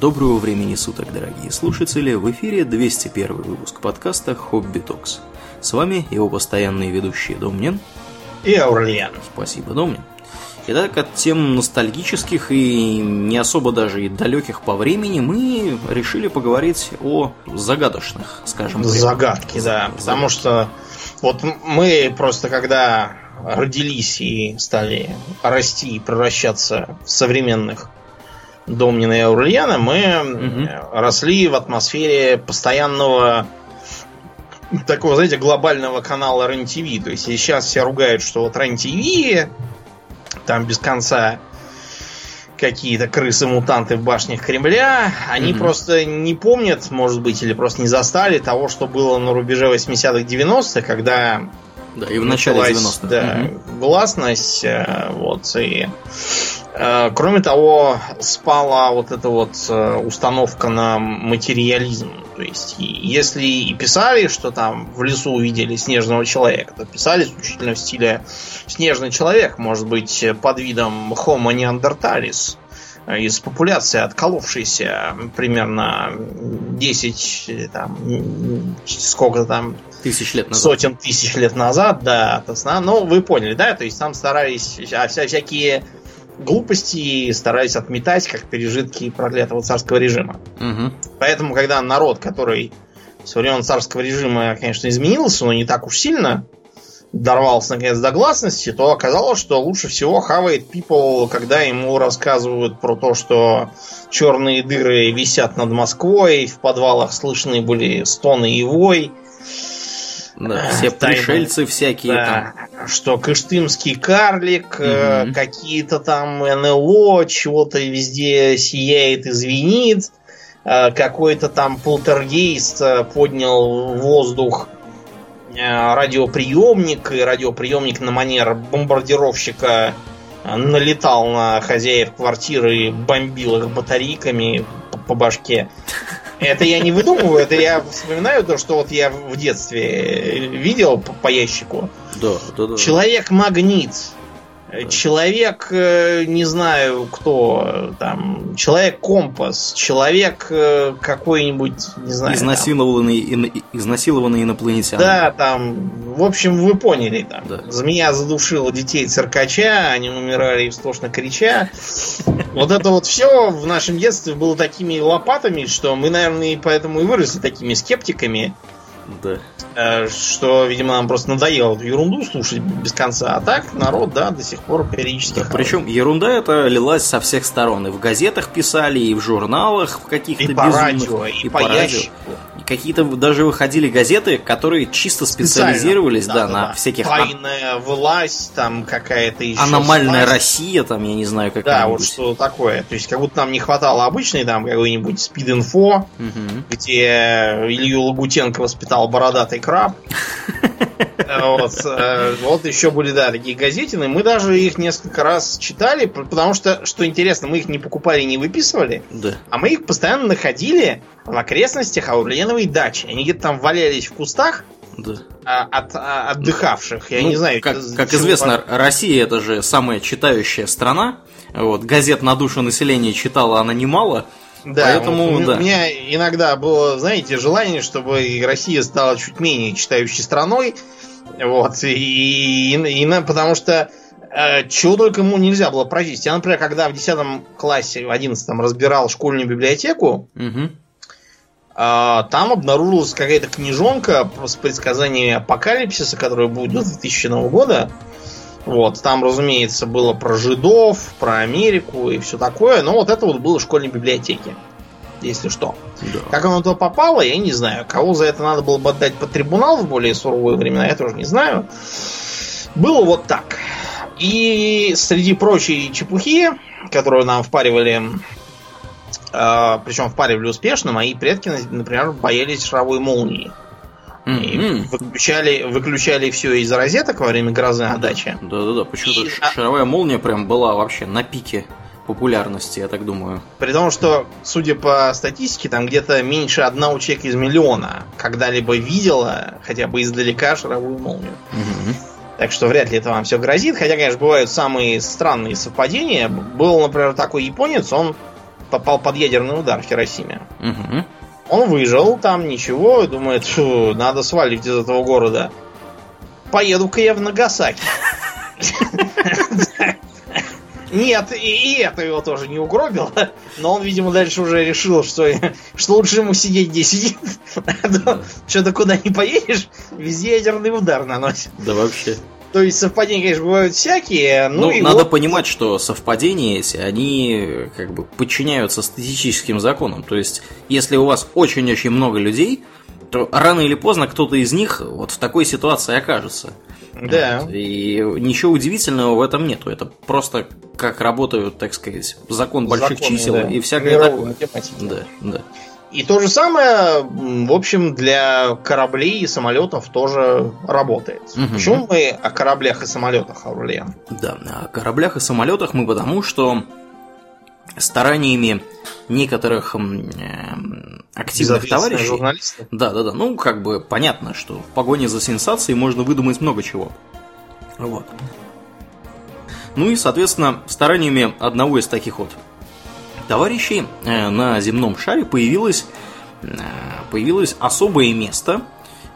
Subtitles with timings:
[0.00, 2.14] Доброго времени суток, дорогие слушатели!
[2.14, 5.20] В эфире 201 выпуск подкаста «Хобби Токс».
[5.60, 7.78] С вами его постоянные ведущие Домнин
[8.42, 9.12] и Аурлиан.
[9.32, 10.00] Спасибо, Домнин.
[10.66, 16.90] Итак, от тем ностальгических и не особо даже и далеких по времени мы решили поговорить
[17.00, 18.90] о загадочных, скажем так.
[18.90, 19.92] Загадки, да.
[19.96, 20.70] Потому что
[21.22, 23.12] вот мы просто когда
[23.44, 27.90] родились и стали расти и превращаться в современных
[28.66, 30.68] Домнина и Аурлиана, мы угу.
[30.92, 33.46] росли в атмосфере постоянного
[34.86, 37.04] такого, знаете, глобального канала РЕН-ТВ.
[37.04, 39.48] То есть сейчас все ругают, что вот РЕН-ТВ,
[40.46, 41.38] там без конца
[42.58, 47.88] какие-то крысы-мутанты в башнях Кремля, они mm просто не помнят, может быть, или просто не
[47.88, 51.42] застали того, что было на рубеже 80-х, 90-х, когда
[51.96, 53.06] да, и в начале 90-х.
[53.08, 55.88] Да, mm гласность, э, вот, и
[56.76, 62.10] кроме того, спала вот эта вот э, установка на материализм.
[62.34, 67.74] То есть, если и писали, что там в лесу увидели снежного человека, то писали исключительно
[67.74, 68.24] в стиле
[68.66, 72.56] «снежный человек», может быть, под видом Homo neanderthalis
[73.06, 80.62] э, из популяции, отколовшейся примерно 10, там, сколько там, тысяч лет назад.
[80.62, 82.80] сотен тысяч лет назад, да, сна.
[82.80, 83.74] Ну, вы поняли, да?
[83.74, 85.84] То есть там старались а вся, всякие
[86.38, 90.40] глупости старались отметать как пережитки проклятого царского режима.
[90.60, 90.92] Угу.
[91.18, 92.72] Поэтому, когда народ, который
[93.24, 96.46] со времен царского режима, конечно, изменился, но не так уж сильно,
[97.14, 102.96] дорвался наконец до гласности, то оказалось, что лучше всего хавает people, когда ему рассказывают про
[102.96, 103.70] то, что
[104.10, 109.12] черные дыры висят над Москвой, в подвалах слышны были стоны и вой,
[110.36, 112.88] да, все Тайны, пришельцы всякие да, там.
[112.88, 115.32] Что Кыштымский карлик, угу.
[115.32, 120.10] какие-то там НЛО, чего-то везде сияет и звенит.
[120.64, 124.68] Э, какой-то там полтергейст э, поднял в воздух
[125.56, 129.94] радиоприемник, и радиоприемник на манер бомбардировщика
[130.44, 134.64] налетал на хозяев квартиры и бомбил их батарейками
[135.06, 135.68] по башке.
[136.40, 141.28] Это я не выдумываю, это я вспоминаю то, что вот я в детстве видел по,
[141.28, 141.88] ящику.
[142.16, 142.76] Да, да, да.
[142.76, 143.90] Человек-магнит.
[144.88, 152.34] Человек, э, не знаю кто, там, человек-компас, человек э, какой-нибудь, не знаю.
[152.34, 153.62] Изнасилованный, там.
[153.72, 154.98] изнасилованный инопланетян.
[154.98, 157.44] Да, там, в общем, вы поняли, там.
[157.48, 157.62] Да.
[157.68, 161.70] Змея задушила детей циркача, они умирали истошно крича.
[162.54, 167.04] Вот это вот все в нашем детстве было такими лопатами, что мы, наверное, поэтому и
[167.04, 168.54] выросли такими скептиками.
[169.22, 169.38] Да.
[169.76, 173.34] Э, что, видимо, нам просто надоело эту ерунду слушать без конца.
[173.36, 175.40] А так народ, да, до сих пор периодически.
[175.40, 177.86] Да, причем ерунда эта лилась со всех сторон.
[177.86, 181.48] И в газетах писали, и в журналах в каких-то И по безумных, радио, и, и
[181.48, 182.00] по, по радио.
[182.66, 186.72] Какие-то даже выходили газеты, которые чисто специализировались, да, да, да, на да.
[186.72, 187.06] всяких...
[187.06, 189.60] Тайная власть, там какая-то еще...
[189.60, 190.32] Аномальная власть.
[190.32, 192.82] Россия, там, я не знаю, как Да, вот что такое.
[192.82, 196.64] То есть, как будто нам не хватало обычной, там, какой-нибудь спид-инфо, угу.
[196.70, 199.96] где Илью Лагутенко воспитал бородатый краб.
[201.40, 204.08] Вот, э, вот еще были, да, такие газетины.
[204.08, 208.36] Мы даже их несколько раз читали, потому что, что интересно, мы их не покупали, не
[208.36, 209.34] выписывали, да.
[209.50, 212.08] а мы их постоянно находили в окрестностях
[212.54, 213.06] Аурленовой дачи.
[213.06, 214.64] Они где-то там валялись в кустах,
[214.96, 215.14] да.
[215.44, 217.10] А, от, а, отдыхавших.
[217.10, 217.60] Я ну, не знаю.
[217.60, 218.78] Как, как известно, по...
[218.78, 221.18] Россия это же самая читающая страна.
[221.52, 224.26] Вот, газет на душу населения читала она немало.
[224.64, 225.54] Да, Поэтому, вот, да.
[225.54, 230.74] у меня иногда было, знаете, желание, чтобы Россия стала чуть менее читающей страной.
[231.42, 233.90] Вот, и, и, и потому что
[234.30, 236.24] э, чего только ему нельзя было прочесть.
[236.24, 240.70] Я, например, когда в 10 классе, в 11 разбирал школьную библиотеку, угу.
[241.74, 247.90] Э, там обнаружилась какая-то книжонка с предсказаниями апокалипсиса, которая будет до 2000 года.
[248.66, 253.38] Вот, там, разумеется, было про жидов, про Америку и все такое, но вот это вот
[253.40, 254.54] было в школьной библиотеке,
[255.20, 255.74] если что.
[256.00, 256.20] Да.
[256.30, 257.84] Как оно туда попало, я не знаю.
[257.86, 261.14] Кого за это надо было бы отдать под трибунал в более суровые времена, я тоже
[261.14, 261.66] не знаю.
[262.74, 263.58] Было вот так.
[264.18, 266.50] И среди прочей чепухи,
[266.90, 268.02] которую нам впаривали,
[269.34, 273.52] э, причем впаривали успешно, мои предки, например, боялись шаровой молнии.
[274.26, 278.38] И выключали, выключали все из розеток во время грозы на даче.
[278.40, 279.30] Да-да-да, почему-то и...
[279.54, 281.66] шаровая молния прям была вообще на пике
[282.06, 283.42] популярности, я так думаю.
[283.58, 289.54] При том, что, судя по статистике, там где-то меньше одного человека из миллиона когда-либо видела
[289.62, 291.32] хотя бы издалека шаровую молнию.
[291.52, 291.94] Угу.
[292.38, 293.76] Так что вряд ли это вам все грозит.
[293.76, 296.28] Хотя, конечно, бывают самые странные совпадения.
[296.28, 298.16] Был, например, такой японец, он
[298.70, 300.42] попал под ядерный удар в Хиросиме.
[300.60, 301.04] Угу.
[301.50, 305.50] Он выжил, там ничего, и думает, «Фу, надо свалить из этого города.
[306.50, 307.82] Поеду-ка я в Нагасаки.
[310.94, 313.10] Нет, и, и это его тоже не угробило.
[313.58, 315.28] Но он, видимо, дальше уже решил, что,
[315.74, 317.18] что лучше ему сидеть, где сидит.
[318.46, 321.50] Что-то куда не поедешь, везде ядерный удар наносит.
[321.58, 322.16] Да вообще.
[322.54, 324.48] То есть совпадения, конечно, бывают всякие.
[324.48, 330.04] Ну, Ну, надо вот- понимать, что совпадения эти, они как бы подчиняются статистическим законам.
[330.04, 332.62] То есть, если у вас очень-очень много людей,
[333.10, 336.52] то рано или поздно кто-то из них вот в такой ситуации окажется.
[336.92, 337.40] Да.
[337.42, 337.50] Вот.
[337.52, 339.68] И ничего удивительного в этом нету.
[339.68, 340.46] Это просто
[340.76, 344.26] как работают, так сказать, закон больших Законы, чисел да, и всякое мировой такое.
[344.26, 344.74] математики.
[344.80, 345.42] Да, да.
[345.94, 351.22] И то же самое, в общем, для кораблей и самолетов тоже работает.
[351.36, 351.54] Мгм.
[351.54, 353.94] Почему мы о кораблях и самолетах, Аурлиан?
[354.10, 356.64] Да, о кораблях и самолетах мы потому, что
[357.76, 358.60] стараниями
[359.08, 362.66] некоторых эм, активных товарищей журналисты.
[362.72, 363.12] Да, да, да.
[363.12, 366.90] Ну, как бы понятно, что в погоне за сенсацией можно выдумать много чего.
[367.78, 368.06] Вот.
[369.76, 372.30] Ну и, соответственно, стараниями одного из таких вот
[373.26, 375.86] товарищей э, на земном шаре появилось,
[376.42, 376.46] э,
[377.10, 378.62] появилось особое место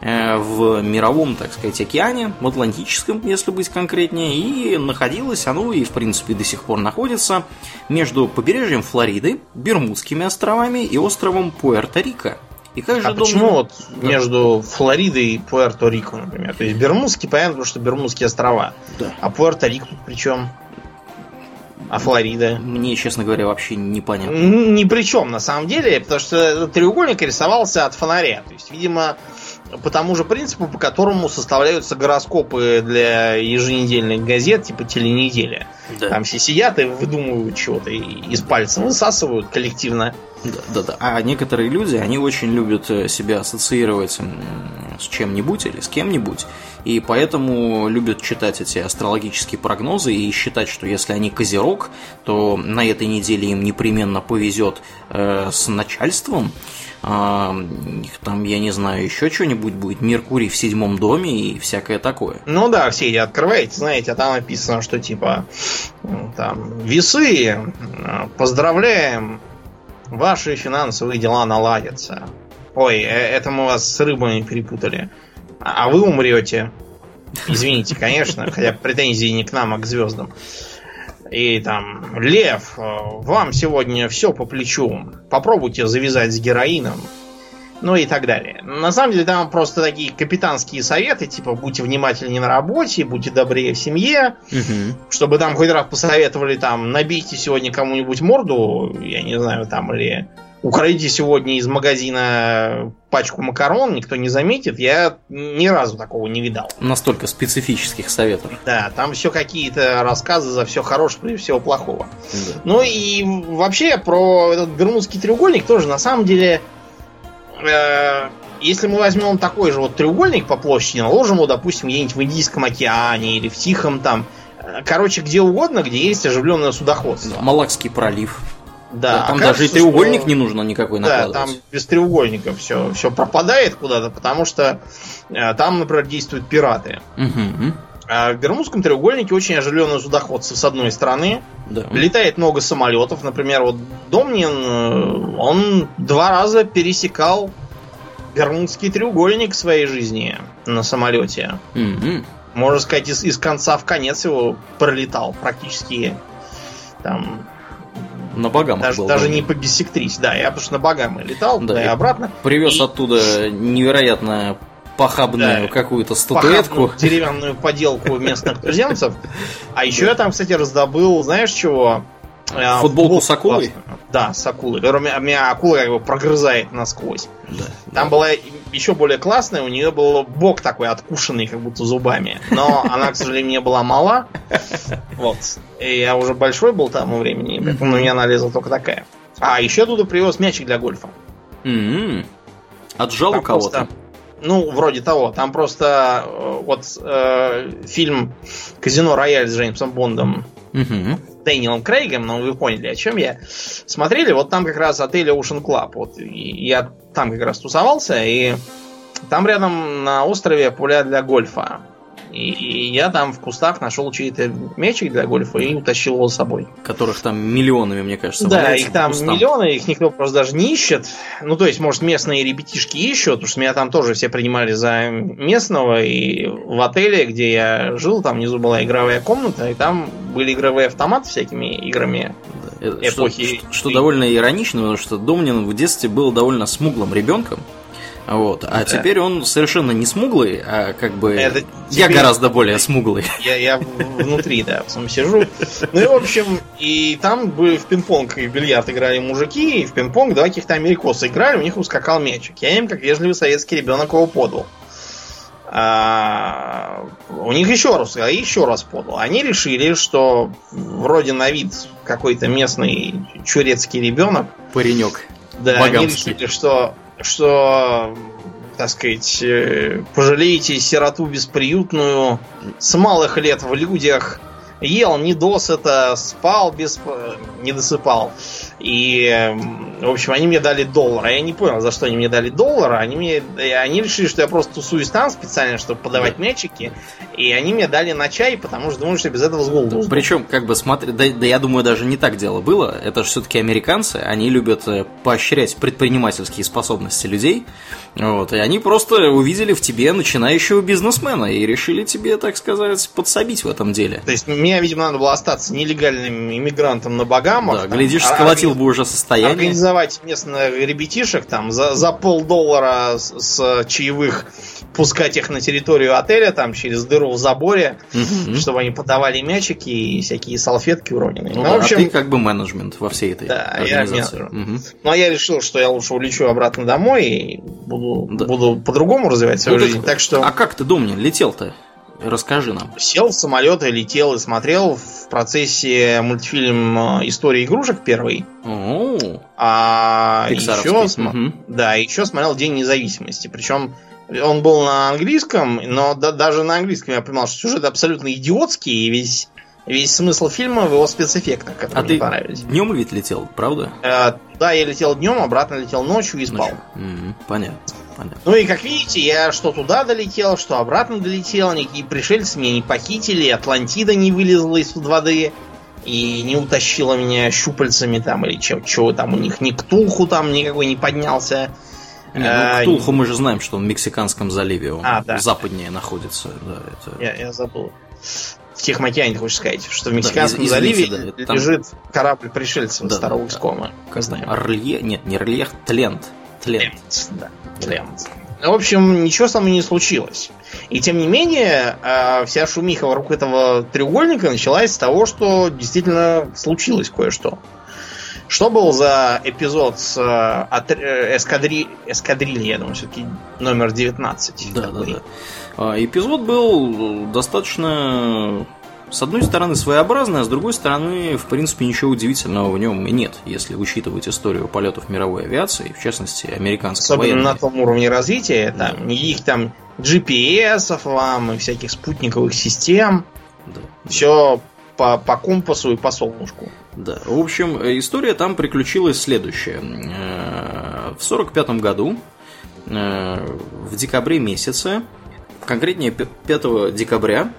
[0.01, 5.83] э, в мировом, так сказать, океане, в Атлантическом, если быть конкретнее, и находилось оно, и
[5.83, 7.43] в принципе до сих пор находится,
[7.89, 12.37] между побережьем Флориды, Бермудскими островами и островом Пуэрто-Рико.
[12.75, 13.71] И как же А думаю- почему вот
[14.01, 14.07] Да.
[14.07, 16.53] между Флоридой и Пуэрто-Рико, например?
[16.55, 18.73] То есть Бермудский, понятно, потому что Бермудские острова.
[18.99, 19.11] Да.
[19.19, 20.49] А Пуэрто-Рико тут при чем?
[21.89, 22.59] А Флорида?
[22.59, 24.35] Мне, честно говоря, вообще непонятно.
[24.35, 28.43] Ни при чем, на самом деле, потому что этот треугольник рисовался от фонаря.
[28.45, 29.17] То есть, видимо,
[29.83, 35.67] по тому же принципу, по которому составляются гороскопы для еженедельных газет, типа теленеделя.
[35.99, 36.09] Да.
[36.09, 37.99] Там все сидят и выдумывают чего-то, и
[38.31, 40.13] из пальца высасывают коллективно.
[40.43, 40.97] Да, да, да.
[40.99, 44.19] А некоторые люди, они очень любят э, себя ассоциировать
[44.99, 46.45] с чем-нибудь или с кем-нибудь,
[46.85, 51.89] и поэтому любят читать эти астрологические прогнозы и считать, что если они козерог,
[52.23, 56.51] то на этой неделе им непременно повезет э, с начальством.
[57.01, 57.55] А,
[58.03, 62.37] их там, я не знаю, еще что-нибудь будет, Меркурий в седьмом доме и всякое такое.
[62.45, 65.45] Ну да, все эти открываете, знаете, а там написано, что типа
[66.35, 69.39] там весы, э, поздравляем,
[70.07, 72.23] ваши финансовые дела наладятся.
[72.75, 75.09] Ой, э, это мы вас с рыбами перепутали.
[75.59, 76.71] А вы умрете.
[77.47, 80.31] Извините, конечно, хотя претензии не к нам, а к звездам.
[81.29, 85.11] И там, Лев, э, вам сегодня все по плечу.
[85.29, 86.99] Попробуйте завязать с героином.
[87.81, 88.61] Ну и так далее.
[88.63, 93.73] На самом деле там просто такие капитанские советы, типа будьте внимательнее на работе, будьте добрее
[93.73, 94.35] в семье,
[95.09, 100.27] чтобы там хоть раз посоветовали там набейте сегодня кому-нибудь морду, я не знаю, там, или
[100.61, 106.69] украдите сегодня из магазина пачку макарон, никто не заметит, я ни разу такого не видал.
[106.79, 108.51] Настолько специфических советов.
[108.65, 112.07] Да, там все какие-то рассказы за все хорошее против всего плохого.
[112.33, 112.61] Да.
[112.65, 116.61] Ну и вообще про этот Бермудский треугольник тоже на самом деле,
[117.61, 118.29] э,
[118.61, 122.63] если мы возьмем такой же вот треугольник по площади, наложим его, допустим, где-нибудь в Индийском
[122.63, 124.25] океане или в Тихом там,
[124.59, 127.41] э, короче, где угодно, где есть оживленное судоходство.
[127.41, 128.39] Малакский пролив.
[128.91, 131.33] Да, там окажется, даже и треугольник что- не нужно никакой Да, накладывать.
[131.33, 134.79] там без треугольника все, все пропадает куда-то, потому что
[135.29, 136.99] э, там, например, действуют пираты.
[137.15, 137.75] Мгм.
[138.11, 141.85] А в Бермудском треугольнике очень оживленное судоходство с одной стороны, Да.
[141.91, 143.23] Летает много самолетов.
[143.23, 143.75] Например, вот
[144.09, 147.51] Домнин, э, он два раза пересекал
[148.33, 151.59] Бермудский треугольник в своей жизни на самолете.
[151.75, 152.25] Мгм.
[152.55, 156.15] Можно сказать, из, из конца в конец его пролетал практически.
[157.03, 157.45] Там
[158.35, 159.07] На Багамах даже, был.
[159.07, 159.33] даже да.
[159.35, 160.17] не по биссектрись.
[160.17, 162.31] Да, я потому что на Багамы летал, Да, туда и и обратно.
[162.41, 164.57] Привез И- оттуда невероятно
[164.99, 165.67] похабную Да.
[165.73, 166.91] какую-то статуэтку.
[166.97, 169.13] Деревянную поделку местных туземцев.
[169.73, 172.03] А еще я там, кстати, раздобыл, знаешь чего?
[172.53, 173.71] Э, Футболку с акулой?
[174.11, 174.81] Да, с акулой.
[174.81, 177.29] которая Меня, акула как бы прогрызает насквозь.
[177.47, 178.27] Да, Там была
[178.73, 182.41] еще более классная, у нее был бок такой откушенный, как будто зубами.
[182.51, 184.27] Но она, к сожалению, мне была мала.
[185.15, 185.37] Вот.
[185.79, 189.05] И я уже большой был тому времени, поэтому на меня налезла только такая.
[189.39, 191.07] А еще туда привез мячик для гольфа.
[191.63, 192.25] М-м.
[192.97, 193.87] Отжал у кого-то.
[194.41, 195.31] Ну, вроде того.
[195.31, 198.33] Там просто э, вот э, фильм
[198.79, 201.19] Казино Рояль с Джеймсом Бондом Мгм.
[201.45, 203.39] Дэниелом Крейгом, ну вы поняли, о чем я.
[203.47, 205.91] Смотрели, вот там как раз отель Ocean Club.
[205.95, 208.55] Вот, я там как раз тусовался, и
[209.29, 211.81] там рядом на острове поля для гольфа.
[212.31, 216.35] И, и я там в кустах нашел чей-то мячик для гольфа и утащил его с
[216.35, 216.67] собой.
[216.83, 221.07] Которых там миллионами, мне кажется, Да, их там миллионы, их никто просто даже не ищет.
[221.41, 225.09] Ну, то есть, может, местные ребятишки ищут, потому что меня там тоже все принимали за
[225.09, 226.03] местного.
[226.03, 230.87] И в отеле, где я жил, там внизу была игровая комната, и там были игровые
[230.87, 232.35] автоматы всякими играми
[232.79, 232.89] да.
[233.01, 233.57] эпохи.
[233.57, 237.59] Что, что, что довольно иронично, потому что Домнин в детстве был довольно смуглым ребенком.
[238.29, 238.63] Вот.
[238.63, 238.85] А да.
[238.85, 243.25] теперь он совершенно не смуглый, а как бы Это я гораздо более смуглый.
[243.43, 245.45] Я, я внутри, да, сам сижу.
[245.91, 249.85] Ну и в общем, и там были в пинг-понг и в бильярд играли мужики, и
[249.85, 252.59] в пинг-понг два каких-то америкоса играли, у них ускакал мячик.
[252.59, 254.67] Я им, как вежливый советский ребенок, его подал.
[255.71, 259.17] А, у них еще раз, а еще раз подал.
[259.17, 264.47] Они решили, что вроде на вид какой-то местный чурецкий ребенок.
[264.73, 265.25] Паренек.
[265.59, 266.31] Да, Багамский.
[266.31, 268.15] они решили, что что,
[268.77, 272.39] так сказать, э, пожалеете сироту бесприютную
[272.77, 274.39] с малых лет в людях,
[274.81, 276.99] ел не досыта, спал без...
[277.61, 278.31] не досыпал.
[278.79, 279.55] И,
[280.01, 281.25] в общем, они мне дали доллар.
[281.25, 282.93] А я не понял, за что они мне дали доллар.
[282.93, 283.43] Они, мне,
[283.77, 286.93] они решили, что я просто тусуюсь там специально, чтобы подавать мячики.
[287.37, 290.07] И они мне дали на чай, потому что думают, что без этого с голоду.
[290.09, 292.97] Причем, как бы, смотри, да, да я думаю, даже не так дело было.
[293.03, 294.17] Это же все-таки американцы.
[294.17, 297.65] Они любят э, поощрять предпринимательские способности людей.
[298.15, 303.63] Вот, и они просто увидели в тебе начинающего бизнесмена и решили тебе, так сказать, подсобить
[303.63, 304.21] в этом деле.
[304.25, 307.81] То есть, мне, видимо, надо было остаться нелегальным иммигрантом на Багамах.
[307.81, 309.51] Да, глядишь, сколотил был бы уже состояние.
[309.51, 314.45] Организовать местных ребятишек там за, за полдоллара с, с чаевых
[314.93, 318.55] пускать их на территорию отеля, там, через дыру в заборе, угу.
[318.55, 321.53] чтобы они подавали мячики и всякие салфетки уроненные.
[321.53, 324.39] Ну, ну, да, в общем, а ты как бы менеджмент во всей этой да, организации.
[324.39, 324.79] Я угу.
[325.03, 328.45] Ну, а я решил, что я лучше улечу обратно домой и буду, да.
[328.45, 329.97] буду по-другому развивать свою ну, жизнь.
[329.97, 330.43] Так, так что...
[330.43, 331.73] А как ты, Домнин, летел-то?
[332.21, 332.91] Расскажи нам.
[332.97, 338.45] Сел в самолет и летел и смотрел в процессе мультфильм э, «История игрушек» первый.
[338.63, 339.41] О-о-о.
[339.57, 341.53] А еще, угу.
[341.67, 343.47] да, еще смотрел «День независимости».
[343.47, 343.93] Причем
[344.29, 349.07] он был на английском, но да, даже на английском я понимал, что сюжет абсолютно идиотский,
[349.07, 349.49] и весь,
[349.85, 352.61] весь смысл фильма в его спецэффектах, которые а мне ты понравились.
[352.61, 353.91] Днем ведь летел, правда?
[354.03, 356.69] Э, да, я летел днем, обратно летел ночью и спал.
[356.69, 356.79] Ночью.
[356.95, 357.79] Mm-hmm, понятно.
[358.19, 358.41] Понятно.
[358.43, 362.81] Ну и как видите, я что туда долетел, что обратно долетел, никакие пришельцы меня не
[362.81, 365.53] похитили, Атлантида не вылезла из-под воды
[366.03, 370.51] и не утащила меня щупальцами там или чем, чего там у них, ни ктулху там
[370.51, 371.71] никакой не поднялся.
[372.33, 375.39] Не, ну, а, Ктулху мы же знаем, что он в Мексиканском заливе, он а, да.
[375.39, 376.49] западнее находится.
[376.61, 377.23] Да, это...
[377.23, 377.91] я, я забыл.
[378.75, 381.55] В Тихом океане, ты хочешь сказать, что в Мексиканском да, из, заливе да, там...
[381.55, 383.91] лежит корабль пришельцев да, старого да, Искома.
[384.11, 384.49] Как знаем.
[384.49, 385.01] Орле...
[385.01, 386.29] Нет, не Орлех, Тлент.
[386.61, 387.29] Тлент.
[387.31, 387.49] Да.
[387.79, 388.29] Тлент.
[388.61, 390.51] В общем, ничего со мной не случилось.
[390.89, 396.51] И тем не менее, а, вся шумиха вокруг этого треугольника началась с того, что действительно
[396.55, 397.57] случилось кое-что.
[398.49, 401.87] Что был за эпизод с э, э, эскадри...
[402.07, 403.25] эскадрильи, я думаю, все-таки
[403.59, 404.73] номер 19?
[404.73, 405.13] Да, такой.
[405.13, 405.19] да,
[405.77, 406.03] да.
[406.03, 408.65] Эпизод был достаточно
[409.11, 413.11] с одной стороны своеобразный, а с другой стороны, в принципе, ничего удивительного в нем и
[413.11, 417.53] нет, если учитывать историю полетов мировой авиации, в частности, американской Особенно военной.
[417.53, 419.05] на том уровне развития, там, да.
[419.05, 423.25] никаких там GPS вам и всяких спутниковых систем.
[423.67, 423.81] Да.
[424.07, 424.61] Все
[424.97, 426.69] по, по компасу и по солнышку.
[426.95, 427.19] Да.
[427.25, 429.79] В общем, история там приключилась следующая.
[429.79, 432.17] Э, в 1945 году,
[432.87, 433.57] э,
[433.89, 435.03] в декабре месяце,
[435.65, 437.53] конкретнее 5 декабря,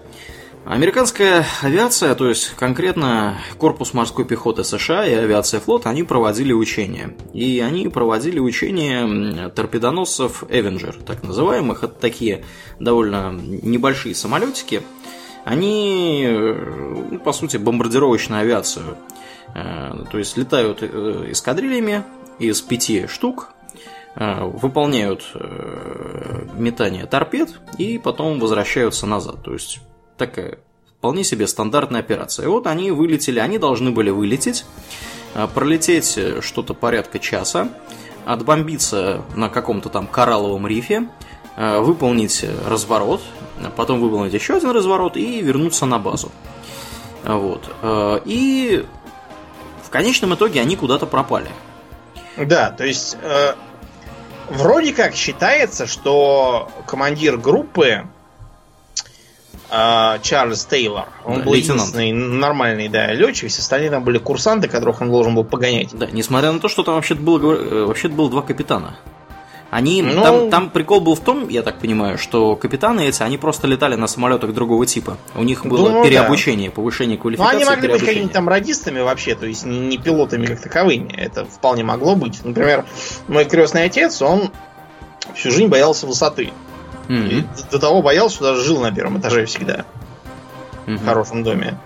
[0.67, 7.17] Американская авиация, то есть конкретно корпус морской пехоты США и авиация флота, они проводили учения.
[7.33, 11.83] И они проводили учения торпедоносцев Avenger, так называемых.
[11.83, 12.45] Это такие
[12.79, 14.83] довольно небольшие самолетики.
[15.45, 18.97] Они, ну, по сути, бомбардировочную авиацию.
[19.55, 22.05] Э, то есть летают э, эскадрильями
[22.39, 23.51] из пяти штук,
[24.15, 25.25] э, выполняют
[26.55, 29.43] метание торпед и потом возвращаются назад.
[29.43, 29.81] То есть
[30.21, 30.59] такая
[30.99, 32.45] вполне себе стандартная операция.
[32.45, 34.67] И вот они вылетели, они должны были вылететь,
[35.35, 37.69] а, пролететь что-то порядка часа,
[38.27, 41.09] отбомбиться на каком-то там коралловом рифе,
[41.57, 43.23] а, выполнить разворот,
[43.77, 46.31] потом выполнить еще один разворот и вернуться на базу.
[47.25, 47.75] Вот.
[47.83, 48.85] А, и
[49.83, 51.49] в конечном итоге они куда-то пропали.
[52.37, 53.55] Да, то есть э,
[54.49, 58.20] вроде как считается, что командир группы а,
[59.71, 61.09] Чарльз Тейлор.
[61.25, 61.81] Он да, был лейтенант.
[61.81, 65.91] единственный нормальный, да, летчик, все остальные там были курсанты, которых он должен был погонять.
[65.93, 68.97] Да, несмотря на то, что там вообще было, э, вообще было два капитана.
[69.71, 70.23] Они, ну...
[70.23, 73.95] там, там прикол был в том, я так понимаю, что капитаны эти, они просто летали
[73.95, 75.17] на самолетах другого типа.
[75.37, 76.75] У них было Думаю, переобучение, да.
[76.75, 77.53] повышение квалификации.
[77.55, 81.15] Ну, они могли быть какими-то там радистами вообще, то есть не пилотами как таковыми.
[81.17, 82.45] Это вполне могло быть.
[82.45, 82.85] Например,
[83.29, 84.51] мой крестный отец, он
[85.35, 86.51] всю жизнь боялся высоты.
[87.11, 87.71] Mm-hmm.
[87.73, 89.85] до того боялся, что даже жил на первом этаже всегда.
[90.87, 90.97] Mm-hmm.
[90.97, 91.77] В хорошем доме.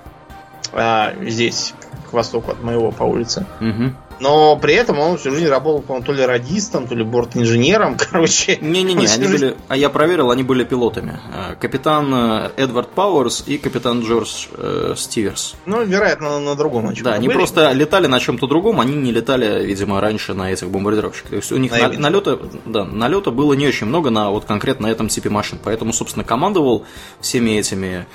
[0.73, 1.73] А, здесь,
[2.11, 3.47] к востоку от моего по улице.
[3.61, 3.93] Mm-hmm.
[4.21, 8.59] Но при этом он всю жизнь работал, по-моему, то ли радистом, то ли борт-инженером, короче.
[8.61, 9.33] Не-не-не, они жизнь...
[9.33, 11.19] были, а я проверил, они были пилотами.
[11.33, 15.55] А, капитан э, Эдвард Пауэрс и капитан Джордж э, Стиверс.
[15.67, 16.93] Ну, вероятно, на, на другом.
[17.03, 17.37] Да, они были.
[17.37, 21.31] просто летали на чем-то другом, они не летали, видимо, раньше на этих бомбардировщиках.
[21.31, 24.45] То есть у них на, на, налета, да, налета было не очень много на вот
[24.45, 25.59] конкретно этом типе машин.
[25.63, 26.85] Поэтому, собственно, командовал
[27.21, 28.07] всеми этими Э,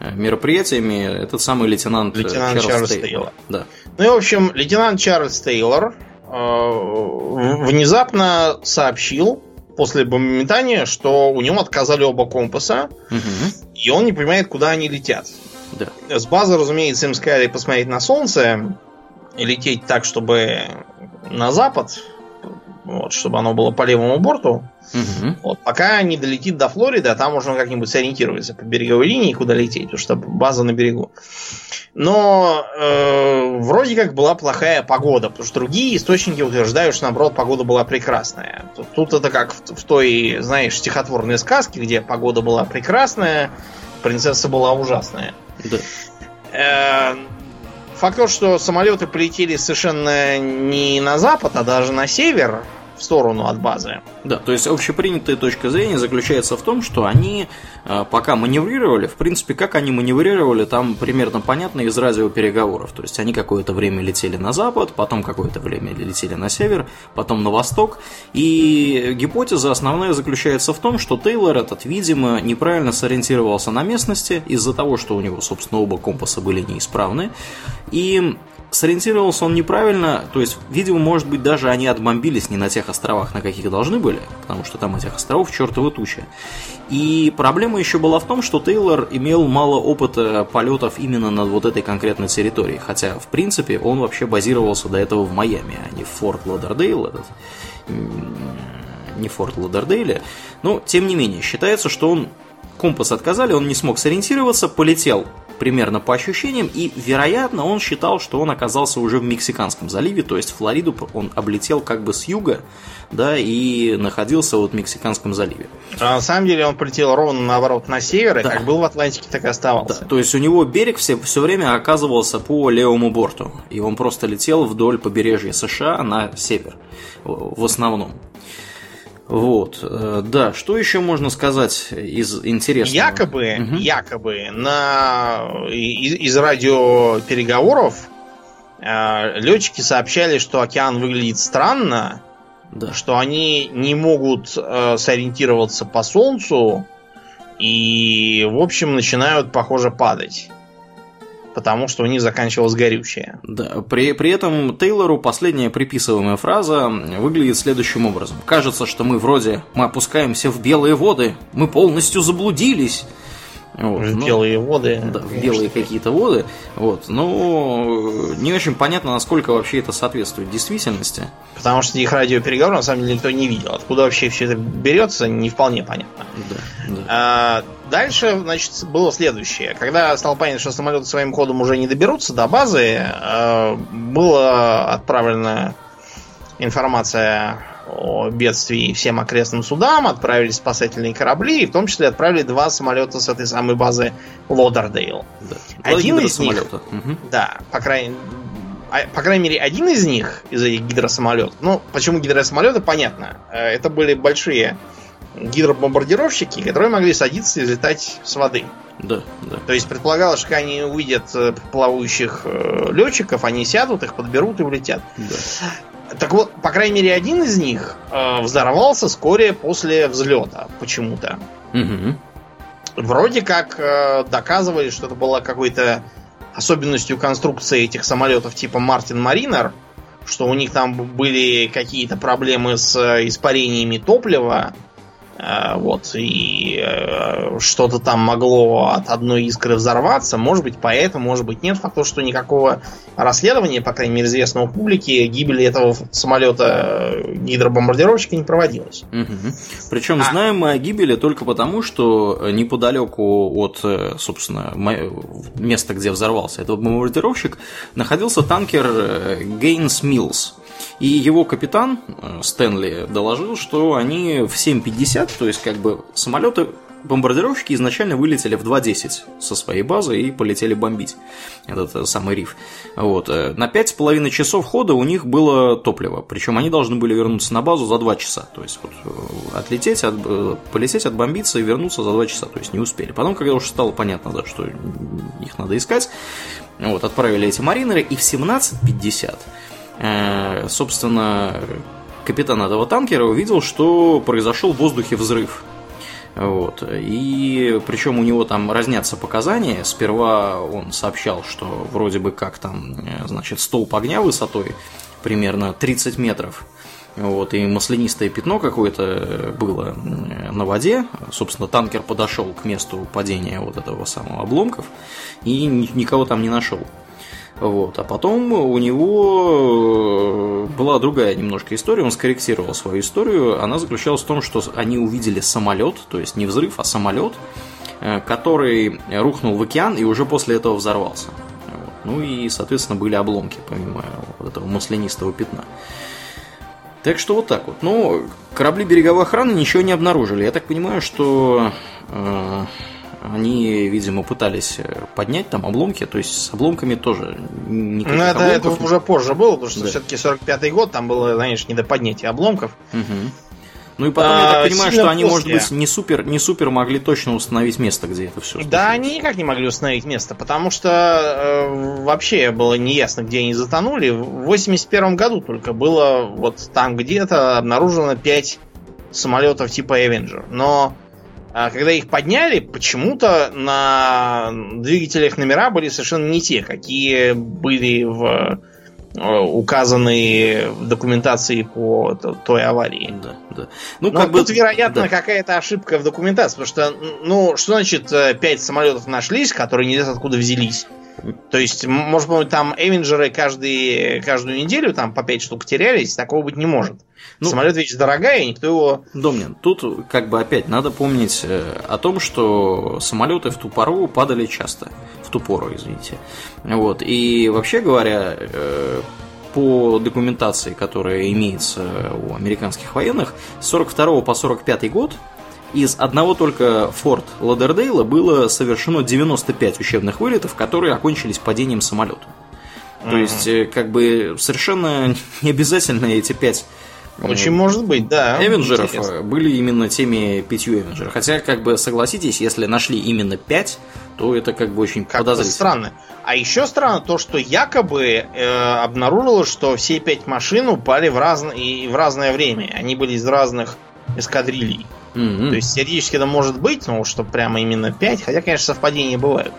[0.00, 3.08] мероприятиями этот самый лейтенант, лейтенант Чарльз, Чарльз Тейлор.
[3.08, 3.32] Тейлор.
[3.48, 3.64] Да.
[3.98, 5.96] Ну и, в общем, лейтенант Чарльз Тейлор э,
[6.30, 9.42] внезапно сообщил
[9.76, 13.20] после бомбометания, что у него отказали оба компаса, угу.
[13.74, 15.26] и он не понимает, куда они летят.
[15.72, 16.18] Да.
[16.18, 18.76] С базы, разумеется, им сказали посмотреть на Солнце
[19.36, 20.62] и лететь так, чтобы
[21.30, 21.98] на запад,
[22.84, 24.64] вот, чтобы оно было по левому борту.
[24.92, 25.36] Угу.
[25.42, 29.54] Вот, пока не долетит до Флориды, а там можно как-нибудь сориентироваться по береговой линии, куда
[29.54, 31.10] лететь, потому что база на берегу.
[31.94, 37.64] Но э, вроде как была плохая погода, потому что другие источники утверждают, что наоборот погода
[37.64, 38.66] была прекрасная.
[38.76, 43.50] Тут, тут это как в, в той, знаешь, стихотворной сказке, где погода была прекрасная,
[44.02, 45.32] принцесса была ужасная.
[45.64, 45.78] Да.
[46.52, 47.16] Э,
[47.94, 52.62] факт то, что самолеты полетели совершенно не на запад, а даже на север,
[52.96, 54.00] в сторону от базы.
[54.24, 57.48] Да, то есть общепринятая точка зрения заключается в том, что они
[57.84, 62.92] э, пока маневрировали, в принципе, как они маневрировали, там примерно понятно из радиопереговоров.
[62.92, 67.42] То есть они какое-то время летели на запад, потом какое-то время летели на север, потом
[67.42, 67.98] на восток.
[68.32, 74.72] И гипотеза основная заключается в том, что Тейлор этот, видимо, неправильно сориентировался на местности из-за
[74.74, 77.30] того, что у него, собственно, оба компаса были неисправны.
[77.90, 78.36] И
[78.70, 83.34] сориентировался он неправильно, то есть, видимо, может быть, даже они отбомбились не на тех островах,
[83.34, 86.26] на каких должны были, потому что там этих островов чертова туча.
[86.90, 91.64] И проблема еще была в том, что Тейлор имел мало опыта полетов именно над вот
[91.64, 96.04] этой конкретной территорией, хотя, в принципе, он вообще базировался до этого в Майами, а не
[96.04, 97.24] в Форт Лодердейл этот,
[99.16, 100.22] не Форт Лодердейле,
[100.62, 102.28] но, тем не менее, считается, что он
[102.78, 105.26] компас отказали, он не смог сориентироваться, полетел
[105.58, 110.36] примерно по ощущениям, и, вероятно, он считал, что он оказался уже в Мексиканском заливе, то
[110.36, 112.60] есть Флориду он облетел как бы с юга,
[113.10, 115.68] да, и находился вот в Мексиканском заливе.
[116.00, 118.50] А на самом деле он полетел ровно наоборот на север, и да.
[118.50, 120.00] как был в Атлантике, так и оставался.
[120.00, 123.96] Да, то есть у него берег все, все время оказывался по левому борту, и он
[123.96, 126.76] просто летел вдоль побережья США на север
[127.24, 128.12] в основном.
[129.28, 133.08] Вот, э, да, что еще можно сказать из интересного?
[133.08, 133.76] Якобы, угу.
[133.76, 138.08] якобы на из, из радиопереговоров
[138.78, 142.22] э, летчики сообщали, что океан выглядит странно,
[142.70, 142.92] да.
[142.92, 146.86] что они не могут э, сориентироваться по солнцу
[147.58, 150.50] и, в общем, начинают, похоже, падать
[151.56, 153.40] потому что у них заканчивалось горючее.
[153.42, 158.36] Да, при, при этом Тейлору последняя приписываемая фраза выглядит следующим образом.
[158.44, 163.06] Кажется, что мы вроде мы опускаемся в белые воды, мы полностью заблудились.
[163.72, 165.02] Вот, в ну, белые воды.
[165.02, 166.44] Да, в белые какие-то воды.
[166.76, 171.22] Вот, но не очень понятно, насколько вообще это соответствует действительности.
[171.54, 173.74] Потому что их радиопереговоры на самом деле никто не видел.
[173.74, 176.26] Откуда вообще все это берется, не вполне понятно.
[176.50, 176.56] Да,
[176.88, 177.02] да.
[177.08, 179.74] А, дальше, значит, было следующее.
[179.78, 185.74] Когда стало понятно, что самолеты своим ходом уже не доберутся до базы, а, была отправлена
[186.58, 192.68] информация о бедствии всем окрестным судам, отправили спасательные корабли, и в том числе отправили два
[192.70, 194.12] самолета с этой самой базы
[194.48, 195.24] Лодердейл.
[195.40, 195.56] Да.
[195.82, 197.16] Один из них, угу.
[197.30, 198.16] да, по крайней,
[198.90, 203.36] а, по крайней мере, один из них, из этих гидросамолетов, ну, почему гидросамолеты, понятно.
[203.52, 204.76] Э, это были большие
[205.36, 208.64] гидробомбардировщики, которые могли садиться и взлетать с воды.
[208.98, 209.58] Да, да.
[209.66, 214.62] То есть предполагалось, что они увидят э, плавающих э, летчиков, они сядут, их подберут и
[214.62, 215.02] улетят.
[215.16, 216.16] Да.
[216.18, 221.38] Так вот, по крайней мере, один из них э, взорвался вскоре после взлета почему-то.
[221.74, 222.16] Угу.
[222.96, 223.78] Вроде как
[224.30, 226.02] доказывали, что это была какой-то
[226.54, 229.74] особенностью конструкции этих самолетов типа Мартин Маринер,
[230.24, 232.96] что у них там были какие-то проблемы с
[233.26, 234.72] испарениями топлива,
[235.76, 240.38] вот, и э, что-то там могло от одной искры взорваться.
[240.38, 241.76] Может быть, поэтому, может быть, нет.
[241.78, 242.80] Факт то, что никакого
[243.16, 249.04] расследования, по крайней мере, известного публике, гибели этого самолета э, гидробомбардировщика не проводилось.
[249.12, 249.54] Угу.
[249.90, 250.30] Причем а...
[250.30, 253.84] знаем мы о гибели только потому, что неподалеку от,
[254.18, 254.72] собственно,
[255.56, 257.58] места, где взорвался этот бомбардировщик,
[257.94, 260.54] находился танкер Гейнс Миллс.
[260.98, 266.68] И его капитан э, Стэнли доложил, что они в 7.50, то есть как бы самолеты
[267.04, 271.16] бомбардировщики изначально вылетели в 2.10 со своей базы и полетели бомбить
[271.66, 272.56] этот э, самый риф.
[272.96, 273.28] Вот.
[273.28, 277.60] Э, на 5,5 часов хода у них было топливо, причем они должны были вернуться на
[277.60, 278.48] базу за 2 часа.
[278.54, 278.92] То есть вот,
[279.54, 280.14] отлететь, от,
[280.72, 283.12] полететь, отбомбиться и вернуться за 2 часа, то есть не успели.
[283.12, 286.08] Потом, когда уже стало понятно, да, что их надо искать,
[286.78, 289.65] вот, отправили эти маринеры, и в 17.50 Э,
[290.68, 291.60] собственно,
[292.24, 295.64] капитан этого танкера увидел, что произошел в воздухе взрыв.
[296.36, 296.82] Вот.
[296.90, 299.84] И причем у него там разнятся показания.
[299.84, 304.74] Сперва он сообщал, что вроде бы как там, э, значит, столб огня высотой
[305.22, 306.66] примерно 30 метров.
[307.16, 311.06] Вот, и маслянистое пятно какое-то было на воде.
[311.32, 314.84] Собственно, танкер подошел к месту падения вот этого самого обломков
[315.42, 316.80] и никого там не нашел.
[317.60, 317.98] Вот.
[317.98, 323.62] А потом у него э, была другая немножко история, он скорректировал свою историю.
[323.62, 327.32] Она заключалась в том, что они увидели самолет, то есть не взрыв, а самолет,
[328.00, 331.28] э, который рухнул в океан и уже после этого взорвался.
[331.66, 331.94] Вот.
[332.04, 334.04] Ну и, соответственно, были обломки, помимо
[334.38, 335.64] вот этого маслянистого пятна.
[337.02, 337.82] Так что вот так вот.
[337.82, 340.44] Но корабли береговой охраны ничего не обнаружили.
[340.44, 341.70] Я так понимаю, что
[342.08, 342.64] э,
[343.22, 348.40] они, видимо, пытались э, поднять там обломки, то есть с обломками тоже никаких Ну, это,
[348.40, 349.88] это уже позже было, потому что да.
[349.88, 352.76] все-таки 45-й год, там было, знаешь, не до поднятия обломков.
[352.92, 353.30] Угу.
[353.98, 355.34] Ну и потом, а, я так понимаю, что они, после...
[355.34, 358.62] может быть, не супер, не супер могли точно установить место, где это все.
[358.62, 363.54] Да, они никак не могли установить место, потому что э, вообще было неясно, где они
[363.54, 364.10] затонули.
[364.10, 368.58] В 81 году только было вот там где-то обнаружено 5
[369.12, 370.44] самолетов типа Avenger.
[370.50, 370.94] Но
[371.58, 378.60] а когда их подняли, почему-то на двигателях номера были совершенно не те, какие были в
[379.14, 382.14] э, указанные в документации по
[382.44, 383.14] той аварии.
[383.22, 383.68] Да, да.
[384.00, 385.08] Ну, Но как тут, бы, вероятно, да.
[385.08, 390.12] какая-то ошибка в документации, потому что, ну, что значит э, пять самолетов нашлись, которые неизвестно
[390.12, 390.86] откуда взялись?
[391.50, 396.42] То есть, может быть, там Эвенджеры каждый, каждую неделю там по 5 штук терялись, такого
[396.42, 396.96] быть не может.
[397.40, 399.04] Ну, Самолет ведь дорогая, и никто его...
[399.14, 404.08] Домнин, тут как бы опять надо помнить э, о том, что самолеты в ту пору
[404.08, 404.90] падали часто.
[405.22, 406.18] В ту пору, извините.
[406.64, 407.02] Вот.
[407.02, 409.00] И вообще говоря, э,
[409.52, 415.14] по документации, которая имеется у американских военных, с 42 по 45 год
[415.76, 422.20] из одного только Форт Ладердейла было совершено 95 учебных вылетов, которые окончились падением самолета.
[423.04, 423.10] Mm-hmm.
[423.10, 426.64] То есть, э, как бы совершенно не обязательно эти пять
[427.22, 428.44] очень может быть, да.
[428.44, 429.22] Эвенджеров Интересно.
[429.22, 431.12] были именно теми пятью Эвенджеров.
[431.14, 433.78] Хотя, как бы, согласитесь, если нашли именно пять,
[434.18, 435.54] то это как бы очень как подозрительно.
[435.54, 435.92] странно.
[436.24, 441.44] А еще странно то, что якобы э, обнаружилось, что все пять машин упали в, раз...
[441.56, 442.70] и в разное время.
[442.74, 443.76] Они были из разных
[444.16, 444.86] эскадрилей.
[445.16, 445.48] Mm-hmm.
[445.48, 449.52] То есть теоретически это может быть, но что прямо именно 5, хотя, конечно, совпадения бывают.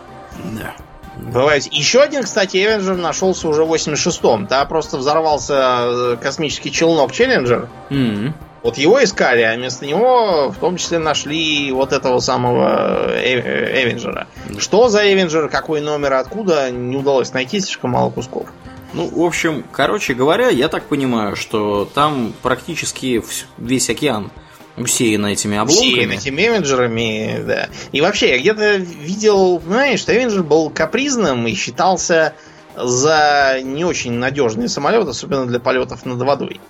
[0.54, 0.76] Да.
[1.18, 1.68] Бывает.
[1.74, 4.46] Еще один, кстати, Эвенджер нашелся уже в 86-м.
[4.46, 7.68] Да, просто взорвался э, космический челнок Челленджер.
[7.90, 8.34] Mm-hmm.
[8.64, 14.28] Вот его искали, а вместо него в том числе нашли вот этого самого э, Эвенджера.
[14.48, 14.60] Mm-hmm.
[14.60, 18.48] Что за Эвенджер, какой номер, откуда, не удалось найти, слишком мало кусков.
[18.94, 23.24] Ну, в общем, короче говоря, я так понимаю, что там практически
[23.58, 24.32] весь океан
[24.78, 25.90] усеяна этими обломками.
[25.90, 27.70] Усеян этими Эвенджерами, да.
[27.92, 32.34] И вообще, я где-то видел, знаешь, что Эвенджер был капризным и считался
[32.76, 36.62] за не очень надежный самолет, особенно для полетов над водой.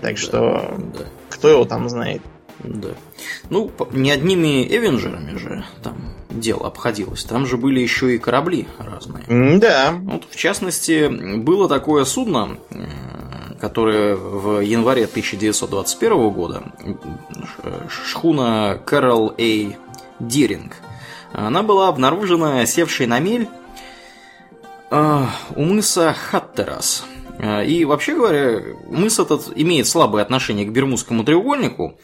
[0.00, 1.04] Так да, что, да.
[1.30, 2.22] кто его там знает.
[2.62, 2.90] Да.
[3.50, 7.24] Ну, не одними Эвенджерами же там дело обходилось.
[7.24, 9.58] Там же были еще и корабли разные.
[9.58, 9.92] Да.
[10.00, 12.58] Вот, в частности, было такое судно,
[13.62, 16.64] которая в январе 1921 года,
[17.88, 19.72] шхуна Кэрол А.
[20.18, 20.72] Диринг,
[21.32, 23.48] она была обнаружена севшей на мель
[24.90, 27.04] э, у мыса Хаттерас.
[27.64, 31.96] И вообще говоря, мыс этот имеет слабое отношение к Бермудскому треугольнику,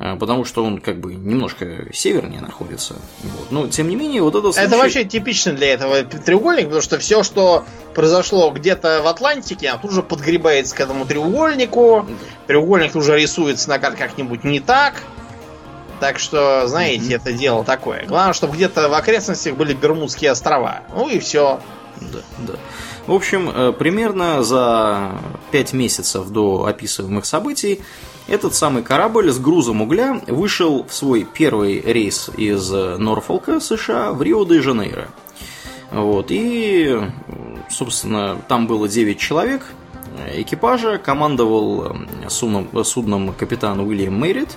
[0.00, 2.96] потому что он как бы немножко севернее находится.
[3.22, 3.50] Вот.
[3.50, 4.66] Но тем не менее, вот это случай...
[4.66, 9.92] Это вообще типично для этого треугольника, потому что все, что произошло где-то в Атлантике, тут
[9.92, 12.06] же подгребается к этому треугольнику.
[12.46, 15.02] Треугольник уже рисуется на карте как-нибудь не так.
[16.00, 17.16] Так что, знаете, mm-hmm.
[17.16, 18.06] это дело такое.
[18.06, 20.80] Главное, чтобы где-то в окрестностях были Бермудские острова.
[20.94, 21.60] Ну и все.
[22.00, 22.54] Да, да.
[23.06, 25.12] В общем, э, примерно за
[25.50, 27.82] 5 месяцев до описываемых событий
[28.30, 34.22] этот самый корабль с грузом угля вышел в свой первый рейс из Норфолка, США, в
[34.22, 35.08] Рио-де-Жанейро.
[35.90, 36.98] Вот, и,
[37.68, 39.62] собственно, там было 9 человек
[40.34, 44.56] экипажа, командовал э, судном, судном капитан Уильям Мэрит,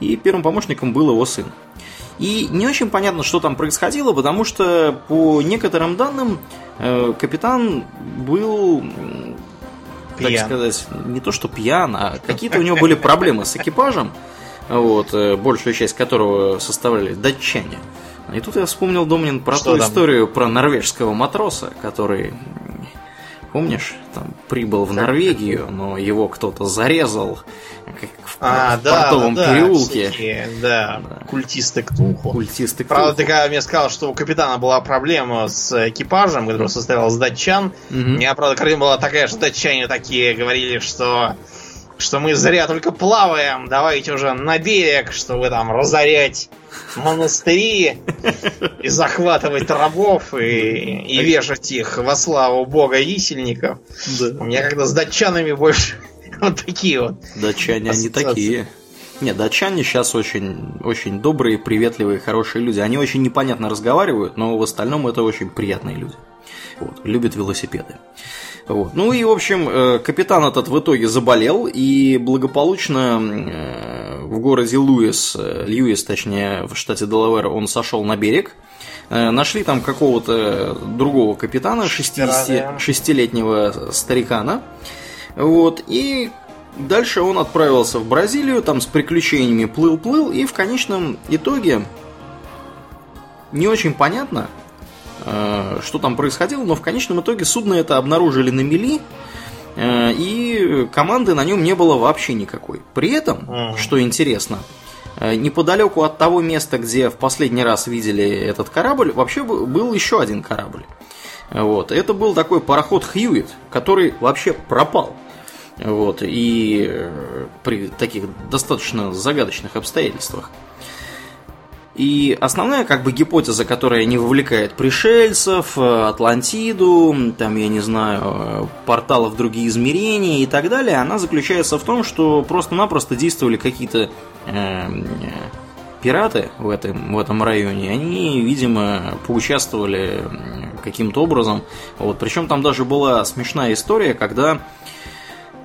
[0.00, 1.46] и первым помощником был его сын.
[2.18, 6.38] И не очень понятно, что там происходило, потому что по некоторым данным
[6.78, 7.84] э, капитан
[8.26, 8.82] был.
[10.22, 14.12] Так сказать, не то что пьян, а какие-то у него были проблемы с экипажем,
[14.68, 17.78] вот, э, большую часть которого составляли датчане.
[18.32, 19.88] И тут я вспомнил, Домнин, про что ту там?
[19.88, 22.32] историю про норвежского матроса, который
[23.52, 27.40] Помнишь, там прибыл в Норвегию, но его кто-то зарезал
[28.00, 30.10] в, а, в да, портовом да, переулке.
[30.10, 32.30] Всякие, да, да, культисты Ктулху.
[32.30, 33.02] Культисты Ктулху.
[33.02, 37.16] Правда, ты когда мне сказал, что у капитана была проблема с экипажем, который состоял из
[37.16, 37.74] датчан, угу.
[37.90, 41.36] у меня, правда, картина была такая, что датчане такие говорили, что
[42.02, 46.50] что мы зря только плаваем, давайте уже на берег, чтобы там разорять
[46.96, 47.98] монастыри
[48.82, 53.78] и захватывать рабов и, и вешать их во славу бога висельников.
[54.18, 54.26] Да.
[54.40, 55.96] У меня когда с датчанами больше
[56.42, 57.14] вот такие вот.
[57.36, 58.66] Датчане они такие.
[59.20, 62.80] Нет, датчане сейчас очень, очень добрые, приветливые, хорошие люди.
[62.80, 66.16] Они очень непонятно разговаривают, но в остальном это очень приятные люди.
[66.80, 67.98] Вот, любят велосипеды.
[68.66, 68.94] Вот.
[68.94, 74.78] Ну и, в общем, э, капитан этот в итоге заболел и благополучно э, в городе
[74.78, 78.52] Луис, э, Льюис, точнее, в штате Делавэр, он сошел на берег.
[79.10, 84.62] Нашли там какого-то другого капитана, 66-летнего старикана.
[85.36, 86.30] Вот, и
[86.76, 91.84] дальше он отправился в Бразилию, там с приключениями плыл-плыл, и в конечном итоге
[93.52, 94.48] не очень понятно,
[95.24, 99.00] Э, что там происходило, но в конечном итоге судно это обнаружили на мели,
[99.76, 102.82] э, и команды на нем не было вообще никакой.
[102.94, 104.58] При этом, что интересно,
[105.18, 110.20] э, неподалеку от того места, где в последний раз видели этот корабль, вообще был еще
[110.20, 110.84] один корабль.
[111.52, 111.92] Вот.
[111.92, 115.14] Это был такой пароход Хьюит, который вообще пропал.
[115.78, 116.18] Вот.
[116.22, 117.08] И
[117.62, 120.50] при таких достаточно загадочных обстоятельствах.
[121.94, 128.22] И основная как бы гипотеза, которая не вовлекает пришельцев, э, Атлантиду, там, я не знаю,
[128.24, 133.58] э, порталов в другие измерения и так далее, она заключается в том, что просто-напросто действовали
[133.58, 134.08] какие-то
[134.46, 135.04] э,
[136.00, 137.90] пираты в этом, в этом районе.
[137.90, 140.24] Они, видимо, поучаствовали
[140.82, 141.62] каким-то образом.
[141.98, 144.60] Вот, причем там даже была смешная история, когда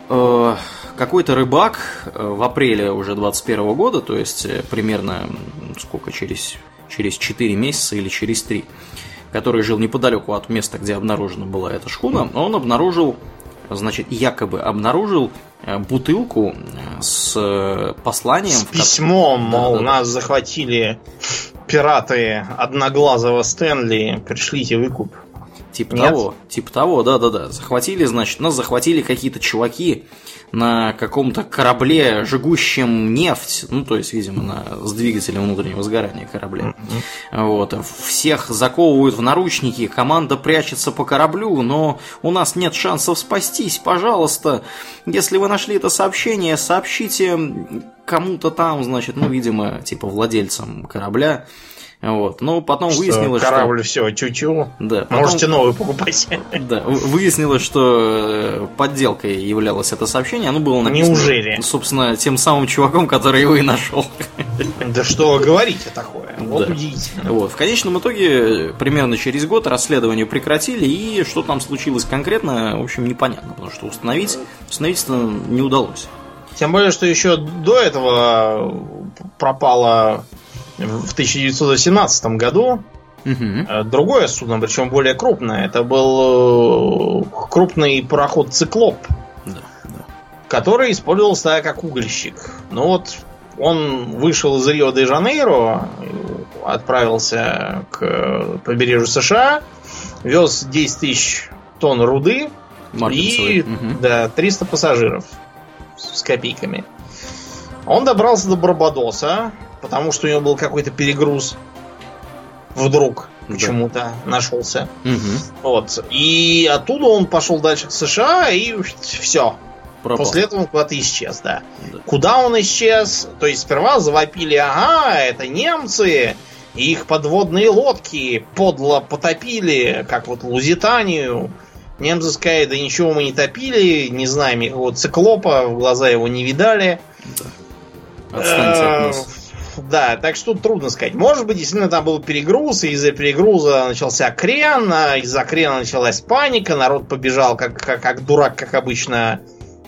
[0.09, 0.55] э,
[0.97, 1.79] какой-то рыбак
[2.13, 5.29] э, в апреле уже 21 года, то есть э, примерно
[5.79, 6.55] сколько, через,
[6.89, 8.65] через 4 месяца или через 3,
[9.31, 13.15] который жил неподалеку от места, где обнаружена была эта шхуна, он обнаружил,
[13.69, 15.31] значит, якобы обнаружил
[15.63, 16.55] э, бутылку
[16.99, 18.57] с посланием.
[18.57, 20.99] С письмом, мол, да, да, нас захватили
[21.67, 25.13] пираты одноглазого Стэнли, пришлите выкуп.
[25.77, 26.09] Типа Нет?
[26.09, 27.49] того, типа того, да-да-да.
[27.49, 30.05] Захватили, значит, нас захватили какие-то чуваки,
[30.51, 36.73] на каком-то корабле, жгущем нефть, ну, то есть, видимо, на, с двигателем внутреннего сгорания корабля.
[37.31, 37.75] Вот.
[38.07, 43.77] Всех заковывают в наручники, команда прячется по кораблю, но у нас нет шансов спастись.
[43.83, 44.63] Пожалуйста,
[45.05, 47.37] если вы нашли это сообщение, сообщите
[48.05, 51.45] кому-то там, значит, ну, видимо, типа владельцам корабля,
[52.01, 52.41] вот.
[52.41, 53.89] Но потом что выяснилось, корабль что...
[53.89, 54.69] все, чу-чу.
[54.79, 55.17] Да, потом...
[55.17, 56.27] Можете новый покупать.
[56.59, 60.49] Да, выяснилось, что э, подделкой являлось это сообщение.
[60.49, 61.61] Оно было написано, Неужели?
[61.61, 64.05] собственно, тем самым чуваком, который его и нашел.
[64.87, 66.35] Да что говорите такое?
[66.39, 66.73] Вот да.
[66.73, 67.31] удивительно.
[67.31, 67.51] Вот.
[67.51, 73.07] В конечном итоге, примерно через год расследование прекратили, и что там случилось конкретно, в общем,
[73.07, 74.37] непонятно, потому что установить,
[74.69, 76.07] установить не удалось.
[76.55, 78.73] Тем более, что еще до этого
[79.37, 80.23] пропала
[80.77, 82.83] в 1917 году
[83.25, 83.83] угу.
[83.85, 85.65] другое судно, причем более крупное.
[85.65, 88.97] Это был э, крупный пароход «Циклоп»,
[89.45, 90.05] да, да.
[90.47, 92.35] который использовался как угольщик.
[92.71, 93.17] Ну вот
[93.57, 95.89] он вышел из Рио-де-Жанейро,
[96.63, 99.63] отправился к побережью США,
[100.23, 102.49] вез 10 тысяч тонн руды
[102.93, 103.99] и угу.
[104.01, 105.25] да, 300 пассажиров
[105.97, 106.85] с копейками.
[107.85, 111.57] Он добрался до Барбадоса, потому что у него был какой-то перегруз
[112.75, 114.87] вдруг почему-то нашелся.
[115.03, 115.63] Угу.
[115.63, 116.03] Вот.
[116.11, 119.55] И оттуда он пошел дальше к США и все.
[120.03, 120.25] Пропал.
[120.25, 121.63] После этого он куда-то исчез, да.
[121.91, 121.99] да.
[122.05, 123.27] Куда он исчез?
[123.39, 126.35] То есть сперва завопили, ага, это немцы,
[126.75, 131.51] и их подводные лодки подло потопили, как вот Лузитанию.
[131.99, 136.43] Немцы сказали, да ничего мы не топили, не знаем его циклопа, в глаза его не
[136.43, 136.99] видали.
[137.39, 138.39] Да.
[138.39, 139.36] Отстаньте от нас.
[139.89, 141.13] Да, так что тут трудно сказать.
[141.13, 146.21] Может быть, действительно там был перегруз, и из-за перегруза начался крен, а из-за крена началась
[146.21, 149.41] паника, народ побежал как, как, как дурак, как обычно,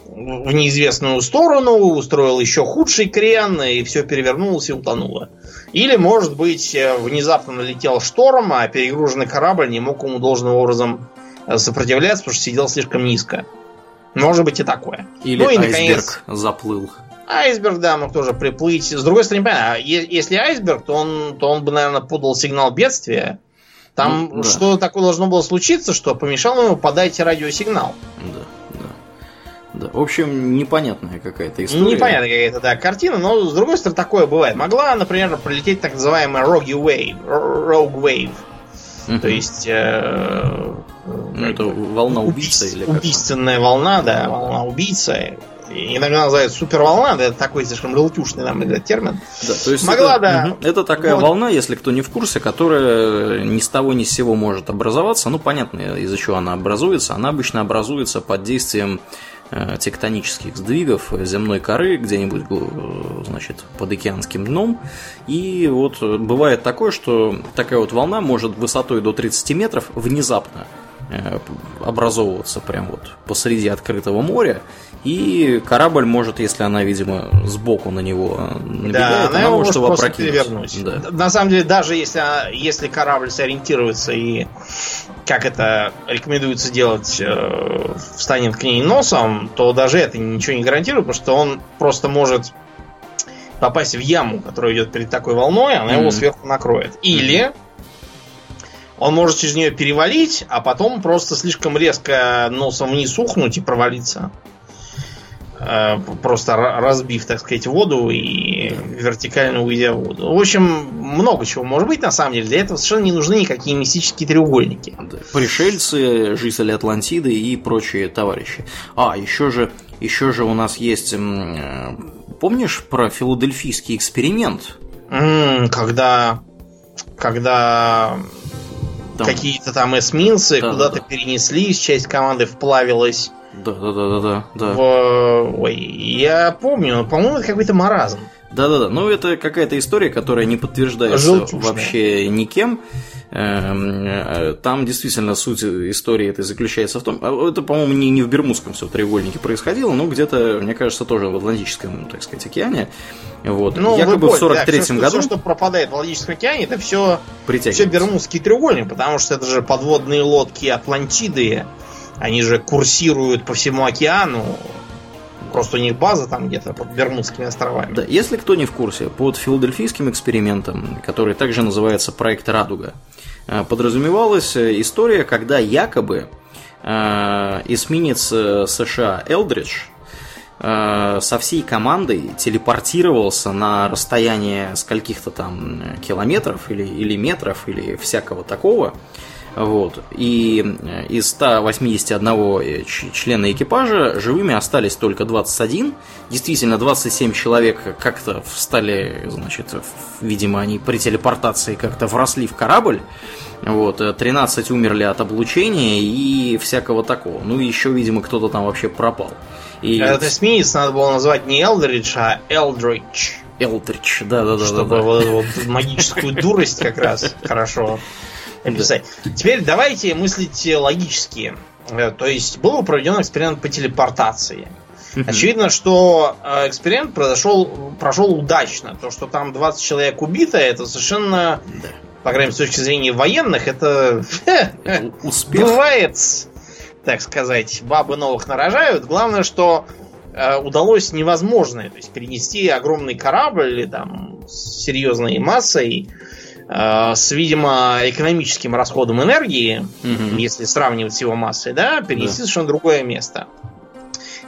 [0.08, 5.30] в неизвестную сторону, устроил еще худший крен, и все перевернулось и утонуло.
[5.72, 11.10] Или, может быть, э, внезапно налетел шторм, а перегруженный корабль не мог ему должным образом
[11.48, 13.46] э, сопротивляться, потому что сидел слишком низко.
[14.16, 15.08] Может быть и такое.
[15.24, 16.90] Или ну и, наконец, заплыл.
[17.30, 18.92] Айсберг, да, мог тоже приплыть.
[18.92, 22.72] С другой стороны, понятно, а если айсберг, то он, то он бы, наверное, подал сигнал
[22.72, 23.40] бедствия.
[23.94, 24.50] Там ну, да.
[24.50, 27.94] что такое должно было случиться, что помешало ему подать радиосигнал.
[28.18, 28.86] Да, да.
[29.74, 29.90] Да.
[29.94, 31.96] В общем, непонятная какая-то история.
[31.96, 34.56] Непонятная какая-то, да, картина, но с другой стороны, такое бывает.
[34.56, 37.24] Могла, например, пролететь так называемая Rogue Wave.
[37.26, 38.32] Rogue Wave.
[39.08, 39.20] Uh-huh.
[39.20, 39.68] То есть...
[39.68, 40.74] Э,
[41.06, 45.36] ну, это волна убийца убийц, или как Убийственная волна, да, волна убийца
[45.70, 49.20] иногда называют суперволна, это такой слишком желтюшный нам этот термин.
[49.48, 50.48] Да, то есть Могла, это, да.
[50.52, 51.22] Угу, это такая вот.
[51.22, 55.30] волна, если кто не в курсе, которая ни с того ни с сего может образоваться.
[55.30, 57.14] Ну, понятно, из-за чего она образуется.
[57.14, 59.00] Она обычно образуется под действием
[59.52, 64.80] э, тектонических сдвигов земной коры где-нибудь, э, значит, под океанским дном.
[65.28, 70.66] И вот бывает такое, что такая вот волна может высотой до 30 метров внезапно
[71.82, 74.62] образовываться прям вот посреди открытого моря
[75.04, 79.92] и корабль может, если она, видимо, сбоку на него набегает, да, она, она может его
[79.92, 80.84] опрокинуть.
[80.84, 81.02] Да.
[81.12, 82.22] На самом деле, даже если,
[82.54, 84.48] если корабль сориентируется и,
[85.26, 91.08] как это рекомендуется делать, э, встанет к ней носом, то даже это ничего не гарантирует,
[91.08, 92.52] потому что он просто может
[93.62, 96.00] попасть в яму, которая идет перед такой волной, она mm-hmm.
[96.02, 96.98] его сверху накроет.
[97.02, 97.54] Или
[99.00, 104.32] он может через нее перевалить, а потом просто слишком резко носом вниз ухнуть и провалиться.
[105.60, 110.34] Э, просто разбив, так сказать, воду и вертикально уйдя в воду.
[110.34, 112.48] В общем, много чего может быть на самом деле.
[112.48, 114.96] Для этого совершенно не нужны никакие мистические треугольники.
[115.34, 118.66] Пришельцы, жители Атлантиды и прочие товарищи.
[118.96, 121.14] А, еще же, еще же у нас есть...
[121.14, 121.98] Э,
[122.40, 124.78] помнишь про филадельфийский эксперимент?
[125.10, 126.42] Когда...
[127.18, 128.18] Когда
[129.20, 129.28] там...
[129.28, 131.06] какие-то там эсминцы да, куда-то да, да.
[131.08, 134.46] перенеслись, часть команды вплавилась да, да, да, да, да.
[134.56, 134.74] да.
[134.74, 135.62] В...
[135.62, 138.20] Ой, я помню, по-моему, это какой-то маразм.
[138.52, 141.74] Да-да-да, ну это какая-то история, которая не подтверждается Желтушная.
[141.74, 142.80] вообще никем.
[143.32, 148.24] Эм, э, там действительно суть истории этой заключается в том, а, это, по-моему, не, не
[148.24, 152.90] в Бермудском все треугольнике происходило, но где-то, мне кажется, тоже в Атлантическом, так сказать, океане.
[153.44, 153.78] Вот.
[153.78, 155.20] Ну, Якобы в 43-м да, году...
[155.20, 159.62] Все, что пропадает в Атлантическом океане, это все, все Бермудский треугольник, потому что это же
[159.62, 161.68] подводные лодки Атлантиды,
[162.18, 164.44] они же курсируют по всему океану.
[165.52, 167.94] Просто у них база там где-то под Бермудскими островами.
[167.94, 172.94] Да, если кто не в курсе, под филадельфийским экспериментом, который также называется проект Радуга,
[173.48, 176.28] э, подразумевалась история, когда якобы
[176.84, 179.82] э, эсминец э, США Элдридж
[180.62, 188.94] со всей командой телепортировался на расстояние скольких-то там километров или, или метров или всякого такого
[189.56, 190.02] вот.
[190.12, 192.28] И э, из 181
[192.62, 192.84] э,
[193.14, 195.94] члена экипажа живыми остались только 21.
[196.30, 199.68] Действительно, 27 человек как-то встали, значит,
[200.22, 203.02] видимо, они при телепортации как-то вросли в корабль.
[203.62, 207.44] Вот, 13 э, умерли от облучения и всякого такого.
[207.44, 209.32] Ну еще, видимо, кто-то там вообще пропал.
[209.82, 209.98] И...
[209.98, 213.32] Этот эсминец надо было назвать не Элдридж, а Элдридж.
[213.60, 214.66] Элдридж, да-да-да.
[214.66, 218.00] Чтобы да, вот, вот магическую дурость как раз хорошо
[218.64, 219.04] описать.
[219.24, 219.32] Да.
[219.32, 221.56] Теперь давайте мыслить логически.
[221.90, 224.68] Э, то есть был проведен эксперимент по телепортации.
[225.26, 228.96] Очевидно, что э, эксперимент произошел, прошел удачно.
[229.00, 231.90] То, что там 20 человек убито, это совершенно, да.
[232.24, 235.62] по крайней мере, с точки зрения военных, это, это успех.
[235.62, 236.18] бывает,
[237.04, 239.06] так сказать, бабы новых нарожают.
[239.06, 239.86] Главное, что
[240.34, 246.10] э, удалось невозможное, то есть перенести огромный корабль там с серьезной массой
[246.72, 250.38] с, видимо, экономическим расходом энергии, угу.
[250.38, 252.34] если сравнивать с его массой, да, перенести да.
[252.44, 253.48] совершенно другое место.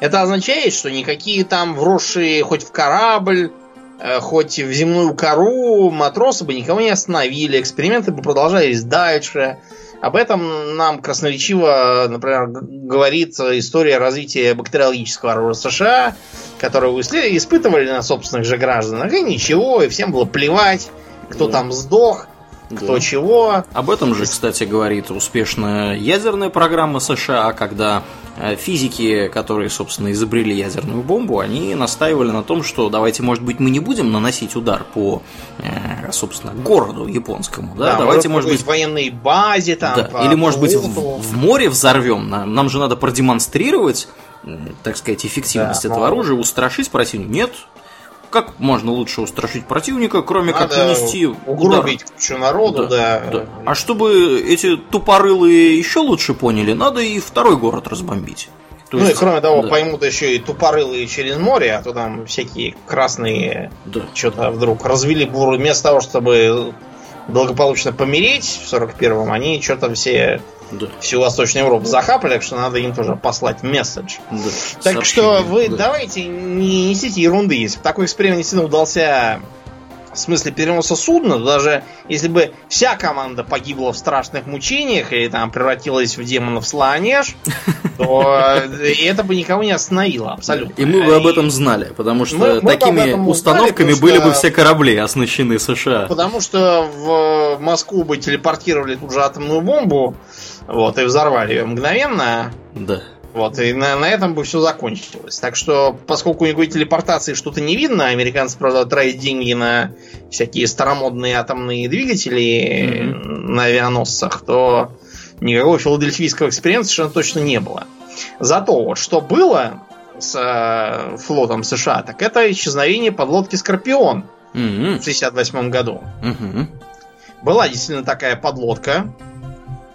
[0.02, 3.52] Это означает, что никакие там вросшие хоть в корабль,
[4.00, 9.60] э, хоть в земную кору матросы бы никого не остановили, эксперименты бы продолжались дальше.
[10.02, 16.16] Об этом нам красноречиво, например, говорит история развития бактериологического оружия США,
[16.58, 20.90] которое испытывали на собственных же гражданах, и ничего, и всем было плевать,
[21.32, 21.54] кто да.
[21.54, 22.28] там сдох,
[22.76, 23.00] кто да.
[23.00, 23.64] чего.
[23.74, 28.04] Об этом же, кстати, говорит успешная ядерная программа США, когда
[28.38, 33.60] э, физики, которые, собственно, изобрели ядерную бомбу, они настаивали на том, что давайте, может быть,
[33.60, 35.22] мы не будем наносить удар по,
[35.60, 40.26] э, собственно, городу японскому, да, да давайте, может быть, военной базе там, да.
[40.26, 44.08] или, может быть, в, в море взорвем, нам, нам же надо продемонстрировать
[44.82, 47.32] так сказать, эффективность да, этого оружия, устрашить противника.
[47.32, 47.52] Нет,
[48.32, 52.16] как можно лучше устрашить противника, кроме Надо как нанести угробить удар.
[52.16, 53.32] кучу народу, да, да.
[53.32, 53.46] да.
[53.66, 58.50] А чтобы эти тупорылые еще лучше поняли, надо и второй город разбомбить.
[58.90, 59.70] То ну есть, и кроме того, да.
[59.70, 64.02] поймут еще и тупорылые через море, а то там всякие красные да.
[64.14, 65.56] что-то вдруг развели буру.
[65.56, 66.74] Вместо того, чтобы
[67.28, 70.42] благополучно помереть в 41-м, они что-то все
[70.72, 70.88] да.
[71.00, 74.18] всю Восточную Европу захапали, так что надо им тоже послать месседж.
[74.30, 74.38] Да.
[74.84, 75.78] Так Сообщение, что вы да.
[75.78, 77.56] давайте не несите ерунды.
[77.56, 79.42] Если бы такой эксперимент действительно удался
[80.14, 85.52] в смысле переноса судна, даже если бы вся команда погибла в страшных мучениях или там
[85.52, 87.36] превратилась в демонов слонеж,
[87.98, 88.62] то
[89.04, 90.82] это бы никого не остановило абсолютно.
[90.82, 94.28] И мы бы об этом знали, потому что мы, мы такими установками узнали, были что...
[94.28, 96.08] бы все корабли оснащены США.
[96.08, 100.16] Потому что в Москву бы телепортировали тут же атомную бомбу,
[100.68, 102.52] вот, и взорвали ее мгновенно.
[102.74, 103.02] Да.
[103.34, 105.40] Вот, и на, на этом бы все закончилось.
[105.40, 109.92] Так что, поскольку никакой телепортации что-то не видно, американцы, правда, тратят деньги на
[110.30, 113.28] всякие старомодные атомные двигатели mm-hmm.
[113.48, 114.92] на авианосцах, то
[115.40, 117.86] никакого филадельфийского эксперимента совершенно точно не было.
[118.40, 119.82] Зато вот что было
[120.20, 124.98] с э, флотом США, так это исчезновение подлодки Скорпион mm-hmm.
[124.98, 126.02] в 1968 году.
[126.22, 126.66] Mm-hmm.
[127.44, 129.08] Была действительно такая подлодка,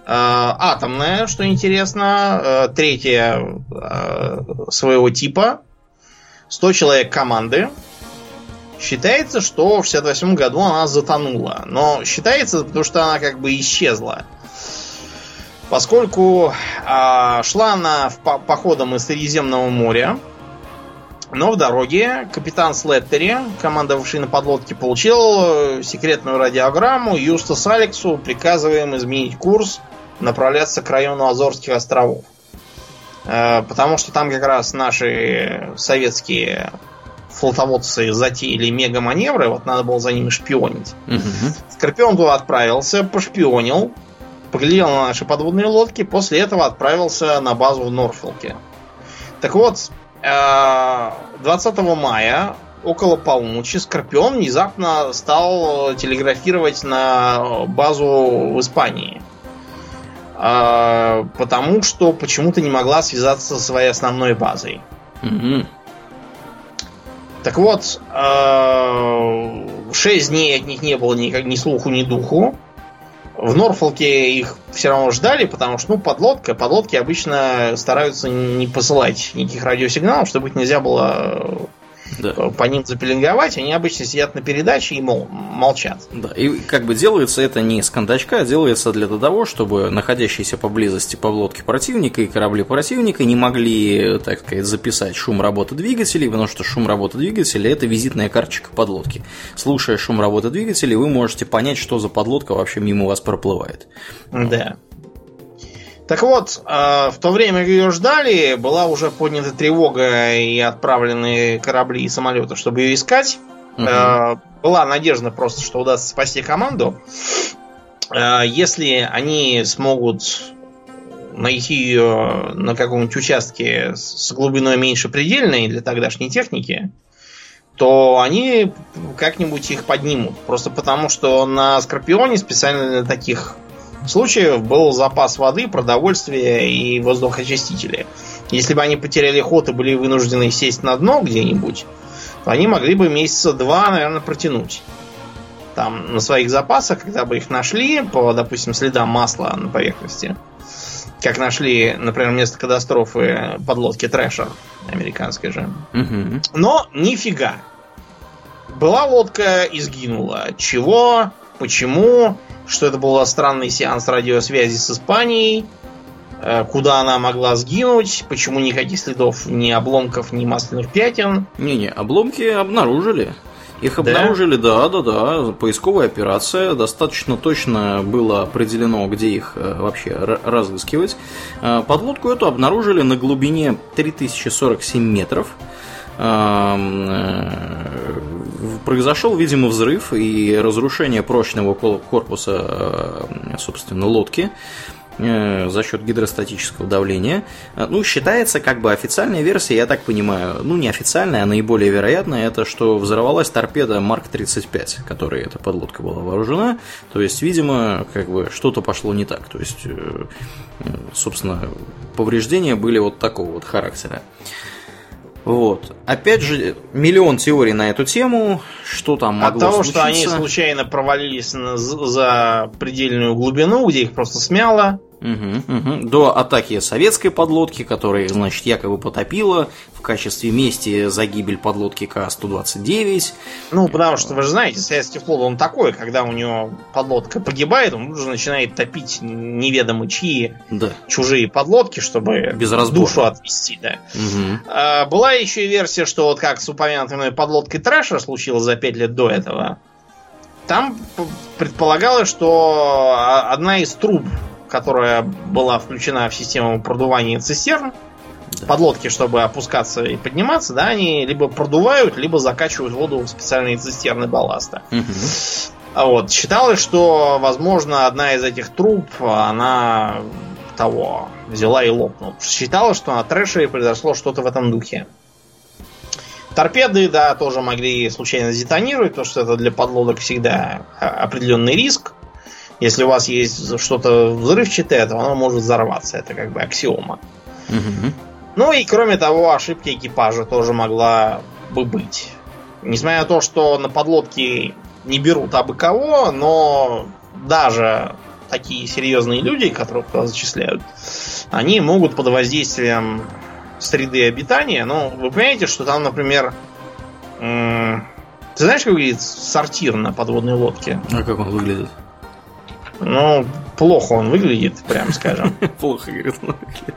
[0.09, 4.39] атомная, что интересно, э, третья э,
[4.71, 5.63] своего типа,
[6.49, 7.71] 100 человек команды.
[8.81, 11.65] Считается, что в 68 году она затонула.
[11.67, 14.25] Но считается, потому что она как бы исчезла.
[15.71, 20.21] Поскольку э, шла она в, по походом из Средиземного моря,
[21.33, 27.17] но в дороге капитан Слеттери, командовавший на подлодке, получил секретную радиограмму.
[27.17, 29.81] Юстас Алексу приказываем изменить курс
[30.21, 32.25] направляться к району Азорских островов.
[33.25, 36.73] Э, потому что там как раз наши советские
[37.31, 40.95] флотоводцы затеяли мега-маневры, вот надо было за ними шпионить.
[41.07, 41.55] Угу.
[41.71, 43.93] Скорпион туда отправился, пошпионил,
[44.53, 48.57] поглядел на наши подводные лодки, после этого отправился на базу в Норфолке.
[49.41, 49.91] Так вот,
[50.23, 59.21] 20 э, мая около полуночи Скорпион внезапно стал телеграфировать на базу в Испании.
[60.39, 64.81] А, потому что почему-то не могла связаться со своей основной базой.
[65.23, 65.67] Угу.
[67.43, 72.57] Так вот, э, 6 дней от них не было ни, ни слуху, ни духу.
[73.37, 79.33] В Норфолке их все равно ждали, потому что, ну, подлодка, подлодки обычно стараются не посылать
[79.35, 81.69] никаких радиосигналов, чтобы их нельзя было
[82.19, 82.33] да.
[82.33, 86.03] по ним запеленговать, они обычно сидят на передаче и мол, молчат.
[86.13, 90.57] Да, и как бы делается это не с кондачка, а делается для того, чтобы находящиеся
[90.57, 96.47] поблизости подлодки противника и корабли противника не могли, так сказать, записать шум работы двигателей, потому
[96.47, 99.23] что шум работы двигателя это визитная карточка подлодки.
[99.55, 103.89] Слушая шум работы двигателей, вы можете понять, что за подлодка вообще мимо вас проплывает.
[104.33, 104.77] Да.
[106.09, 111.59] Так вот, э, в то время, как ее ждали, была уже поднята тревога и отправлены
[111.59, 113.39] корабли и самолеты, чтобы ее искать.
[113.77, 114.41] Угу.
[114.63, 117.01] Была надежда просто, что удастся спасти команду.
[118.15, 120.43] Э, если они смогут
[121.33, 126.91] найти ее на каком-нибудь участке с глубиной меньше предельной для тогдашней техники,
[127.77, 128.73] то они
[129.19, 130.39] как-нибудь их поднимут.
[130.47, 133.57] Просто потому, что на Скорпионе специально для таких
[134.09, 138.07] случаев был запас воды, продовольствия и воздухочистители.
[138.51, 141.87] Если бы они потеряли ход и были вынуждены сесть на дно где-нибудь,
[142.45, 144.83] то они могли бы месяца два, наверное, протянуть.
[145.75, 150.37] Там на своих запасах, когда бы их нашли по, допустим, следам масла на поверхности,
[151.21, 154.49] как нашли, например, место катастрофы подлодки Трэшер,
[154.91, 155.69] американской же.
[155.93, 156.43] Угу.
[156.55, 157.57] Но нифига.
[158.77, 160.49] Была лодка и сгинула.
[160.57, 161.33] Чего?
[161.59, 162.39] Почему?
[162.67, 165.65] Что это был странный сеанс радиосвязи с Испанией,
[166.43, 171.47] э, куда она могла сгинуть, почему никаких следов ни обломков, ни масляных пятен.
[171.59, 173.35] Не-не, обломки обнаружили.
[173.83, 176.75] Их обнаружили, да, да, да, поисковая операция.
[176.75, 180.13] Достаточно точно было определено, где их э, вообще
[180.45, 181.17] разыскивать.
[181.61, 185.49] Э, подлодку эту обнаружили на глубине 3047 метров.
[186.19, 187.87] Э,
[188.85, 194.51] произошел, видимо, взрыв и разрушение прочного корпуса, собственно, лодки.
[195.19, 197.45] Э, за счет гидростатического давления.
[197.75, 201.91] Э, ну, считается как бы официальная версия, я так понимаю, ну, не официальная, а наиболее
[201.91, 206.79] вероятная, это что взорвалась торпеда Марк-35, которой эта подлодка была вооружена.
[207.15, 209.49] То есть, видимо, как бы что-то пошло не так.
[209.49, 210.25] То есть, э,
[211.15, 211.67] собственно,
[212.15, 214.21] повреждения были вот такого вот характера.
[215.47, 215.95] Вот.
[216.07, 218.61] Опять же, миллион теорий на эту тему.
[218.85, 220.01] Что там могло От того, случиться?
[220.01, 226.09] что они случайно провалились за предельную глубину, где их просто смяло, Угу, угу.
[226.09, 233.33] До атаки советской подлодки, которая, значит, якобы потопила в качестве мести за гибель подлодки К-129.
[233.73, 237.95] Ну, потому что, вы же знаете, советский флот, он такой, когда у него подлодка погибает,
[237.95, 240.91] он уже начинает топить неведомо чьи да.
[241.09, 243.79] чужие подлодки, чтобы Без душу отвести.
[243.81, 243.99] Да.
[244.15, 244.59] Угу.
[244.69, 248.77] А, была еще и версия, что вот как с упомянутой мной подлодкой Трэша случилось за
[248.77, 249.79] пять лет до этого,
[250.67, 250.99] там
[251.59, 253.17] предполагалось, что
[253.51, 254.25] одна из труб
[254.69, 257.93] которая была включена в систему продувания цистерн,
[258.61, 258.67] да.
[258.67, 264.27] подлодки, чтобы опускаться и подниматься, да, они либо продувают, либо закачивают воду в специальные цистерны
[264.27, 264.83] балласта.
[264.91, 265.03] Угу.
[266.05, 266.31] Вот.
[266.31, 270.17] Считалось, что, возможно, одна из этих труб, она
[270.77, 272.35] того взяла и лопнула.
[272.41, 275.07] Считалось, что на трэше произошло что-то в этом духе.
[276.55, 282.13] Торпеды, да, тоже могли случайно детонировать, потому что это для подлодок всегда определенный риск.
[282.81, 286.19] Если у вас есть что-то взрывчатое, то оно может взорваться.
[286.19, 287.19] Это как бы аксиома.
[287.69, 288.13] Угу.
[288.57, 292.31] Ну и кроме того, ошибка экипажа тоже могла бы быть.
[292.83, 294.75] Несмотря на то, что на подлодке
[295.05, 297.07] не берут абы кого, но
[297.47, 298.15] даже
[298.49, 300.83] такие серьезные люди, которых туда зачисляют,
[301.51, 303.23] они могут под воздействием
[303.79, 306.55] среды обитания, ну, вы понимаете, что там, например,
[307.39, 311.01] ты знаешь, как выглядит сортир на подводной лодке?
[311.13, 311.91] А как он выглядит?
[313.01, 315.53] Ну, плохо он выглядит, прям скажем.
[315.81, 316.95] Плохо, говорит, выглядит.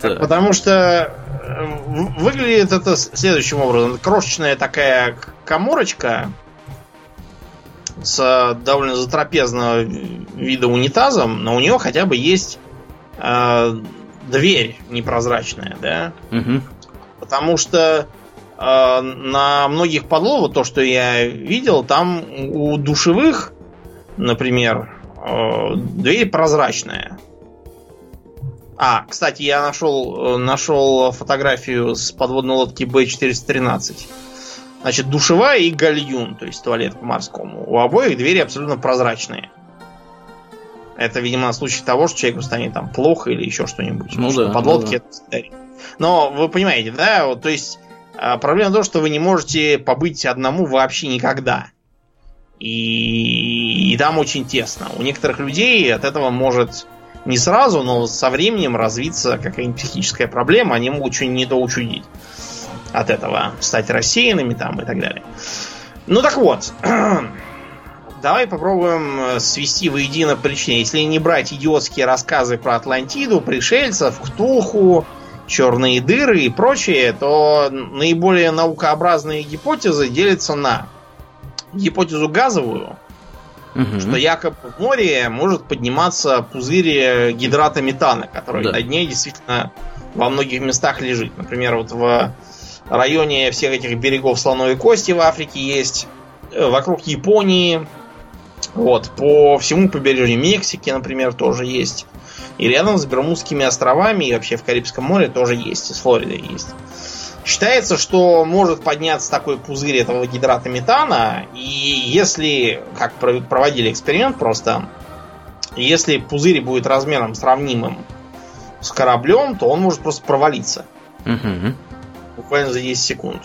[0.00, 1.64] Потому что э,
[2.18, 3.98] выглядит это следующим образом.
[3.98, 6.30] Крошечная такая коморочка
[8.02, 12.58] с довольно затрапезного вида унитазом, но у нее хотя бы есть
[13.18, 13.80] э,
[14.28, 16.12] дверь непрозрачная, да?
[16.30, 16.60] Угу.
[17.20, 18.08] Потому что
[18.58, 23.51] э, на многих подловах, то, что я видел, там у душевых
[24.16, 24.90] например,
[25.24, 27.18] э, дверь прозрачная.
[28.76, 34.08] А, кстати, я нашел, э, нашел фотографию с подводной лодки B413.
[34.82, 37.64] Значит, душевая и гальюн, то есть туалет по-морскому.
[37.68, 39.50] У обоих двери абсолютно прозрачные.
[40.96, 44.16] Это, видимо, на случай того, что человеку станет там плохо или еще что-нибудь.
[44.16, 44.50] Ну да.
[44.50, 45.38] Подлодки ну да.
[45.38, 45.48] это
[45.98, 47.26] Но вы понимаете, да?
[47.26, 47.78] Вот, то есть
[48.16, 51.71] а, проблема в том, что вы не можете побыть одному вообще никогда.
[52.62, 54.86] И, и там очень тесно.
[54.96, 56.86] У некоторых людей от этого может
[57.24, 62.04] не сразу, но со временем развиться какая-нибудь психическая проблема, они могут что-нибудь не
[62.92, 65.24] от этого, стать рассеянными там и так далее.
[66.06, 66.72] Ну так вот,
[68.22, 70.74] давай попробуем свести воедино причины.
[70.74, 75.04] Если не брать идиотские рассказы про Атлантиду, пришельцев, Ктулху,
[75.48, 80.86] черные дыры и прочее, то наиболее наукообразные гипотезы делятся на
[81.72, 82.96] гипотезу газовую,
[83.74, 84.00] угу.
[84.00, 88.72] что якобы в море может подниматься пузырь гидрата метана, который да.
[88.72, 89.72] на дне действительно
[90.14, 91.36] во многих местах лежит.
[91.36, 92.32] Например, вот в
[92.88, 96.06] районе всех этих берегов слоновой кости в Африке есть,
[96.52, 97.86] э, вокруг Японии,
[98.74, 102.06] вот, по всему побережью Мексики, например, тоже есть.
[102.58, 106.42] И рядом с Бермудскими островами и вообще в Карибском море тоже есть, и с Флоридой
[106.50, 106.68] есть.
[107.44, 114.88] Считается, что может подняться такой пузырь этого гидрата метана, и если, как проводили эксперимент просто,
[115.76, 117.98] если пузырь будет размером сравнимым
[118.80, 120.86] с кораблем, то он может просто провалиться.
[121.26, 121.74] Угу.
[122.36, 123.42] Буквально за 10 секунд.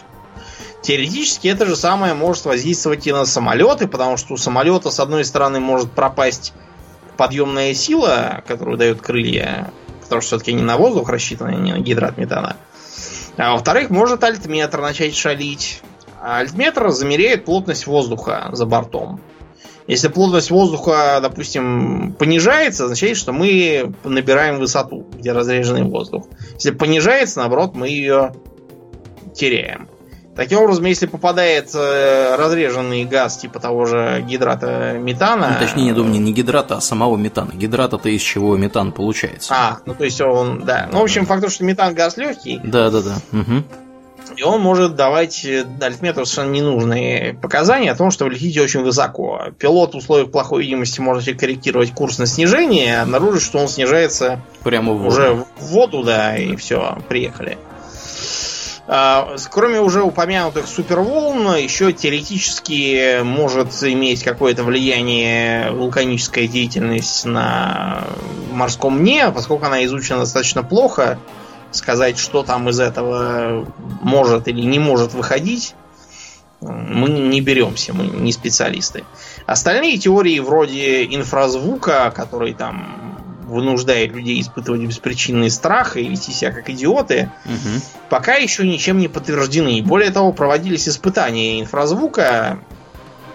[0.82, 5.26] Теоретически это же самое может воздействовать и на самолеты, потому что у самолета, с одной
[5.26, 6.54] стороны, может пропасть
[7.18, 9.72] подъемная сила, которую дают крылья,
[10.04, 12.56] потому что все-таки не на воздух рассчитано, не на гидрат метана.
[13.38, 15.82] А во-вторых, может альтметр начать шалить.
[16.20, 19.22] А альтметр замеряет плотность воздуха за бортом.
[19.86, 26.26] Если плотность воздуха, допустим, понижается, означает, что мы набираем высоту, где разреженный воздух.
[26.56, 28.34] Если понижается, наоборот, мы ее
[29.34, 29.88] теряем.
[30.38, 35.58] Таким образом, если попадает э, разреженный газ типа того же гидрата метана...
[35.60, 37.52] Ну, точнее, я думаю, не гидрата, а самого метана.
[37.54, 39.52] Гидрат это из чего метан получается.
[39.58, 40.90] А, ну то есть он, да.
[40.92, 42.62] Ну, в общем, факт, что метан газ легкий.
[42.64, 43.16] Да, да, да.
[43.32, 43.64] Угу.
[44.36, 45.44] И он может давать
[45.82, 49.46] альтметру совершенно ненужные показания о том, что вы летите очень высоко.
[49.58, 54.94] Пилот в условиях плохой видимости может корректировать курс на снижение, обнаружить, что он снижается Прямо
[54.94, 55.08] в воду.
[55.08, 57.58] уже в воду, да, и все, приехали.
[58.90, 68.06] А, Кроме уже упомянутых суперволн, еще теоретически может иметь какое-то влияние вулканическая деятельность на
[68.52, 71.20] морском дне, поскольку она изучена достаточно плохо.
[71.72, 73.68] Сказать, что там из этого
[74.02, 75.76] может или не может выходить,
[76.62, 79.04] мы не беремся, мы не специалисты.
[79.46, 83.17] Остальные теории вроде инфразвука, который там
[83.48, 87.82] вынуждает людей испытывать беспричинный страх и вести себя как идиоты, Мгм.
[88.10, 89.82] пока еще ничем не подтверждены.
[89.82, 92.60] Более того, проводились испытания инфразвука.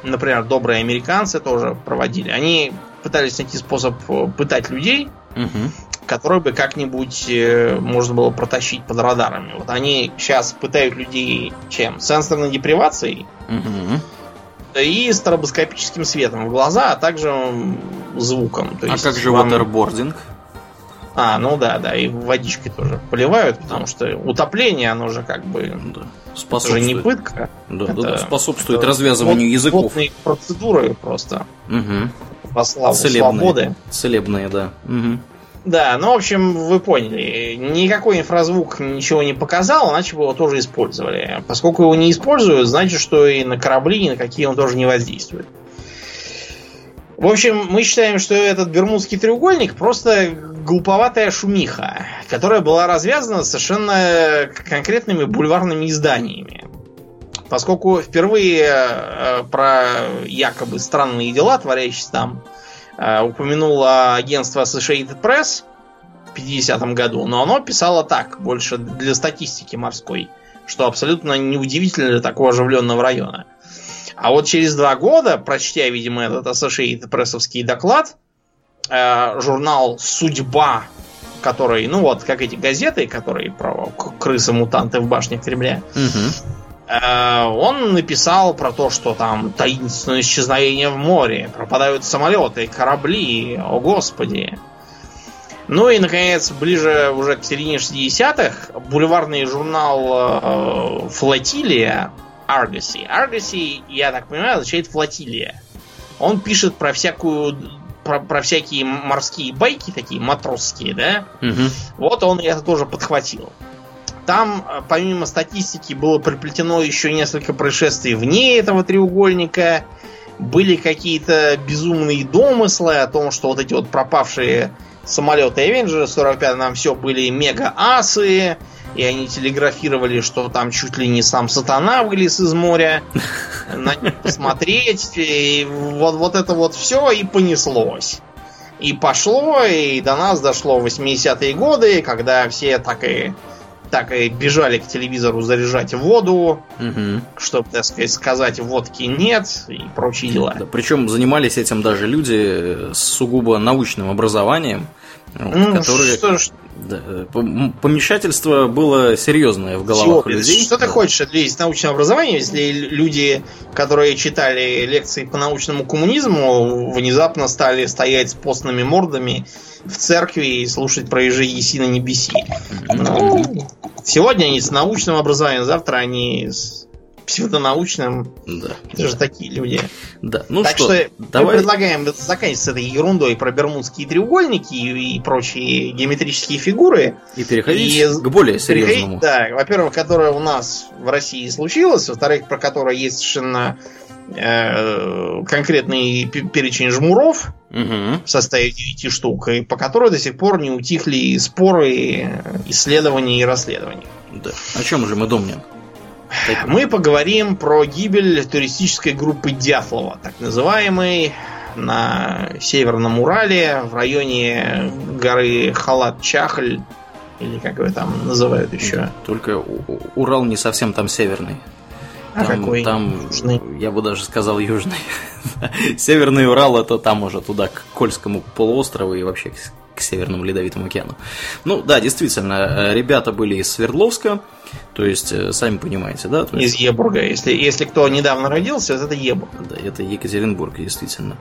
[0.02, 2.30] Например, добрые американцы тоже проводили.
[2.30, 5.72] Они пытались найти способ э, пытать людей, Мгм.
[6.06, 9.52] который бы как-нибудь э, можно было протащить под радарами.
[9.56, 12.00] Вот они сейчас пытают людей чем?
[12.00, 14.00] Сенсорной депривацией Мгм.
[14.80, 17.34] И стробоскопическим светом в глаза, а также
[18.16, 18.76] звуком.
[18.80, 20.14] То А есть как же вам- waterboarding?
[21.14, 25.60] А, ну да, да, и водичкой тоже поливают, потому что утопление, оно же как бы
[25.62, 25.66] Да.
[25.68, 27.02] это же не Способствует.
[27.02, 27.50] пытка.
[27.68, 29.92] Да, Это- да, да, способствует это развязыванию вод- языков.
[30.24, 32.10] процедуры просто Мгм.
[32.44, 33.20] во славу Целебные.
[33.38, 33.74] свободы.
[33.90, 34.70] Целебные, да.
[34.84, 35.20] Мгм.
[35.64, 37.54] Да, ну, в общем, вы поняли.
[37.54, 41.42] Никакой инфразвук ничего не показал, иначе бы его тоже использовали.
[41.46, 44.86] Поскольку его не используют, значит, что и на корабли ни на какие он тоже не
[44.86, 45.46] воздействует.
[47.16, 54.50] В общем, мы считаем, что этот Бермудский треугольник просто глуповатая шумиха, которая была развязана совершенно
[54.68, 56.64] конкретными бульварными изданиями.
[57.48, 59.84] Поскольку впервые э, про
[60.24, 62.42] якобы странные дела, творящиеся там,
[62.98, 65.64] упомянуло агентство Associated Press
[66.32, 70.28] в 50-м году, но оно писало так, больше для статистики морской,
[70.66, 73.46] что абсолютно неудивительно для такого оживленного района.
[74.16, 78.16] А вот через два года, прочтя, видимо, этот Associated Pressовский доклад,
[78.88, 80.84] э, журнал «Судьба»,
[81.40, 86.30] который, ну вот, как эти газеты, которые про крысы-мутанты в башне Кремля, Мгм.
[86.92, 93.80] Э, он написал про то, что там таинственное исчезновение в море, пропадают самолеты, корабли, о
[93.80, 94.58] господи.
[95.68, 102.10] Ну и, наконец, ближе уже к середине 60-х, бульварный журнал э, «Флотилия»
[102.46, 103.08] Argosy.
[103.08, 105.62] Argosy, я так понимаю, означает «флотилия».
[106.18, 107.56] Он пишет про всякую
[108.04, 111.24] про, про всякие морские байки, такие матросские, да?
[111.40, 111.70] Мгм.
[111.98, 113.52] Вот он это тоже подхватил.
[114.26, 119.84] Там, э, помимо статистики, было приплетено еще несколько происшествий вне этого треугольника.
[120.38, 124.72] Были какие-то безумные домыслы о том, что вот эти вот пропавшие
[125.04, 128.56] самолеты Avengers 45 нам все были мега-асы,
[128.94, 133.02] и они телеграфировали, что там чуть ли не сам сатана вылез из моря
[133.74, 135.12] на них посмотреть.
[135.16, 138.20] И вот, вот это вот все и понеслось.
[138.80, 143.32] И пошло, и до нас дошло в 80-е годы, когда все так и,
[143.92, 147.22] так и бежали к телевизору заряжать воду, Мгм.
[147.36, 150.56] чтобы, так сказать, сказать водки нет и прочие дела.
[150.58, 154.86] Да, причем занимались этим даже люди с сугубо научным образованием,
[155.34, 156.16] вот, Ну, которые...
[156.16, 156.38] что,
[156.88, 160.62] да, э, пом- помешательство было серьезное в головах чего людей.
[160.64, 163.42] что ты хочешь от людей с научным образованием, если люди,
[163.74, 169.46] которые читали лекции по научному коммунизму, внезапно стали стоять с постными мордами
[169.84, 172.32] в церкви и слушать про ежи еси на небеси?
[172.88, 173.42] Ну,
[174.04, 176.86] сегодня они с научным образованием, завтра они с
[177.26, 178.32] псевдонаучным.
[178.46, 179.80] Да, Это же такие люди.
[180.22, 180.44] да.
[180.48, 181.56] Ну так что, что, мы давай...
[181.58, 187.16] предлагаем заканчивать с этой ерундой про бермудские треугольники и, и прочие геометрические фигуры.
[187.36, 189.18] И переходить и к более серьезному.
[189.20, 193.78] да, во-первых, которое у нас в России случилось, во-вторых, про которое есть совершенно
[194.34, 198.22] э, конкретный пе- перечень жмуров Мгм.
[198.24, 203.44] в составе 9 штук, и по которой до сих пор не утихли споры, исследования и
[203.44, 204.04] расследования.
[204.30, 204.50] Да.
[204.74, 205.62] О чем же мы думаем?
[206.66, 211.32] Мы поговорим про гибель туристической группы Дятлова, так называемой,
[211.76, 216.80] на Северном Урале, в районе горы Халат-Чахль,
[217.40, 219.08] или как его там называют еще.
[219.26, 219.62] Только
[220.14, 221.56] Урал не совсем там северный.
[222.34, 222.82] А Там, какой?
[222.82, 223.60] там, Южный.
[223.78, 224.96] я бы даже сказал южный.
[225.98, 229.54] Северный Урал это там уже туда к Кольскому полуострову и вообще к,
[229.96, 231.14] к Северному Ледовитому океану.
[231.66, 234.40] Ну, да, действительно, ребята были из Свердловска,
[234.94, 236.44] то есть, э, сами понимаете, да?
[236.44, 236.74] То есть...
[236.74, 237.22] Из Ебурга.
[237.22, 239.50] Если, если кто недавно родился, это Ебург.
[239.68, 241.38] Да, это Екатеринбург, действительно.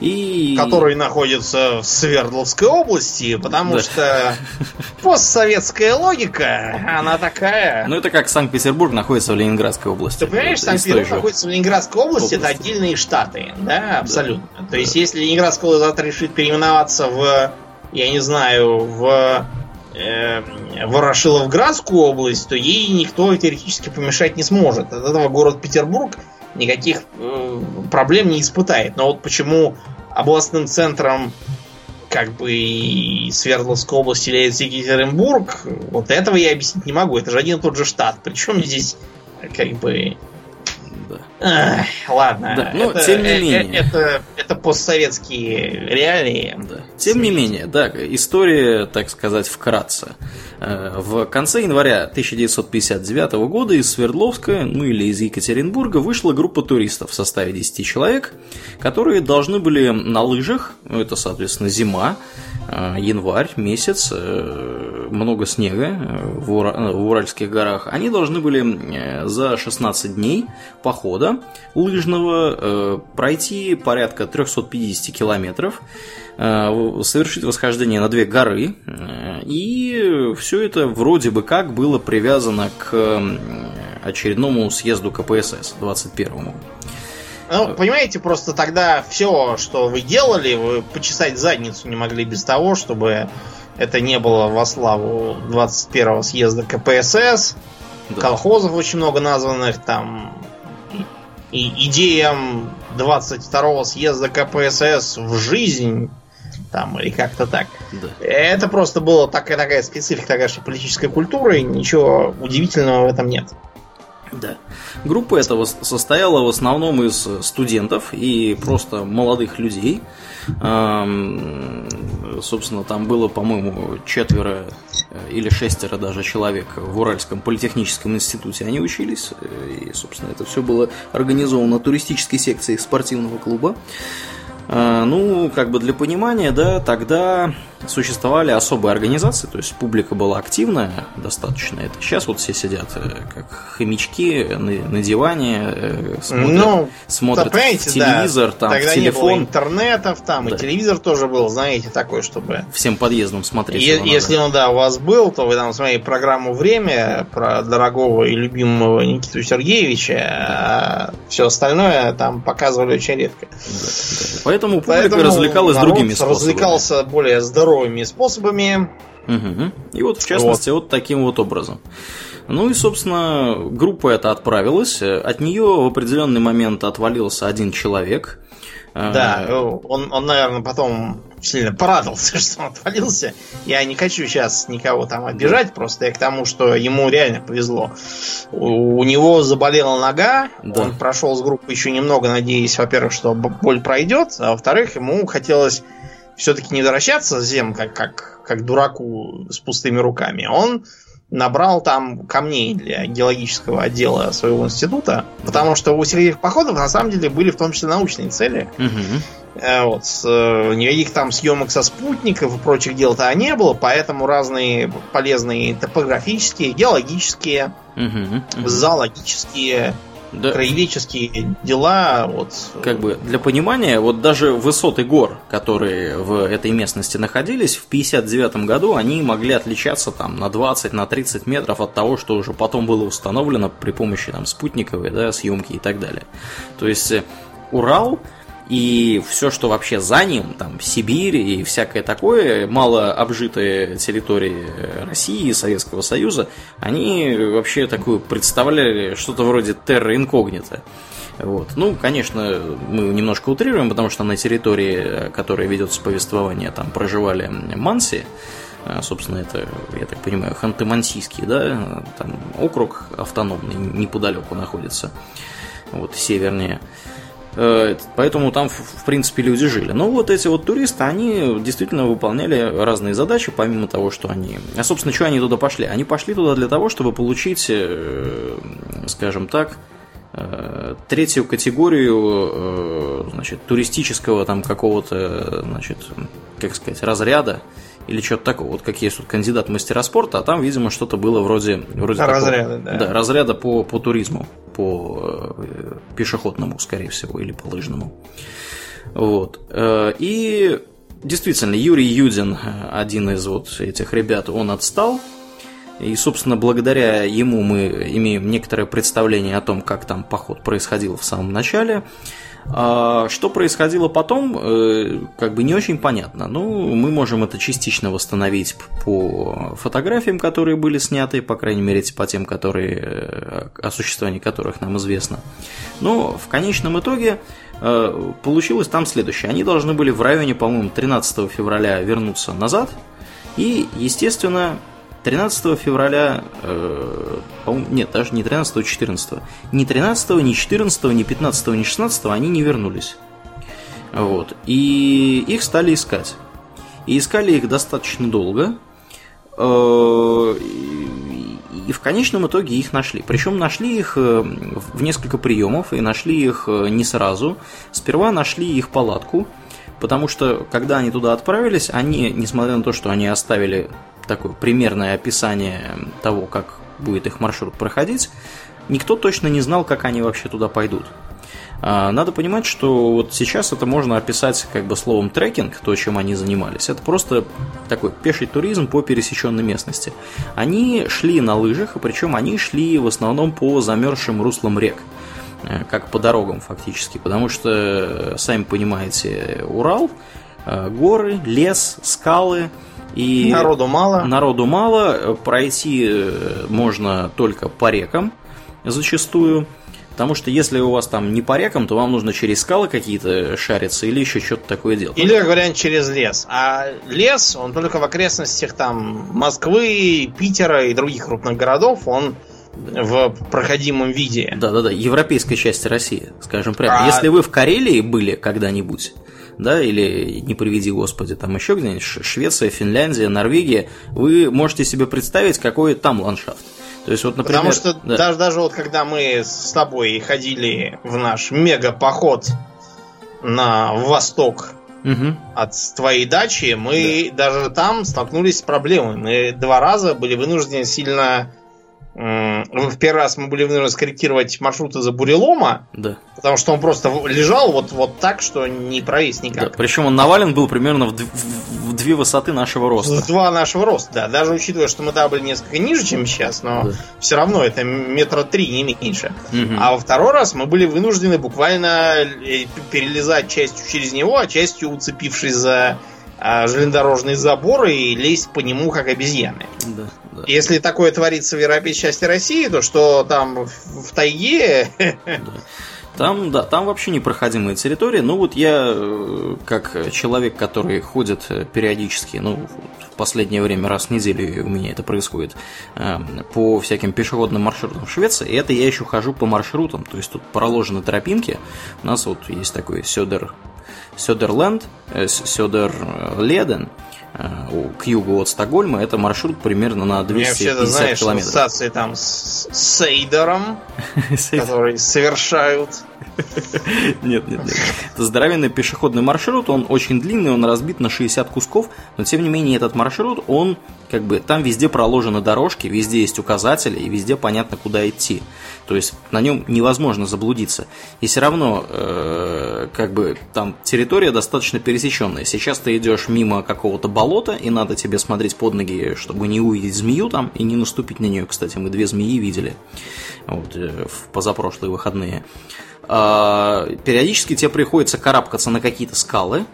[0.00, 0.54] И...
[0.58, 3.80] Который находится в Свердловской области, потому да.
[3.80, 4.36] что
[5.02, 7.86] постсоветская логика, она такая.
[7.86, 10.20] Ну, это как Санкт-Петербург находится в Ленинградской области.
[10.20, 14.46] Ты понимаешь, Санкт-Петербург находится в Ленинградской области, области, это отдельные штаты, да, абсолютно.
[14.58, 14.66] Да.
[14.66, 17.52] То есть, если Ленинградская область решит переименоваться в,
[17.92, 19.46] я не знаю, в
[19.94, 24.92] э, Ворошиловградскую область, то ей никто теоретически помешать не сможет.
[24.92, 26.16] От этого город Петербург
[26.54, 28.96] никаких э, проблем не испытает.
[28.96, 29.76] Но вот почему
[30.10, 31.32] областным центром
[32.08, 35.60] как бы Свердловской области является Екатеринбург,
[35.90, 37.16] вот этого я объяснить не могу.
[37.18, 38.16] Это же один и тот же штат.
[38.24, 38.96] Причем здесь
[39.56, 40.16] как бы
[41.40, 42.54] Эх, ладно.
[42.54, 43.74] Да, но это, тем не э, менее.
[43.74, 46.54] Это, это постсоветские реалии.
[46.68, 46.80] Да.
[46.98, 50.16] Тем не менее, да, история, так сказать, вкратце.
[50.60, 57.10] Э, в конце января 1959 года из Свердловска, ну или из Екатеринбурга, вышла группа туристов
[57.10, 58.34] в составе 10 человек,
[58.78, 65.98] которые должны были на лыжах, ну это, соответственно, зима, э, январь месяц, много снега
[66.36, 70.46] в, Ура- в Уральских горах, они должны были за 16 дней
[70.82, 71.40] похода
[71.74, 75.82] лыжного, э, пройти порядка 350 километров,
[76.36, 82.70] э, совершить восхождение на две горы, э, и все это вроде бы как было привязано
[82.78, 83.20] к
[84.02, 86.54] очередному съезду КПСС 21-му.
[87.50, 92.76] Ну, понимаете, просто тогда все, что вы делали, вы почесать задницу не могли без того,
[92.76, 93.28] чтобы
[93.76, 97.56] это не было во славу 21-го съезда КПСС.
[98.10, 98.20] Да.
[98.20, 100.36] Колхозов очень много названных, там
[101.50, 106.08] и идеям 22-го съезда КПСС в жизнь,
[106.70, 107.66] там, или как-то так.
[107.92, 108.08] Да.
[108.24, 113.28] Это просто была такая, такая специфика такая, что политической культуры, и ничего удивительного в этом
[113.28, 113.46] нет.
[114.32, 114.56] Да.
[115.04, 120.00] Группа этого состояла в основном из студентов и просто молодых людей.
[122.42, 124.66] Собственно, там было, по-моему, четверо
[125.10, 128.64] э, или шестеро даже человек в Уральском политехническом институте.
[128.64, 133.76] Они учились, э, и, собственно, это все было организовано туристической секцией спортивного клуба.
[134.68, 137.52] А, ну, как бы для понимания, да, тогда
[137.86, 141.80] существовали особые организации, то есть публика была активная достаточно.
[141.80, 147.52] Это сейчас вот все сидят э, как хомячки на, на диване, э, смотрят, ну, смотрят
[147.52, 148.56] телевизор, да.
[148.56, 149.22] там, Тогда телефон.
[149.22, 150.56] Не было интернетов, там да.
[150.56, 152.64] и телевизор тоже был, знаете, такой, чтобы...
[152.72, 153.82] Всем подъездом смотреть.
[153.82, 158.24] Е- если он, да, у вас был, то вы там смотрели программу «Время» про дорогого
[158.24, 163.46] и любимого Никиту Сергеевича, а все остальное там показывали очень редко.
[163.50, 164.40] Да, да.
[164.44, 166.34] Поэтому публика Поэтому развлекалась другими способами.
[166.34, 168.88] развлекался более здорово здоровыми способами.
[169.26, 169.72] Угу.
[169.92, 170.82] И вот, в частности, вот.
[170.82, 171.80] вот таким вот образом.
[172.48, 175.02] Ну и, собственно, группа эта отправилась.
[175.02, 178.40] От нее в определенный момент отвалился один человек.
[178.92, 183.34] Да, э, он, он, наверное, потом сильно порадовался, что он отвалился.
[183.64, 187.92] Я не хочу сейчас никого там обижать, просто я к тому, что ему реально повезло.
[188.50, 190.82] У, у него заболела нога, да.
[190.82, 195.84] он прошел с группы еще немного, надеясь, во-первых, что боль пройдет, а во-вторых, ему хотелось
[196.40, 200.46] все-таки не возвращаться зем, как, как, как дураку с пустыми руками.
[200.46, 200.84] Он
[201.30, 207.10] набрал там камней для геологического отдела своего института, потому что у сельских походов на самом
[207.10, 208.68] деле были в том числе научные цели.
[208.78, 209.62] Угу.
[209.84, 215.74] Вот, э, никаких там съемок со спутников и прочих дел-то не было, поэтому разные полезные
[215.74, 218.68] топографические, геологические, угу, угу.
[218.68, 219.94] зоологические
[220.32, 220.52] да.
[220.52, 222.26] краеведческие дела.
[222.28, 222.54] Вот.
[222.82, 228.56] Как бы для понимания, вот даже высоты гор, которые в этой местности находились, в 59
[228.66, 232.86] году они могли отличаться там на 20, на 30 метров от того, что уже потом
[232.86, 236.24] было установлено при помощи там спутниковой да, съемки и так далее.
[236.78, 237.24] То есть э,
[237.72, 238.18] Урал
[238.70, 244.64] и все, что вообще за ним, там, Сибирь и всякое такое, мало обжитые территории
[245.04, 246.48] России и Советского Союза,
[246.78, 250.84] они вообще такую представляли что-то вроде терра инкогнито.
[251.38, 251.70] Вот.
[251.74, 258.22] Ну, конечно, мы немножко утрируем, потому что на территории, которая ведется повествование, там проживали манси,
[258.84, 259.66] а, собственно, это,
[259.98, 265.10] я так понимаю, Ханты-Мансийский, да, там округ автономный неподалеку находится,
[265.90, 266.80] вот, севернее.
[267.56, 269.92] Э, поэтому там, в принципе, люди жили.
[269.92, 274.58] Но вот эти вот туристы, они действительно выполняли разные задачи, помимо того, что они...
[274.76, 275.86] А, собственно, что они туда пошли?
[275.86, 278.56] Они пошли туда для того, чтобы получить, э,
[279.06, 279.78] скажем так,
[280.32, 285.98] э, третью категорию значит, туристического там какого-то, значит,
[286.60, 287.60] как сказать, разряда
[288.06, 288.68] или что-то такое.
[288.68, 292.22] Вот как есть тут кандидат в мастера спорта, а там, видимо, что-то было вроде, вроде
[292.22, 293.06] разряда, такого, да.
[293.06, 298.12] да, разряда по, по туризму, по э, пешеходному, скорее всего, или по лыжному.
[299.14, 299.60] Вот.
[299.70, 300.80] Э, и
[301.22, 302.56] действительно, Юрий Юдин,
[302.90, 305.20] один из вот этих ребят, он отстал.
[306.00, 311.24] И, собственно, благодаря ему мы имеем некоторое представление о том, как там поход происходил в
[311.24, 312.04] самом начале.
[312.66, 316.46] А что происходило потом, э, как бы не очень понятно.
[316.46, 322.26] Ну, мы можем это частично восстановить по фотографиям, которые были сняты, по крайней мере, по
[322.26, 325.40] тем, которые, э, о существовании которых нам известно.
[326.00, 327.40] Но в конечном итоге
[327.80, 329.50] э, получилось там следующее.
[329.50, 332.90] Они должны были в районе, по-моему, 13 февраля вернуться назад.
[333.56, 334.78] И, естественно,
[335.22, 337.38] 13 февраля, э,
[337.90, 339.40] нет, даже не 13, а 14.
[339.72, 343.16] Ни 13, ни 14, ни 15, ни 16 они не вернулись.
[344.12, 344.56] Вот.
[344.66, 346.36] И их стали искать.
[347.06, 348.76] И искали их достаточно долго.
[349.56, 350.54] Э,
[351.86, 353.22] и в конечном итоге их нашли.
[353.26, 357.56] Причем нашли их э, в несколько приемов, и нашли их э, не сразу.
[357.92, 359.46] Сперва нашли их палатку,
[360.00, 363.90] потому что когда они туда отправились, они, несмотря на то, что они оставили
[364.30, 368.30] такое примерное описание того, как будет их маршрут проходить,
[368.88, 371.04] никто точно не знал, как они вообще туда пойдут.
[371.82, 376.16] А, надо понимать, что вот сейчас это можно описать как бы словом трекинг, то, чем
[376.16, 376.88] они занимались.
[376.88, 377.44] Это просто
[377.88, 380.12] такой пеший туризм по пересеченной местности.
[380.54, 384.98] Они шли на лыжах, и причем они шли в основном по замерзшим руслам рек
[385.64, 392.70] э, как по дорогам фактически, потому что, сами понимаете, Урал, э, горы, лес, скалы–
[393.14, 394.22] и народу мало.
[394.24, 398.32] Народу мало, пройти э, можно только по рекам
[398.84, 399.66] зачастую.
[400.10, 403.56] Потому что если у вас там не по рекам, то вам нужно через скалы какие-то
[403.56, 405.18] шариться или еще что-то такое делать.
[405.18, 406.46] Или, говорят, через лес.
[406.50, 412.34] А лес, он только в окрестностях там Москвы, Питера и других крупных городов, он
[412.74, 414.54] в проходимом виде.
[414.56, 417.04] Да-да-да, европейской части России, скажем прямо.
[417.04, 417.06] А...
[417.06, 419.14] Если вы в Карелии были когда-нибудь,
[419.62, 425.58] да, или не приведи господи, там еще где-нибудь, Швеция, Финляндия, Норвегия, вы можете себе представить,
[425.58, 426.64] какой там ландшафт.
[427.04, 428.16] То есть, вот, например, Потому что да.
[428.16, 432.46] даже, даже вот когда мы с тобой ходили в наш мега-поход
[433.42, 434.72] на восток
[435.04, 435.36] угу.
[435.54, 437.50] от твоей дачи, мы да.
[437.50, 439.16] даже там столкнулись с проблемой.
[439.16, 441.52] Мы два раза были вынуждены сильно
[442.14, 446.16] в первый раз мы были вынуждены скорректировать маршруты за бурелома, да.
[446.34, 449.70] потому что он просто лежал вот, вот так, что не провис никак.
[449.70, 453.14] Да, причем он навален был примерно в, в, в две высоты нашего роста.
[453.14, 454.28] В два нашего роста, да.
[454.28, 456.92] Даже учитывая, что мы да, были несколько ниже, чем сейчас, но да.
[457.20, 459.32] все равно это метра три, не меньше.
[459.52, 459.74] Угу.
[459.78, 464.90] А во второй раз мы были вынуждены буквально э, перелезать частью через него, а частью
[464.90, 465.98] уцепившись за
[466.42, 469.66] а, железнодорожный забор и лезть по нему как обезьяны.
[469.86, 470.08] Да,
[470.40, 470.44] да.
[470.46, 474.88] Если такое творится в европейской части России, то что там в тайге...
[474.98, 475.40] Да.
[476.16, 478.20] Там, да, там вообще непроходимая территория.
[478.20, 482.68] Ну вот я, э, как человек, который ходит э, периодически, ну,
[483.10, 485.56] в последнее время раз в неделю у меня это происходит,
[485.94, 486.18] э,
[486.52, 490.30] по всяким пешеходным маршрутам в Швеции, и это я еще хожу по маршрутам, то есть
[490.30, 491.58] тут проложены тропинки.
[492.02, 493.54] У нас вот есть такой Сёдер
[494.16, 494.84] Сёдерленд,
[495.26, 496.90] Сёдерледен,
[497.32, 501.48] к югу от Стокгольма, это маршрут примерно на 250 знаешь, километров.
[501.48, 503.78] ассоциации там с Сейдером,
[504.50, 505.90] который совершают.
[507.22, 507.76] Нет, нет, нет.
[508.14, 512.48] Это здоровенный пешеходный маршрут, он очень длинный, он разбит на 60 кусков, но тем не
[512.48, 513.76] менее этот маршрут, он
[514.10, 518.42] как бы там везде проложены дорожки, везде есть указатели и везде понятно, куда идти.
[518.86, 520.86] То есть на нем невозможно заблудиться.
[521.20, 525.44] И все равно, э, как бы там территория достаточно пересеченная.
[525.44, 529.94] Сейчас ты идешь мимо какого-то болота, и надо тебе смотреть под ноги, чтобы не увидеть
[529.94, 531.46] змею там и не наступить на нее.
[531.46, 532.74] Кстати, мы две змеи видели
[533.46, 535.44] вот, э, в позапрошлые выходные.
[536.08, 539.64] Э, периодически тебе приходится карабкаться на какие-то скалы,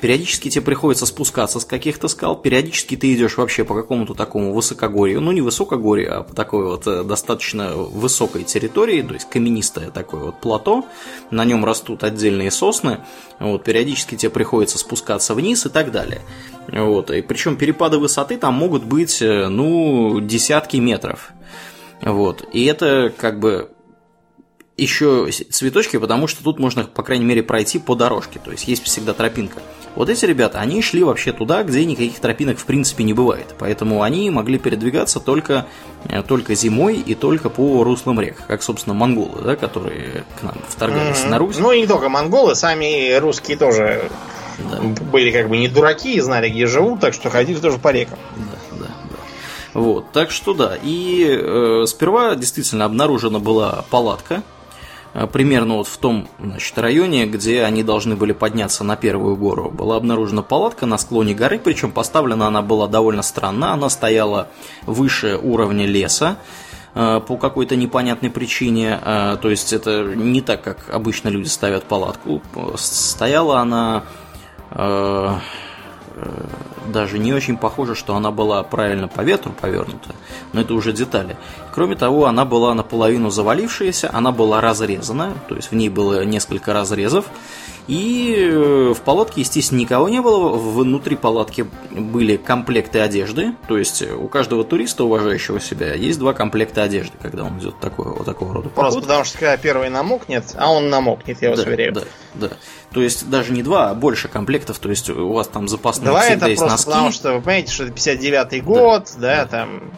[0.00, 5.20] Периодически тебе приходится спускаться с каких-то скал, периодически ты идешь вообще по какому-то такому высокогорью,
[5.20, 10.26] ну не высокогорью, а по такой вот э, достаточно высокой территории, то есть каменистое такое
[10.26, 10.84] вот плато,
[11.30, 12.98] на нем растут отдельные сосны,
[13.40, 16.20] вот, периодически тебе приходится спускаться вниз и так далее.
[16.68, 21.32] Вот, и причем перепады высоты там могут быть, э, ну, десятки метров.
[22.00, 23.70] Вот, и это как бы
[24.78, 28.84] еще цветочки, потому что тут можно, по крайней мере, пройти по дорожке, то есть есть
[28.84, 29.60] всегда тропинка.
[29.96, 34.02] Вот эти ребята, они шли вообще туда, где никаких тропинок в принципе не бывает, поэтому
[34.02, 35.66] они могли передвигаться только,
[36.08, 40.54] э, только зимой и только по руслам рек, как, собственно, монголы, да, которые к нам
[40.68, 41.28] вторгались mm-hmm.
[41.30, 41.58] на Русь.
[41.58, 44.08] Ну и не только монголы, сами русские тоже
[44.70, 44.78] да.
[44.80, 48.20] были как бы не дураки и знали, где живут, так что ходили тоже по рекам.
[48.36, 49.80] Да, да, да.
[49.80, 50.78] Вот, так что да.
[50.80, 54.44] И э, сперва действительно обнаружена была палатка,
[55.32, 59.70] примерно вот в том значит, районе, где они должны были подняться на первую гору.
[59.70, 63.72] Была обнаружена палатка на склоне горы, причем поставлена она была довольно странно.
[63.72, 64.48] Она стояла
[64.86, 66.38] выше уровня леса,
[66.94, 68.98] Э, по какой-то непонятной причине.
[69.04, 72.42] Э, то есть это не так, как обычно люди ставят палатку.
[72.76, 74.04] Стояла она
[76.86, 80.14] даже не очень похоже, что она была правильно по ветру повернута,
[80.52, 81.36] но это уже детали.
[81.72, 86.72] Кроме того, она была наполовину завалившаяся, она была разрезана, то есть в ней было несколько
[86.72, 87.26] разрезов,
[87.88, 90.50] и э, в палатке, естественно, никого не было.
[90.50, 93.54] Внутри палатки были комплекты одежды.
[93.66, 98.12] То есть у каждого туриста, уважающего себя, есть два комплекта одежды, когда он идет такой,
[98.12, 98.92] вот такого рода поход.
[98.92, 101.94] Просто потому что когда первый намокнет, а он намокнет, я вас да, уверяю.
[101.94, 102.02] Да,
[102.34, 102.50] да.
[102.92, 104.78] То есть даже не два, а больше комплектов.
[104.78, 106.90] То есть у вас там запасные Два это просто носки.
[106.90, 109.92] потому что вы понимаете, что это 59-й год, да, да, да там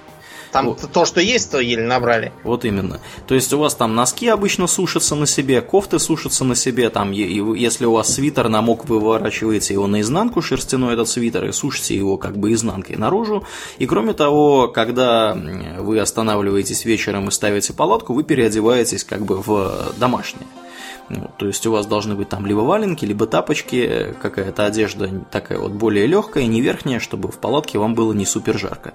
[0.53, 0.91] там вот.
[0.93, 2.33] то, что есть, то еле набрали.
[2.45, 3.01] Вот именно.
[3.27, 7.13] То есть у вас там носки обычно сушатся на себе, кофты сушатся на себе, там,
[7.13, 12.17] если у вас свитер намок, вы выворачиваете его наизнанку, шерстяной этот свитер, и сушите его
[12.17, 13.45] как бы изнанкой наружу.
[13.79, 15.37] И кроме того, когда
[15.79, 20.47] вы останавливаетесь вечером и ставите палатку, вы переодеваетесь как бы в домашнее.
[21.13, 25.59] Ну, то есть у вас должны быть там либо валенки, либо тапочки, какая-то одежда такая
[25.59, 28.95] вот более легкая, не верхняя, чтобы в палатке вам было не супер жарко.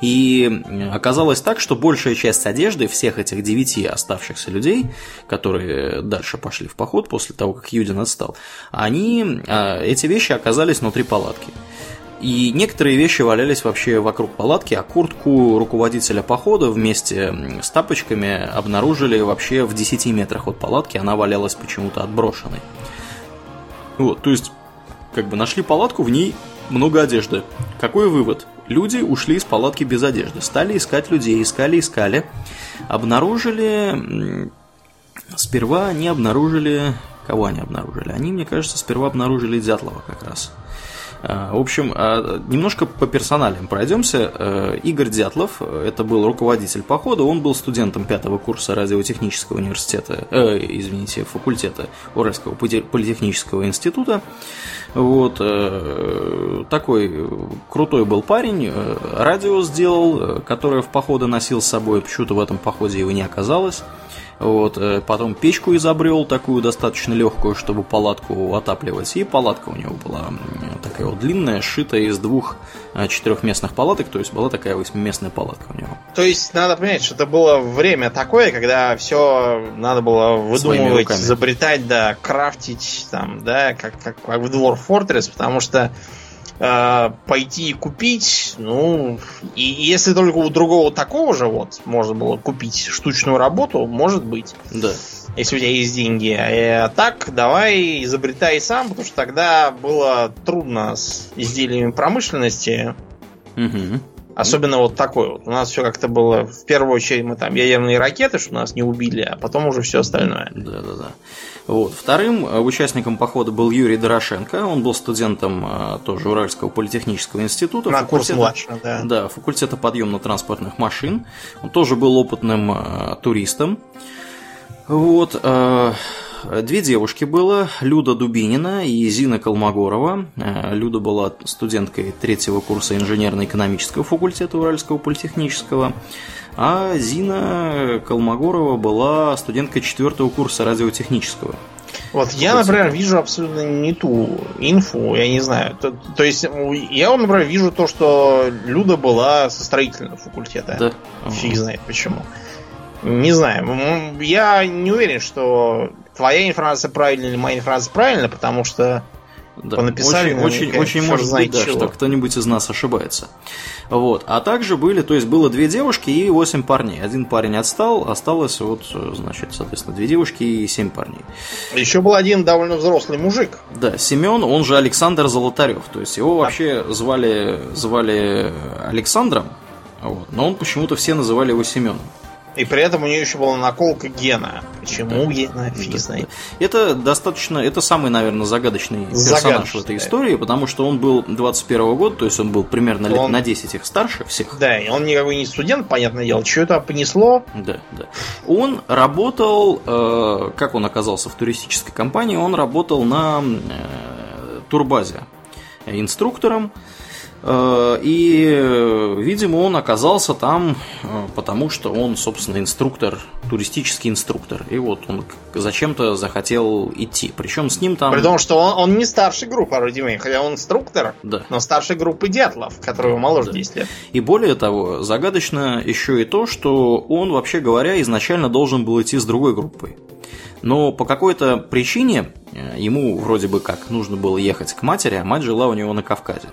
[0.00, 0.62] И
[0.92, 4.86] оказалось так, что большая часть одежды всех этих девяти оставшихся людей,
[5.26, 8.36] которые дальше пошли в поход после того, как Юдин отстал,
[8.70, 11.48] они, а, эти вещи оказались внутри палатки.
[12.20, 19.20] И некоторые вещи валялись вообще вокруг палатки, а куртку руководителя похода вместе с тапочками обнаружили
[19.20, 22.60] вообще в 10 метрах от палатки, она валялась почему-то отброшенной.
[23.98, 24.50] Вот, то есть,
[25.14, 26.34] как бы нашли палатку, в ней
[26.70, 27.42] много одежды.
[27.80, 28.46] Какой вывод?
[28.68, 32.24] Люди ушли из палатки без одежды, стали искать людей, искали, искали,
[32.88, 34.50] обнаружили...
[35.36, 36.94] Сперва они обнаружили...
[37.26, 38.10] Кого они обнаружили?
[38.10, 40.52] Они, мне кажется, сперва обнаружили Дятлова как раз.
[41.28, 44.30] А, в общем, а, немножко по персоналям пройдемся.
[44.32, 50.58] Э, Игорь Дятлов, это был руководитель похода, он был студентом пятого курса радиотехнического университета, э,
[50.60, 54.20] извините, факультета Уральского политехнического института.
[54.94, 57.28] Вот, э, такой
[57.68, 62.56] крутой был парень, э, радио сделал, которое в походы носил с собой, почему-то в этом
[62.56, 63.82] походе его не оказалось.
[64.38, 69.16] Вот, э, потом печку изобрел такую достаточно легкую, чтобы палатку отапливать.
[69.16, 70.26] И палатка у него была
[70.82, 72.56] такая вот длинная, сшитая из двух
[72.94, 75.96] э, четырехместных палаток, то есть была такая восьмиместная палатка у него.
[76.14, 81.86] То есть надо понять, что это было время такое, когда все надо было выдумывать, изобретать,
[81.86, 85.92] да, крафтить, там, да, как, как, как в Dwarf Fortress, потому что
[86.58, 89.18] э, пойти и купить, ну,
[89.54, 94.54] и если только у другого такого же вот можно было купить штучную работу, может быть.
[94.70, 94.92] Да.
[95.36, 96.30] Если у тебя есть деньги.
[96.30, 102.94] А так, давай изобретай сам, потому что тогда было трудно с изделиями промышленности.
[103.56, 104.00] Угу.
[104.36, 105.42] Особенно вот такой вот.
[105.46, 108.82] У нас все как-то было, в первую очередь, мы там ядерные ракеты, что нас не
[108.82, 110.52] убили, а потом уже все остальное.
[110.54, 111.06] Да, да, да.
[111.66, 111.94] Вот.
[111.94, 114.66] Вторым э, участником похода был Юрий Дорошенко.
[114.66, 117.88] Он был студентом э, тоже Уральского политехнического института.
[117.88, 119.00] На курс младше, да.
[119.04, 121.24] Да, факультета подъемно-транспортных машин.
[121.62, 123.78] Он тоже был опытным э, туристом.
[124.86, 125.34] Вот.
[126.62, 130.26] Две девушки было, Люда Дубинина и Зина Колмогорова.
[130.36, 135.92] Э, Люда была студенткой третьего курса инженерно-экономического факультета Уральского политехнического,
[136.56, 141.56] а Зина Колмогорова была студенткой четвертого курса радиотехнического.
[142.12, 145.76] Вот я, например, вижу абсолютно не ту инфу, я не знаю.
[145.80, 146.44] То, то есть
[146.90, 150.76] я, например, вижу то, что Люда была со строительного факультета.
[150.78, 151.30] Да.
[151.30, 152.22] Фиг знает почему.
[153.02, 154.16] Не знаю.
[154.20, 159.04] Я не уверен, что твоя информация правильная или моя информация правильная, потому что
[159.56, 163.28] да, понаписали очень, очень, очень может быть, да, что кто-нибудь из нас ошибается.
[163.88, 164.22] Вот.
[164.26, 167.02] А также были, то есть было две девушки и восемь парней.
[167.02, 168.82] Один парень отстал, осталось вот,
[169.14, 171.22] значит, соответственно, две девушки и семь парней.
[171.74, 173.58] Еще был один довольно взрослый мужик.
[173.74, 175.84] Да, Семен, он же Александр Золотарев.
[175.92, 178.52] То есть его вообще звали, звали
[178.84, 179.48] Александром,
[180.02, 182.00] вот, но он почему-то все называли его Семеном.
[182.56, 184.62] И при этом у нее еще была наколка Гена.
[184.80, 185.32] Почему да.
[185.32, 185.70] Гена?
[185.70, 186.28] Фиг да, знает.
[186.58, 191.96] Это достаточно, это самый, наверное, загадочный персонаж в этой истории, потому что он был 21
[191.96, 193.32] года, то есть он был примерно лет он...
[193.32, 194.58] на 10 их старше всех.
[194.58, 196.44] Да, и он никакой не студент, понятное дело.
[196.44, 197.44] Что это понесло?
[197.54, 198.06] Да, да.
[198.46, 205.24] Он работал, э, как он оказался в туристической компании, он работал на э, турбазе
[205.86, 206.72] инструктором.
[206.74, 206.95] Э,
[208.02, 213.18] и, видимо, он оказался там, э, потому что он, собственно, инструктор,
[213.48, 214.64] туристический инструктор.
[214.68, 215.24] И вот он
[215.54, 217.32] зачем-то захотел идти.
[217.36, 218.12] Причем с ним там...
[218.12, 221.42] При том, что он, он не старший группы Рудимей, хотя он инструктор, да.
[221.48, 223.58] но старшей группы Дятлов, которого моложе да.
[223.58, 223.88] 10 лет.
[224.12, 229.18] И более того, загадочно еще и то, что он, вообще говоря, изначально должен был идти
[229.18, 229.96] с другой группой.
[230.62, 235.24] Но по какой-то причине э, ему вроде бы как нужно было ехать к матери, а
[235.24, 236.48] мать жила у него на Кавказе.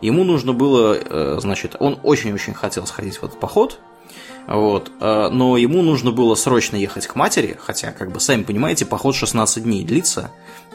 [0.00, 3.80] Ему нужно было, э, значит, он очень-очень хотел сходить в этот поход,
[4.46, 4.90] вот.
[5.00, 9.14] Э, но ему нужно было срочно ехать к матери, хотя, как бы, сами понимаете, поход
[9.14, 10.30] 16 дней длится.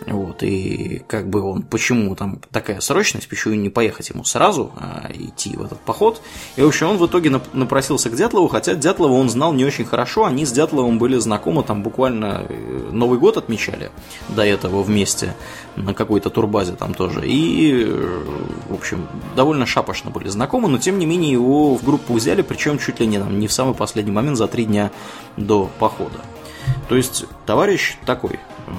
[0.08, 5.12] Вот, и как бы он, почему там такая срочность, почему не поехать ему сразу, а
[5.14, 6.22] идти в этот поход.
[6.56, 9.86] И, в общем, он в итоге напросился к Дятлову, хотя Дятлова он знал не очень
[9.86, 13.92] хорошо, они с Дятловым были знакомы, там буквально э, Новый год отмечали
[14.30, 15.36] до этого вместе
[15.76, 17.28] на какой-то турбазе там тоже.
[17.28, 18.24] И, э,
[18.70, 22.80] в общем, довольно шапошно были знакомы, но тем не менее его в группу взяли, причем
[22.80, 24.90] чуть ли не, там, не в самый последний момент, за три дня
[25.38, 26.20] до похода.
[26.90, 28.72] То есть товарищ такой э,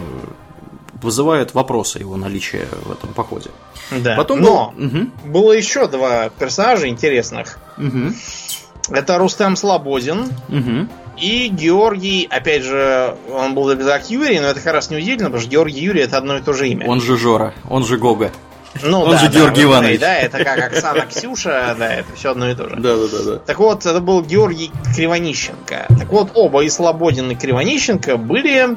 [1.01, 3.51] вызывает вопросы его наличие в этом походе.
[3.93, 4.17] Да.
[4.17, 4.87] Потом Но был...
[4.87, 5.11] угу.
[5.25, 7.59] было еще два персонажа интересных.
[7.79, 8.13] Угу.
[8.91, 10.89] Это Рустем Слободин угу.
[11.17, 15.43] и Георгий, опять же, он был как Юрий, но это как раз не удивительно, потому
[15.43, 16.89] что Георгий Юрий это одно и то же имя.
[16.89, 18.33] Он же Жора, он же Гога.
[18.83, 20.01] Ну, он да, же да, Георгий Иванович.
[20.01, 22.77] Да, это как Оксана Ксюша, да, это все одно и то же.
[22.77, 23.39] Да, да, да, да.
[23.39, 25.87] Так вот, это был Георгий Кривонищенко.
[25.99, 28.77] Так вот, оба и Слободин, и Кривонищенко были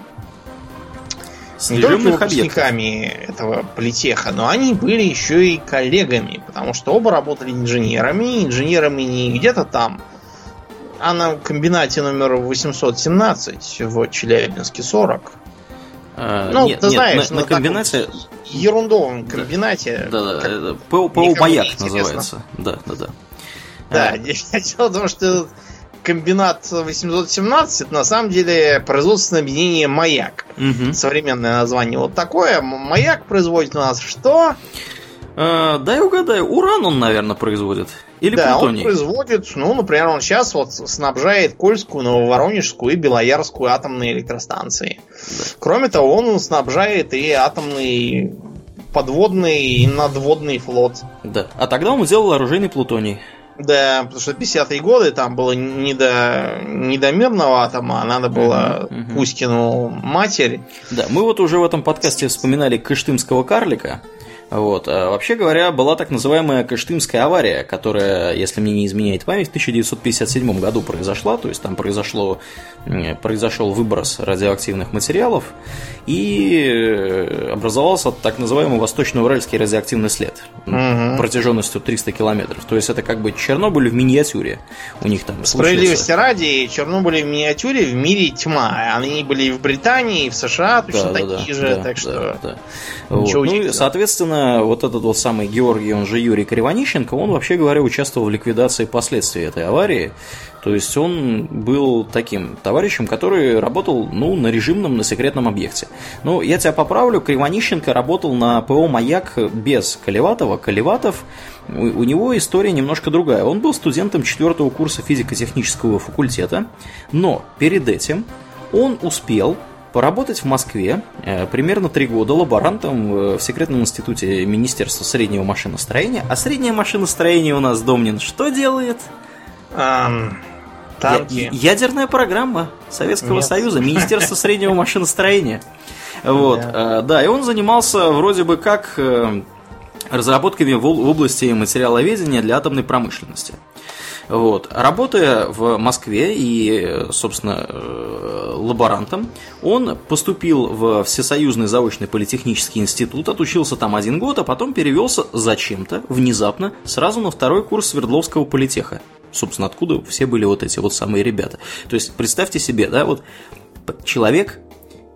[1.70, 7.52] не только выпускниками этого политеха, но они были еще и коллегами, потому что оба работали
[7.52, 10.02] инженерами, инженерами не где-то там,
[11.00, 15.32] а на комбинате номер 817 в Челябинске 40.
[16.18, 18.08] А, ну, нет, ты нет, знаешь, на, на комбинате...
[18.12, 20.08] Вот ерундовом комбинате.
[20.12, 20.74] Да, да, да.
[20.90, 22.44] ПО Маяк называется.
[22.58, 23.08] Да, да, да.
[23.90, 24.18] Да, а...
[24.18, 25.48] дело в том, что
[26.04, 30.46] комбинат 817 это на самом деле производственное объединение Маяк.
[30.58, 30.94] Угу.
[30.94, 32.62] Современное название вот такое.
[32.62, 34.56] Маяк производит у нас что?
[35.36, 37.90] А, дай угадаю, уран он, наверное, производит.
[38.22, 38.80] Или да, плутоний?
[38.80, 45.02] он производит, ну, например, он сейчас вот снабжает Кольскую, Нововоронежскую и Белоярскую атомные электростанции.
[45.10, 45.44] Да.
[45.60, 48.34] Кроме того, он снабжает и атомный
[48.94, 51.04] подводный и надводный флот.
[51.24, 51.48] Да.
[51.58, 53.20] А тогда он сделал оружейный плутоний.
[53.58, 58.30] Да, потому что 50-е годы там было не до, не до мирного атома, а надо
[58.30, 59.14] было uh-huh.
[59.14, 60.62] Пушкину матерь.
[60.92, 64.02] Да, мы вот уже в этом подкасте вспоминали Кыштымского карлика.
[64.50, 64.88] Вот.
[64.88, 69.50] А вообще говоря, была так называемая Кыштымская авария, которая, если мне не изменяет память, в
[69.50, 71.38] 1957 году произошла.
[71.38, 72.40] То есть там произошло,
[73.22, 75.46] произошел выброс радиоактивных материалов
[76.06, 81.18] и э, образовался так называемый Восточно-Уральский радиоактивный след угу.
[81.18, 82.64] протяженностью 300 километров.
[82.66, 84.60] То есть это как бы Чернобыль в миниатюре.
[85.02, 88.94] У них там Справедливости ради, Чернобыль в миниатюре в мире тьма.
[88.96, 91.98] Они были и в Британии, и в США точно да, такие да, же, да, так
[91.98, 92.58] что да, да.
[93.10, 93.34] вот.
[93.34, 98.28] Ну, соответственно, вот этот вот самый Георгий, он же Юрий Кривонищенко, он вообще говоря участвовал
[98.28, 100.12] в ликвидации последствий этой аварии.
[100.64, 105.88] То есть он был таким товарищем, который работал ну, на режимном, на секретном объекте.
[106.24, 110.58] Ну, я тебя поправлю, Кривонищенко работал на ПО «Маяк» без Колеватова.
[110.58, 111.24] Колеватов,
[111.70, 113.44] у него история немножко другая.
[113.44, 116.66] Он был студентом четвертого курса физико-технического факультета,
[117.12, 118.26] но перед этим
[118.74, 119.58] он успел
[119.96, 126.22] поработать в Москве э, примерно три года лаборантом в секретном институте Министерства среднего машиностроения.
[126.30, 128.98] А среднее машиностроение у нас, Домнин, что делает?
[129.74, 130.34] Um,
[131.00, 131.48] Танки.
[131.54, 133.46] Ядерная программа Советского Нет.
[133.46, 135.62] Союза, Министерство среднего машиностроения.
[136.26, 137.00] Вот, да.
[137.00, 139.44] Э, да, и он занимался вроде бы как э,
[140.10, 143.54] разработками в области материаловедения для атомной промышленности.
[144.28, 144.68] Вот.
[144.72, 149.30] Работая в Москве и, собственно, э, лаборантом,
[149.62, 156.04] он поступил в Всесоюзный заочный политехнический институт, отучился там один год, а потом перевелся зачем-то,
[156.10, 161.22] внезапно, сразу на второй курс Свердловского политеха собственно, откуда все были вот эти вот самые
[161.22, 161.60] ребята.
[161.90, 163.22] То есть, представьте себе, да, вот
[164.06, 164.60] человек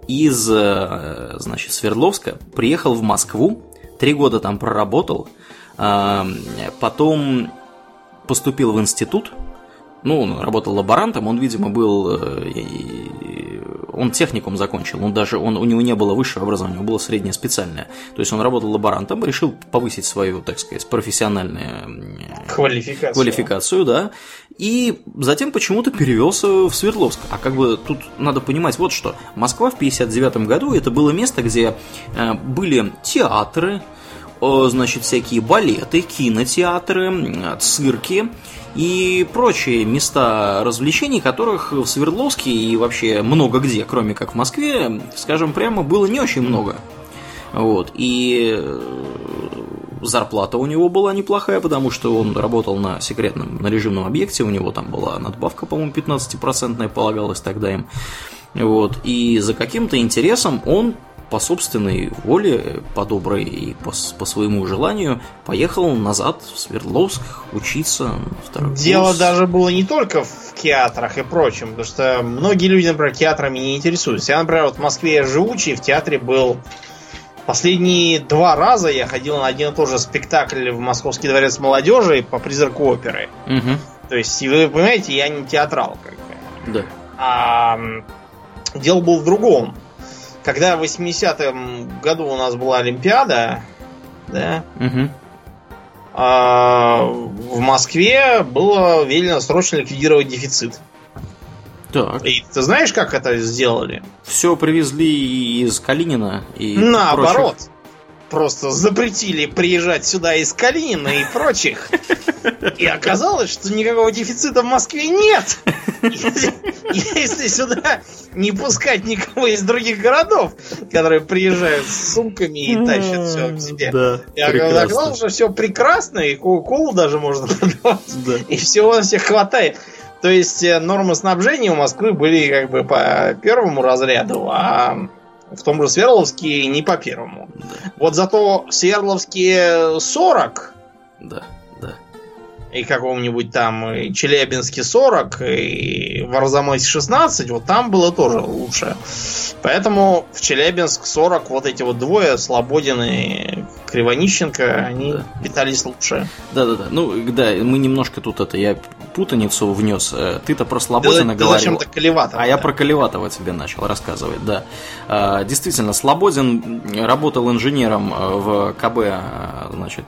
[0.10, 3.64] из, э, значит, Свердловска приехал в Москву,
[3.98, 5.30] три года там проработал,
[5.78, 6.28] а,
[6.80, 7.52] потом
[8.30, 9.32] поступил в институт,
[10.04, 12.52] ну, он работал лаборантом, он, видимо, был э,
[13.92, 17.00] он техникум закончил, он даже, он, у него не было высшего образования, у него было
[17.00, 17.88] среднее специальное.
[18.16, 23.14] То есть он работал лаборантом, решил повысить свою, так сказать, профессиональную квалификацию.
[23.14, 24.12] квалификацию, да,
[24.58, 27.20] и затем почему-то перевелся в Свердловск.
[27.30, 29.16] А как бы тут надо понимать вот что.
[29.36, 31.74] Москва в 59 году это было место, где
[32.16, 33.82] э, были театры,
[34.42, 38.30] значит, всякие балеты, кинотеатры, цирки
[38.76, 45.02] и прочие места развлечений, которых в Свердловске и вообще много где, кроме как в Москве,
[45.16, 46.76] скажем прямо, было не очень много.
[47.52, 47.92] Вот.
[47.96, 48.82] И э,
[50.02, 54.50] зарплата у него была неплохая, потому что он работал на секретном, на режимном объекте, у
[54.50, 57.88] него там была надбавка, по-моему, 15% полагалась тогда им.
[58.54, 59.00] Вот.
[59.04, 60.96] И за каким-то интересом он
[61.30, 68.16] по собственной воле, по доброй и по, по своему желанию поехал назад в Свердловск учиться
[68.46, 69.18] второй Дело курс.
[69.18, 73.78] даже было не только в театрах и прочем, потому что многие люди, например, театрами не
[73.78, 74.32] интересуются.
[74.32, 76.58] Я, например, вот в Москве живучий, в театре был
[77.50, 82.22] Последние два раза я ходил на один и тот же спектакль в Московский дворец молодежи
[82.22, 83.28] по призраку оперы.
[83.48, 84.08] Угу.
[84.08, 86.74] То есть, вы понимаете, я не театрал, как бы.
[86.74, 86.86] Да.
[87.18, 87.80] А,
[88.76, 89.74] дело было в другом
[90.50, 93.62] когда в 80-м году у нас была Олимпиада,
[94.30, 95.10] да, угу.
[96.16, 100.80] а, в Москве было велено срочно ликвидировать дефицит.
[101.94, 102.26] Так.
[102.26, 104.02] И ты знаешь, как это сделали?
[104.24, 107.54] Все привезли из Калинина и Наоборот.
[107.58, 107.70] Прочих
[108.30, 111.90] просто запретили приезжать сюда из Калинина и прочих.
[112.78, 115.60] И оказалось, что никакого дефицита в Москве нет.
[116.02, 118.02] Если сюда
[118.34, 120.54] не пускать никого из других городов,
[120.92, 123.92] которые приезжают с сумками и тащат все к себе.
[123.92, 128.00] Да, и оказалось, что все прекрасно, и кока-колу даже можно продавать.
[128.26, 128.36] Да.
[128.48, 129.78] И всего на всех хватает.
[130.22, 135.10] То есть э, нормы снабжения у Москвы были как бы по первому разряду, а
[135.52, 137.50] в том же Свердловске не по первому.
[137.56, 137.66] Да.
[137.98, 140.74] Вот зато Свердловске 40.
[141.20, 141.44] Да, да.
[142.72, 148.96] И каком-нибудь там и Челябинске 40, и в Арзамасе 16, вот там было тоже лучше.
[149.62, 155.26] Поэтому в Челябинск 40 вот эти вот двое, Слободин и Кривонищенко, они да.
[155.44, 156.28] питались лучше.
[156.54, 156.86] Да-да-да.
[156.92, 158.78] Ну, да, мы немножко тут это, я
[159.20, 160.14] путаницу внес.
[160.16, 161.60] Э, ты-то про Слободина да, говорил.
[161.60, 162.42] Зачем-то Колеватова.
[162.42, 162.50] А да.
[162.50, 164.64] я про Колеватова тебе начал рассказывать, да.
[165.08, 169.22] А, действительно, Слободин работал инженером э, в КБ, э,
[169.74, 170.06] значит,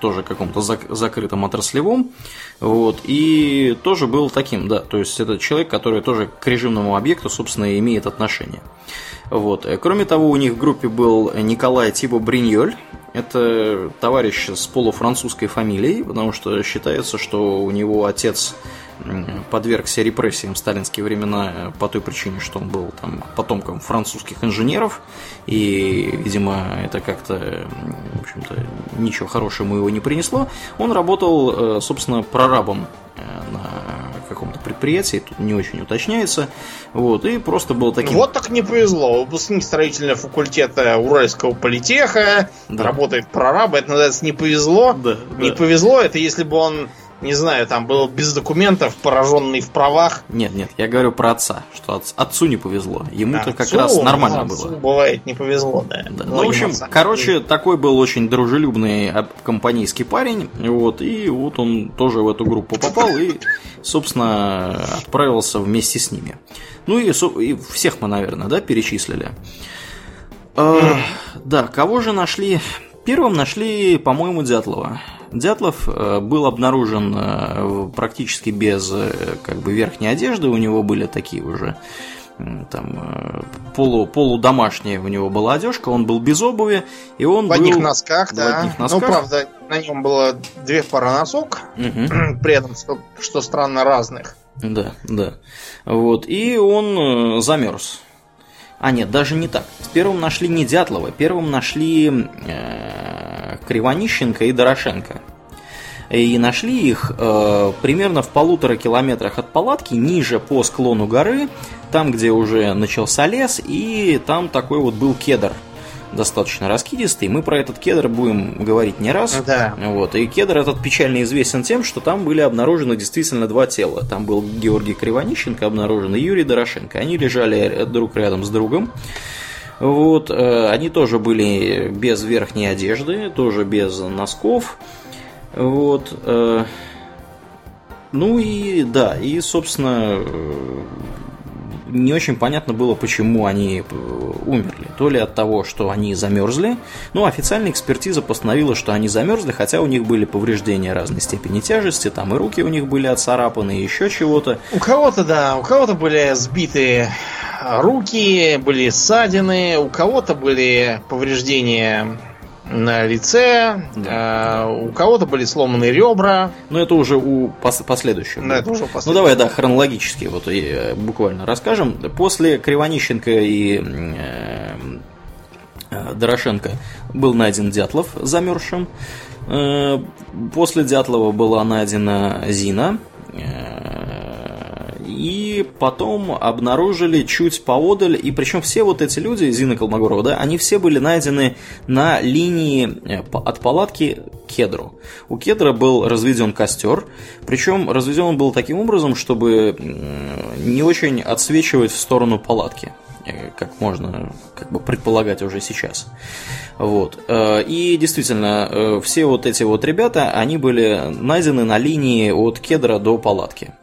[0.00, 1.99] тоже каком-то закрытом отраслевом,
[2.60, 7.30] вот, и тоже был таким, да, то есть это человек, который тоже к режимному объекту,
[7.30, 8.60] собственно, имеет отношение.
[9.30, 9.66] Вот.
[9.80, 12.74] Кроме того, у них в группе был Николай Тибо Бриньоль,
[13.12, 18.54] это товарищ с полуфранцузской фамилией, потому что считается, что у него отец
[19.50, 24.42] подвергся репрессиям в сталинские времена э, по той причине, что он был там потомком французских
[24.42, 25.00] инженеров,
[25.46, 27.66] и, видимо, это как-то,
[28.14, 28.66] в общем-то,
[28.98, 30.48] ничего хорошего ему его не принесло.
[30.78, 32.86] Он работал, э, собственно, прорабом
[33.16, 33.20] э,
[33.52, 33.60] на
[34.30, 36.48] каком-то предприятии, тут не очень уточняется.
[36.92, 38.16] Вот, и просто был таким...
[38.16, 39.24] Вот так не повезло.
[39.24, 42.84] Выпускник строительного факультета Уральского политеха, да.
[42.84, 44.92] работает прораба, это называется не повезло.
[44.92, 45.56] Да, не да.
[45.56, 46.88] повезло, это если бы он
[47.22, 50.22] не знаю, там был без документов, пораженный в правах.
[50.28, 53.04] Нет, нет, я говорю про отца, что от, отцу не повезло.
[53.12, 54.76] Ему-то как раз нормально ну, было.
[54.76, 56.06] Бывает, не повезло, да.
[56.10, 56.24] да.
[56.24, 59.12] Ну, в общем, короче, такой был очень дружелюбный
[59.44, 60.48] компанейский парень.
[60.58, 63.38] Вот, и вот он тоже в эту группу попал и,
[63.82, 66.36] собственно, отправился вместе с ними.
[66.86, 69.30] Ну и, и всех мы, наверное, да, перечислили.
[70.56, 70.96] Э,
[71.44, 72.60] да, кого же нашли?
[73.04, 75.00] Первым нашли, по-моему, Дятлова.
[75.32, 81.06] Дятлов э, был обнаружен э, практически без э, как бы верхней одежды, у него были
[81.06, 81.76] такие уже
[82.70, 83.44] там
[83.76, 86.84] полу, полудомашняя у него была одежка, он был без обуви,
[87.18, 87.56] и он в был...
[87.56, 88.44] одних носках, да.
[88.44, 89.00] В одних ну, носках.
[89.02, 92.38] Ну, правда, на нем было две пары носок, угу.
[92.42, 94.36] при этом, что, что странно, разных.
[94.62, 95.34] Да, да.
[95.84, 98.00] Вот, и он замерз.
[98.78, 99.64] А нет, даже не так.
[99.92, 102.08] Первым нашли не Дятлова, первым нашли
[102.46, 103.19] э,
[103.66, 105.20] Кривонищенко и Дорошенко.
[106.10, 111.48] И нашли их э, примерно в полутора километрах от палатки, ниже по склону горы,
[111.92, 115.52] там, где уже начался лес, и там такой вот был кедр–
[116.12, 117.28] достаточно раскидистый.
[117.28, 119.42] Мы про этот кедр будем говорить не раз.
[119.46, 119.74] Да.
[119.78, 120.14] Вот.
[120.14, 124.04] И кедр этот печально известен тем, что там были обнаружены действительно два тела.
[124.08, 126.98] Там был Георгий Кривонищенко обнаружен и Юрий Дорошенко.
[126.98, 128.92] Они лежали друг рядом с другом.
[129.80, 134.76] Вот, э, они тоже были без верхней одежды, тоже без носков.
[135.54, 136.12] Вот.
[136.24, 136.64] Э,
[138.12, 140.18] ну и да, и, собственно,
[141.90, 144.88] не очень понятно было, почему они э, умерли.
[144.98, 146.76] То ли от того, что они замерзли.
[147.12, 152.10] Ну, официальная экспертиза постановила, что они замерзли, хотя у них были повреждения разной степени тяжести,
[152.10, 154.58] там и руки у них были отцарапаны, и еще чего-то.
[154.72, 157.08] У кого-то, да, у кого-то были сбиты
[157.62, 162.18] руки, были ссадины, у кого-то были повреждения
[162.70, 164.64] на лице, да.
[164.64, 166.52] э, у кого-то были сломаны ребра.
[166.70, 168.46] Но это уже у пос последующих.
[168.46, 169.06] Да, это уже последующих.
[169.06, 171.94] Ну давай, да, хронологически вот и, э, буквально расскажем.
[172.16, 174.76] После Кривонищенко и э,
[175.90, 176.70] э, Дорошенко
[177.12, 178.88] был найден Дятлов замерзшим.
[179.48, 179.98] Э,
[180.54, 182.98] после Дятлова была найдена Зина.
[185.20, 190.56] И потом обнаружили чуть поодаль, и причем все вот эти люди, Зина Колмогорова, да, они
[190.56, 191.56] все были найдены
[191.86, 194.98] на линии э, от палатки к кедру.
[195.28, 197.04] У кедра был разведен костер,
[197.46, 202.94] причем разведен он был таким образом, чтобы не очень отсвечивать в сторону палатки
[203.26, 206.06] э, как можно как бы предполагать уже сейчас.
[206.78, 207.18] Вот.
[207.28, 212.98] Э, и действительно, все вот эти вот ребята, они были найдены на линии от кедра
[212.98, 213.74] до палатки.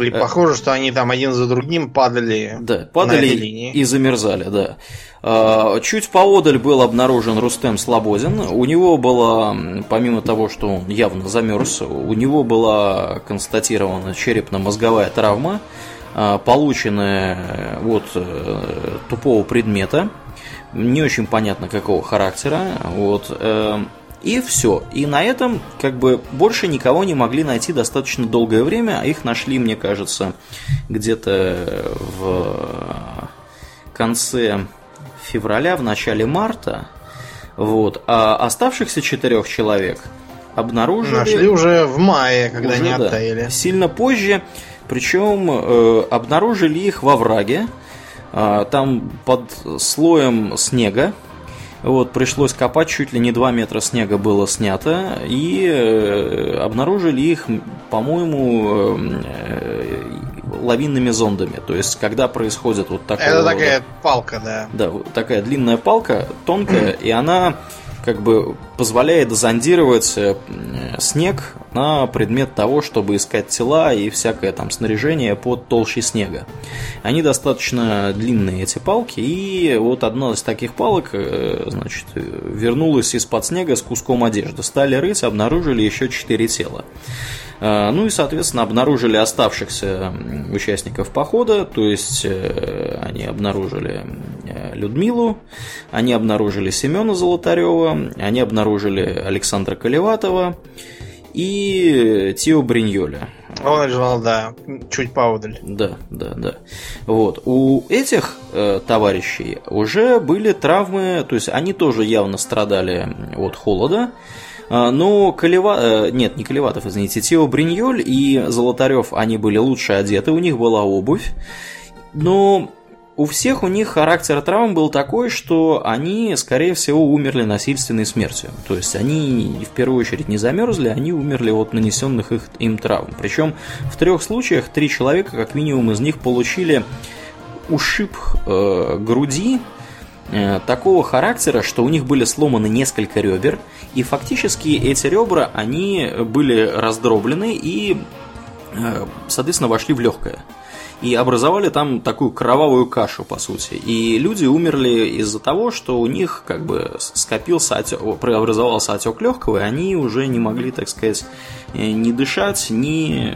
[0.00, 2.56] И э, похоже, что они там один за другим падали.
[2.60, 4.76] Да, падали и замерзали, да.
[5.22, 8.40] А, чуть поодаль был обнаружен Рустем Слободин.
[8.40, 9.56] У него была,
[9.88, 15.60] помимо того, что он явно замерз, у него была констатирована черепно-мозговая травма,
[16.14, 20.10] а, полученная от э, тупого предмета.
[20.72, 22.62] Не очень понятно какого характера.
[22.84, 23.36] Вот.
[24.26, 24.82] И все.
[24.92, 29.00] И на этом как бы больше никого не могли найти достаточно долгое время.
[29.02, 30.32] Их нашли, мне кажется,
[30.88, 33.30] где-то в
[33.94, 34.66] конце
[35.22, 36.88] февраля, в начале марта.
[37.56, 38.02] Вот.
[38.08, 40.00] А оставшихся четырех человек
[40.56, 41.14] обнаружили...
[41.14, 43.42] Нашли уже в мае, когда уже, они оттаяли.
[43.42, 44.42] Да, сильно позже.
[44.88, 47.68] Причем э, обнаружили их во враге.
[48.32, 51.12] Э, там под слоем снега
[51.82, 57.46] вот, пришлось копать, чуть ли не 2 метра снега было снято, и э, обнаружили их,
[57.90, 60.02] по-моему, э,
[60.62, 61.60] лавинными зондами.
[61.66, 63.26] То есть, когда происходит вот такое...
[63.26, 64.68] Это такая палка, да.
[64.72, 67.56] Да, такая длинная палка, тонкая, и она
[68.06, 70.36] как бы позволяет зондировать э,
[71.00, 76.46] снег на предмет того, чтобы искать тела и всякое там снаряжение под толщей снега.
[77.02, 83.44] Они достаточно длинные, эти палки, и вот одна из таких палок, э, значит, вернулась из-под
[83.44, 84.62] снега с куском одежды.
[84.62, 86.84] Стали рыть, обнаружили еще четыре тела.
[87.60, 90.12] Э, ну и, соответственно, обнаружили оставшихся
[90.52, 94.04] участников похода, то есть э, они обнаружили
[94.44, 95.38] э, Людмилу,
[95.90, 100.56] они обнаружили Семена Золотарева, они обнаружили Александра Колеватова
[101.32, 103.28] и Тио Бриньоля.
[103.64, 104.54] Он лежал, да,
[104.90, 105.58] чуть поодаль.
[105.62, 106.54] Да, да, да.
[107.06, 107.42] Вот.
[107.46, 114.10] У этих э, товарищей уже были травмы, то есть они тоже явно страдали от холода.
[114.68, 116.06] А, но Колева...
[116.06, 120.58] Э, нет, не Колеватов, извините, Тео Бриньоль и Золотарев, они были лучше одеты, у них
[120.58, 121.32] была обувь.
[122.12, 122.72] Но
[123.16, 128.50] у всех у них характер травм был такой, что они, скорее всего, умерли насильственной смертью.
[128.68, 133.08] То есть они в первую очередь не замерзли, они умерли от нанесенных их, им травм.
[133.18, 133.54] Причем
[133.90, 136.84] в трех случаях три человека, как минимум, из них получили
[137.68, 138.12] ушиб
[138.46, 139.60] э, груди
[140.66, 143.58] такого характера, что у них были сломаны несколько ребер,
[143.96, 147.96] и фактически эти ребра, они были раздроблены и,
[148.74, 150.44] э, соответственно, вошли в легкое.
[151.02, 153.74] И образовали там такую кровавую кашу, по сути.
[153.74, 159.58] И люди умерли из-за того, что у них как бы скопился отек, преобразовался отек легкого,
[159.58, 161.24] и они уже не могли, так сказать,
[161.72, 163.32] э, ни дышать, ни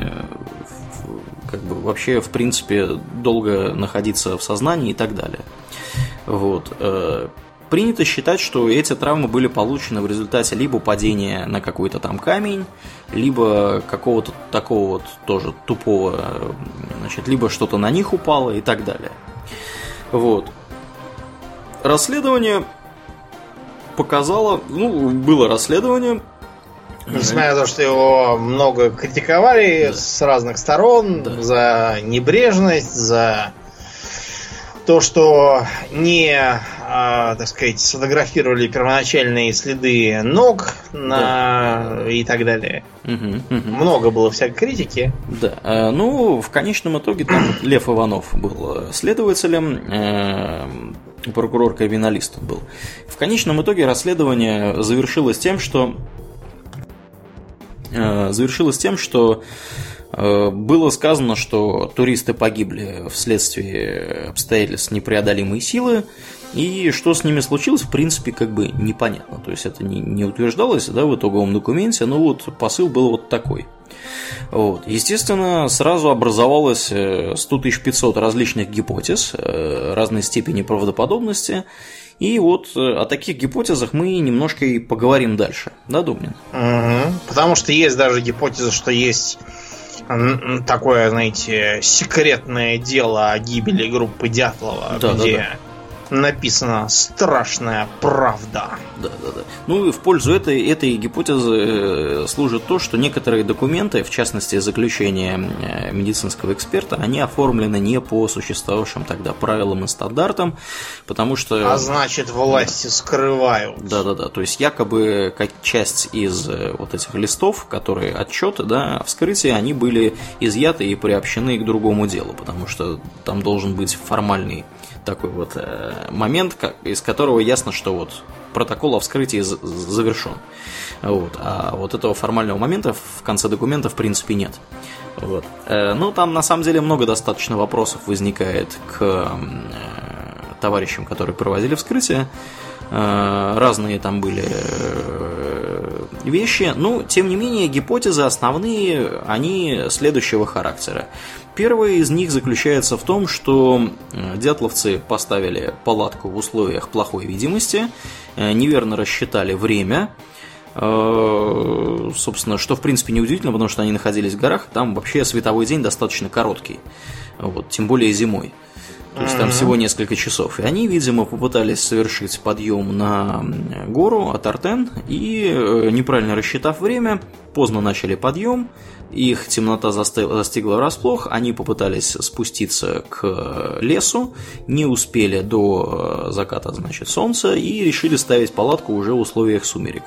[1.50, 2.86] как бы вообще, в принципе,
[3.22, 5.40] долго находиться в сознании и так далее.
[6.26, 6.72] Вот.
[6.78, 7.28] Э,
[7.70, 12.66] принято считать, что эти травмы были получены в результате либо падения на какой-то там камень,
[13.12, 16.54] либо какого-то такого вот тоже тупого,
[17.00, 19.12] значит, либо что-то на них упало и так далее.
[20.12, 20.50] Вот.
[21.82, 22.64] Расследование
[23.96, 26.20] показало, ну, было расследование,
[27.12, 29.92] Несмотря на то, что его много критиковали да.
[29.92, 31.42] с разных сторон да.
[31.42, 33.52] за небрежность, за
[34.86, 41.96] то, что не, а, так сказать, сфотографировали первоначальные следы ног на...
[41.98, 42.10] да.
[42.10, 42.82] и так далее.
[43.04, 43.68] Угу, угу.
[43.68, 45.12] Много было всякой критики.
[45.28, 45.54] Да.
[45.62, 52.60] А, ну, в конечном итоге там Лев Иванов был следователем, э, прокурор криминалист был.
[53.06, 56.20] В конечном итоге расследование завершилось тем, что э,
[57.90, 59.42] завершилось тем, что
[60.12, 66.04] Э, было сказано, что туристы погибли вследствие обстоятельств непреодолимой силы,
[66.52, 69.38] и что с ними случилось, в принципе, как бы непонятно.
[69.38, 73.28] То есть это не, не утверждалось да, в итоговом документе, но вот посыл был вот
[73.28, 73.66] такой.
[74.50, 74.86] Вот.
[74.86, 81.64] Естественно, сразу образовалось 100 500 различных гипотез э, разной степени правдоподобности,
[82.20, 86.34] И вот э, о таких гипотезах мы немножко и поговорим дальше, да, Думнин?
[86.52, 87.14] Угу.
[87.28, 89.38] Потому что есть даже гипотеза, что есть
[90.66, 95.69] такое, знаете, секретное дело о гибели группы Дятлова, да, где да, да
[96.10, 98.70] написано «Страшная правда».
[98.96, 99.40] Да, да, да.
[99.66, 104.58] Ну и в пользу этой, этой гипотезы э, служит то, что некоторые документы, в частности
[104.58, 110.56] заключение э, медицинского эксперта, они оформлены не по существовавшим тогда правилам и стандартам,
[111.06, 111.72] потому что...
[111.72, 113.80] А значит, власти скрывают.
[113.82, 114.28] Да, да, да.
[114.28, 119.72] То есть якобы как часть из э, вот этих листов, которые отчеты, да, вскрытия, они
[119.72, 124.64] были изъяты и приобщены к другому делу, потому что там должен быть формальный
[125.04, 128.22] такой вот э, момент, как, из которого ясно, что вот
[128.52, 130.32] протокол о вскрытии завершен.
[131.02, 131.32] Вот.
[131.38, 134.58] А вот этого формального момента в конце документа в принципе нет.
[135.16, 135.44] Вот.
[135.66, 139.26] Э, ну, там на самом деле много достаточно вопросов возникает к э,
[140.60, 142.26] товарищам, которые проводили вскрытие.
[142.90, 146.72] Э, разные там были э, вещи.
[146.74, 151.06] Ну, тем не менее, гипотезы основные, они следующего характера.
[151.54, 157.88] Первая из них заключается в том, что э, дятловцы поставили палатку в условиях плохой видимости,
[158.36, 160.14] неверно рассчитали время,
[160.74, 165.82] собственно, что в принципе неудивительно, потому что они находились в горах, там вообще световой день
[165.82, 166.78] достаточно короткий,
[167.38, 168.54] вот, тем более зимой.
[169.14, 170.60] То есть там всего несколько часов.
[170.60, 173.44] И они, видимо, попытались совершить подъем на
[173.88, 177.20] гору от Артен и, э, неправильно рассчитав время,
[177.52, 178.68] поздно начали подъем.
[179.12, 184.34] Их темнота застигла врасплох, они попытались спуститься к лесу,
[184.66, 190.04] не успели до э, заката, значит, солнца и решили ставить палатку уже в условиях сумерек.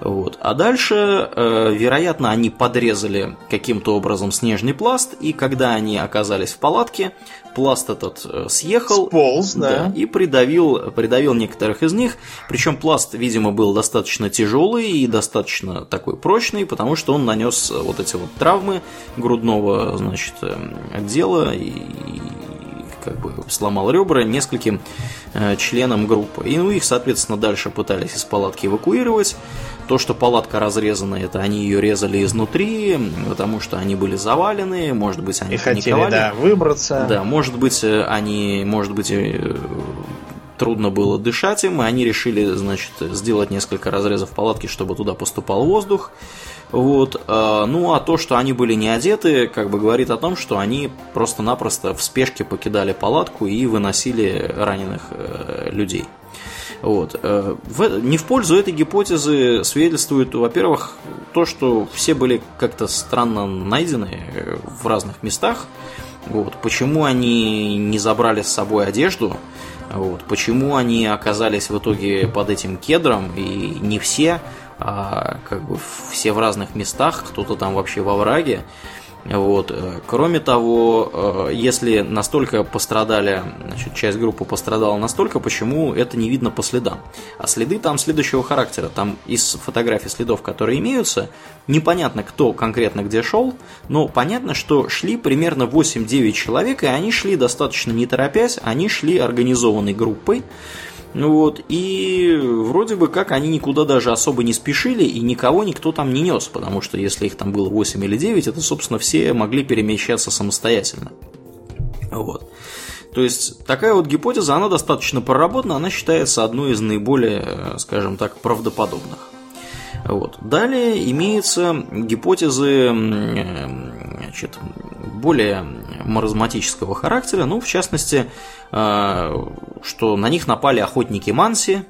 [0.00, 0.38] Вот.
[0.40, 6.58] А дальше, э, вероятно, они подрезали каким-то образом снежный пласт, и когда они оказались в
[6.58, 7.12] палатке,
[7.54, 9.86] пласт этот э, съехал Сполз, да.
[9.86, 12.16] Да, и придавил, придавил некоторых из них.
[12.48, 17.98] Причем пласт, видимо, был достаточно тяжелый и достаточно такой прочный, потому что он нанес вот
[17.98, 18.82] эти вот травмы
[19.16, 21.72] грудного значит, эм, отдела и
[23.06, 24.80] как бы сломал ребра нескольким
[25.32, 26.46] э, членам группы.
[26.48, 29.36] И ну, их, соответственно, дальше пытались из палатки эвакуировать.
[29.88, 32.98] То, что палатка разрезана, это они ее резали изнутри,
[33.28, 37.06] потому что они были завалены, может быть, они и хотели, да, выбраться.
[37.08, 39.56] Да, может быть, э, они, может быть, э,
[40.58, 45.64] трудно было дышать им, и они решили, значит, сделать несколько разрезов палатки, чтобы туда поступал
[45.64, 46.10] воздух.
[46.72, 47.22] Вот.
[47.28, 50.58] Э, ну, а то, что они были не одеты, как бы говорит о том, что
[50.58, 55.02] они просто-напросто в спешке покидали палатку и выносили раненых
[55.70, 56.06] людей.
[56.82, 57.18] Вот.
[57.22, 57.56] Э,
[58.02, 60.96] не в пользу этой гипотезы свидетельствует, во-первых,
[61.32, 65.66] то, что все были как-то странно найдены в разных местах.
[66.26, 66.54] Вот.
[66.62, 69.36] Почему они не забрали с собой одежду?
[69.92, 70.22] Вот.
[70.24, 74.40] Почему они оказались в итоге под этим кедром, и не все
[74.78, 75.78] а, как бы
[76.10, 78.62] все в разных местах, кто-то там вообще во враге.
[79.28, 79.76] Вот.
[80.06, 81.10] Кроме того,
[81.50, 87.00] э, если настолько пострадали, значит, часть группы пострадала настолько, почему это не видно по следам?
[87.38, 88.88] А следы там следующего характера.
[88.94, 91.28] Там из фотографий следов, которые имеются,
[91.66, 93.54] непонятно, кто конкретно где шел,
[93.88, 99.18] но понятно, что шли примерно 8-9 человек, и они шли достаточно не торопясь, они шли
[99.18, 100.42] организованной группой.
[101.16, 105.90] Ну вот, и вроде бы как они никуда даже особо не спешили, и никого никто
[105.90, 109.32] там не нес, потому что если их там было 8 или 9, это, собственно, все
[109.32, 111.12] могли перемещаться самостоятельно.
[112.10, 112.52] Вот.
[113.14, 118.36] То есть такая вот гипотеза, она достаточно проработана, она считается одной из наиболее, скажем так,
[118.36, 119.30] правдоподобных.
[120.08, 120.38] Вот.
[120.40, 122.88] Далее имеются гипотезы
[124.36, 124.58] значит,
[125.14, 125.64] более
[126.04, 128.26] маразматического характера, ну, в частности,
[128.70, 129.34] э,
[129.82, 131.82] что на них напали охотники Манси.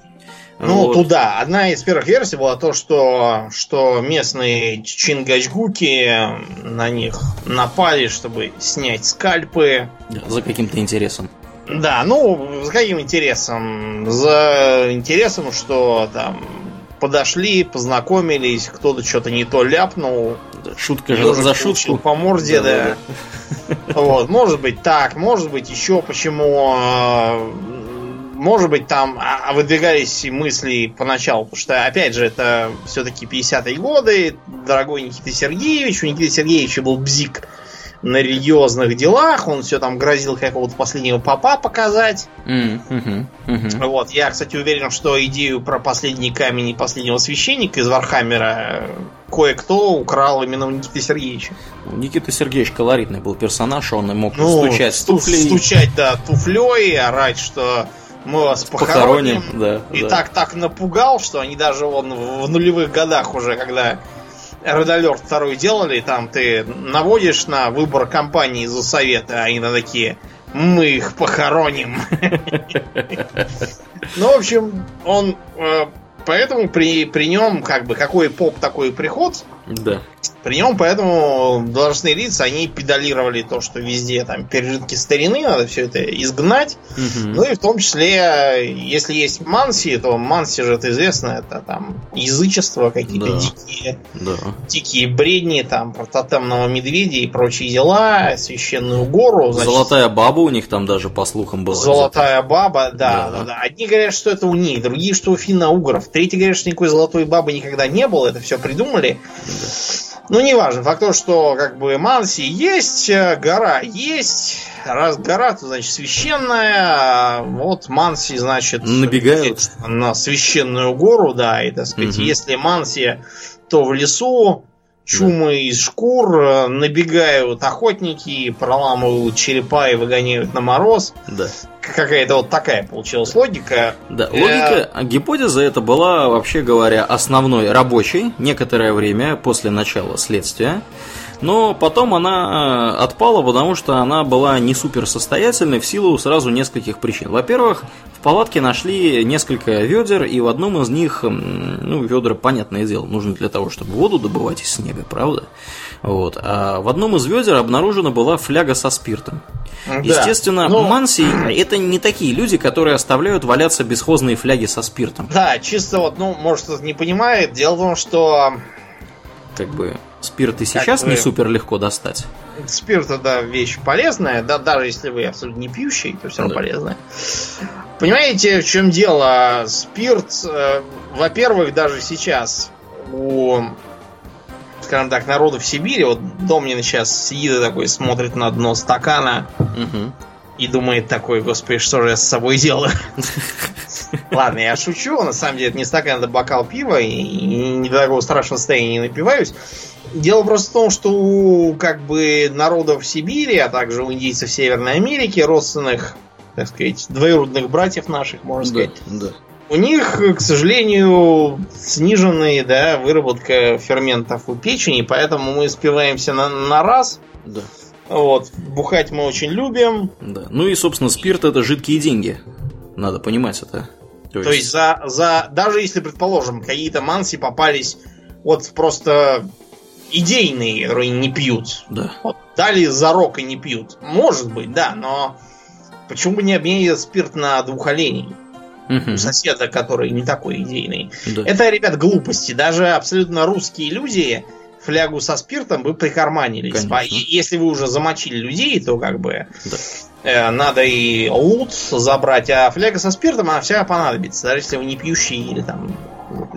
[0.58, 0.94] Ну, вот.
[0.94, 1.40] туда.
[1.40, 9.04] Одна из первых версий была то, что, что местные чингачгуки на них напали, чтобы снять
[9.04, 9.90] скальпы.
[10.08, 11.28] Да, за каким-то интересом.
[11.68, 14.10] Да, ну, за каким интересом?
[14.10, 16.65] За интересом, что там
[17.00, 20.36] подошли, познакомились, кто-то что-то не то ляпнул.
[20.76, 21.96] Шутка же за шутку.
[21.96, 22.96] По морде, да.
[23.94, 27.38] Вот, может быть так, может быть еще почему а,
[28.36, 34.36] может быть, там а, выдвигались мысли поначалу, потому что, опять же, это все-таки 50-е годы,
[34.46, 37.48] дорогой Никита Сергеевич, у Никиты Сергеевича был бзик
[38.06, 42.28] на религиозных делах, он все там грозил какого-то последнего попа показать.
[42.46, 43.86] Mm, hmm mm-hmm.
[43.88, 48.90] Вот, я, кстати, уверен, что идею про последний камень и последнего священника из Warhammer а
[49.28, 51.54] кое-кто украл именно у Никиты Сергеевича.
[51.92, 55.46] Никита Сергеевич колоритный был персонаж, он мог ну, стучать туфлей.
[55.46, 57.88] Стучать, да, туфлей, орать, что
[58.24, 59.42] мы вас похороним.
[59.42, 60.08] Похороним, да, И да.
[60.08, 63.98] так так напугал, что они даже вон в нулевых годах уже, когда
[64.66, 70.18] Red 2 делали, там ты наводишь на выбор компании за совета, а они на такие,
[70.52, 72.00] мы их похороним.
[74.16, 75.36] Ну, в общем, он...
[75.56, 75.86] э,
[76.26, 79.44] Поэтому при, при нем, как бы, какой поп, такой приход.
[79.66, 80.00] Да.
[80.42, 85.82] При нем, поэтому должностные лица, они педалировали то, что везде там пережитки старины, надо все
[85.86, 86.78] это изгнать.
[86.96, 87.32] Мгм.
[87.32, 92.00] Ну и в том числе, если есть манси, то манси же это известно, это там
[92.14, 93.40] язычество, какие-то Да.
[93.40, 94.32] дикие, Да.
[94.68, 99.52] дикие бредни, там про тотемного медведя и прочие дела, священную гору.
[99.52, 101.76] значит, Золотая баба у них там даже, по слухам, была.
[101.76, 103.30] Золотая баба, да, Да.
[103.38, 103.58] да, да.
[103.62, 106.06] Одни говорят, что это у них, другие, что у финно-угров.
[106.08, 109.18] Третьи говорят, что никакой золотой бабы никогда не было, это все придумали.
[110.28, 110.82] Ну, неважно.
[110.82, 114.56] Факт то, что как бы Манси есть, э, гора есть.
[114.84, 117.42] Раз гора, то значит священная.
[117.42, 119.70] Вот Манси, значит, Набегают.
[119.86, 122.24] на священную гору, да, и так сказать, Мгм.
[122.24, 123.20] если Манси,
[123.68, 124.65] то в лесу
[125.06, 131.14] чумы из шкур, э, набегают охотники, проламывают черепа и выгоняют на мороз.
[131.28, 131.46] Да.
[131.80, 133.94] Какая-то вот такая получилась логика.
[134.10, 140.18] Да, Э, логика, а гипотеза это была, вообще говоря, основной рабочей некоторое время после начала
[140.18, 140.82] следствия.
[141.40, 146.50] Но потом она э, отпала, потому что она была не супер состоятельной в силу сразу
[146.50, 147.30] нескольких причин.
[147.30, 147.84] Во-первых,
[148.18, 153.34] в палатке нашли несколько ведер, и в одном из них, ну, ведра, понятное дело, нужны
[153.34, 155.44] для того, чтобы воду добывать из снега, правда?
[156.02, 156.38] Вот.
[156.40, 159.42] А в одном из ведер обнаружена была фляга со спиртом.
[159.86, 160.00] да.
[160.00, 161.26] Естественно, Ну, манси
[161.56, 165.28] это не такие люди, которые оставляют валяться бесхозные фляги со спиртом.
[165.32, 167.52] Да, чисто вот, ну, может, кто-то не понимает.
[167.52, 168.54] Дело в том, что
[169.54, 169.96] Как бы
[170.26, 172.26] спирт и сейчас бы- не супер легко достать.
[172.66, 176.60] спирт это вещь полезная, да, даже если вы абсолютно не пьющий, то все равно Да.
[176.60, 176.96] полезная.
[177.98, 179.64] Понимаете, в чем дело?
[179.66, 180.82] Спирт, э,
[181.16, 182.70] во-первых, даже сейчас
[183.12, 183.60] у,
[184.82, 189.46] скажем так, народу в Сибири, вот Домнин сейчас сидит и такой смотрит на дно стакана
[189.58, 190.12] Мгм.
[190.58, 192.92] И думает такой, господи, что же я с собой делаю?
[194.32, 197.98] Ладно, я шучу, на самом деле это не стакан, это бокал пива, и, не до
[198.00, 199.54] такого страшного состояния не напиваюсь.
[200.14, 204.94] Дело просто в том, что у как бы народов Сибири, а также у индейцев Северной
[204.94, 206.16] Америки, родственных,
[206.54, 209.26] так сказать, двоюродных братьев наших, можно Да, сказать, да.
[209.68, 216.82] у них, к сожалению, сниженная да, выработка ферментов у печени, поэтому мы спиваемся на, на
[216.82, 217.20] раз.
[217.44, 217.60] Да,
[218.08, 220.10] Вот, бухать мы очень любим.
[220.20, 220.46] да.
[220.50, 222.40] Ну и, собственно, спирт это жидкие деньги.
[222.96, 223.88] Надо понимать это.
[224.32, 227.96] То есть за, за даже если, предположим, какие-то манси попались
[228.44, 229.48] вот просто
[230.12, 231.84] идейные, которые не пьют.
[231.90, 232.12] Да.
[232.22, 233.98] Вот, дали за рок и не пьют.
[234.00, 235.38] Может быть, да, но
[236.08, 238.28] почему бы не обменять спирт на двух оленей?
[238.88, 239.14] Мгм.
[239.14, 241.10] У соседа, который не такой идейный.
[241.34, 241.42] Да.
[241.44, 242.52] Это, ребят, глупости.
[242.52, 244.44] Даже абсолютно русские люди
[244.86, 246.72] флягу со спиртом бы прикарманились.
[246.72, 246.98] Конечно.
[246.98, 249.76] А Если вы уже замочили людей, то как бы Да.
[250.22, 254.84] э, надо и лут забрать, а фляга со спиртом, она вся понадобится, даже если вы
[254.86, 255.96] не пьющий или там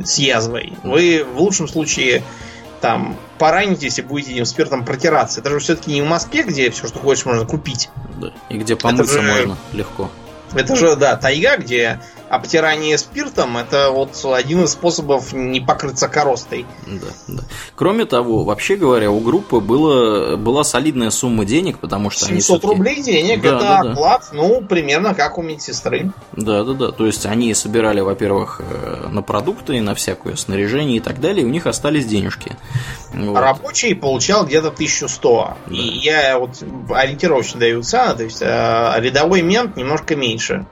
[0.03, 0.73] с язвой.
[0.83, 2.23] Вы в лучшем случае
[2.81, 5.41] там поранитесь и будете этим спиртом протираться.
[5.41, 7.89] Это же все-таки не в Москве, где все, что хочешь, можно купить.
[8.21, 8.31] Да.
[8.49, 10.09] И где помыться же- можно легко.
[10.55, 11.99] Это же, да, тайга, где
[12.29, 16.65] обтирание спиртом это вот один из способов не покрыться коростой.
[16.87, 17.43] Да, да.
[17.75, 22.59] Кроме того, вообще говоря, у группы было, была солидная сумма денег, потому что они 700
[22.61, 23.91] всё-таки- рублей денег Да, это да, да.
[23.91, 26.11] оклад, ну, примерно как у медсестры.
[26.33, 26.91] Да, да, да.
[26.91, 31.45] То есть они собирали, во-первых, э, на продукты, на всякое снаряжение и так далее, и
[31.45, 32.55] у них остались денежки.
[33.13, 33.37] Вот.
[33.39, 35.55] Рабочий получал где-то 1100.
[35.65, 35.73] Да.
[35.75, 36.51] И я вот
[36.91, 40.65] ориентировочно даю цены, то есть э, рядовой мент немножко меньше.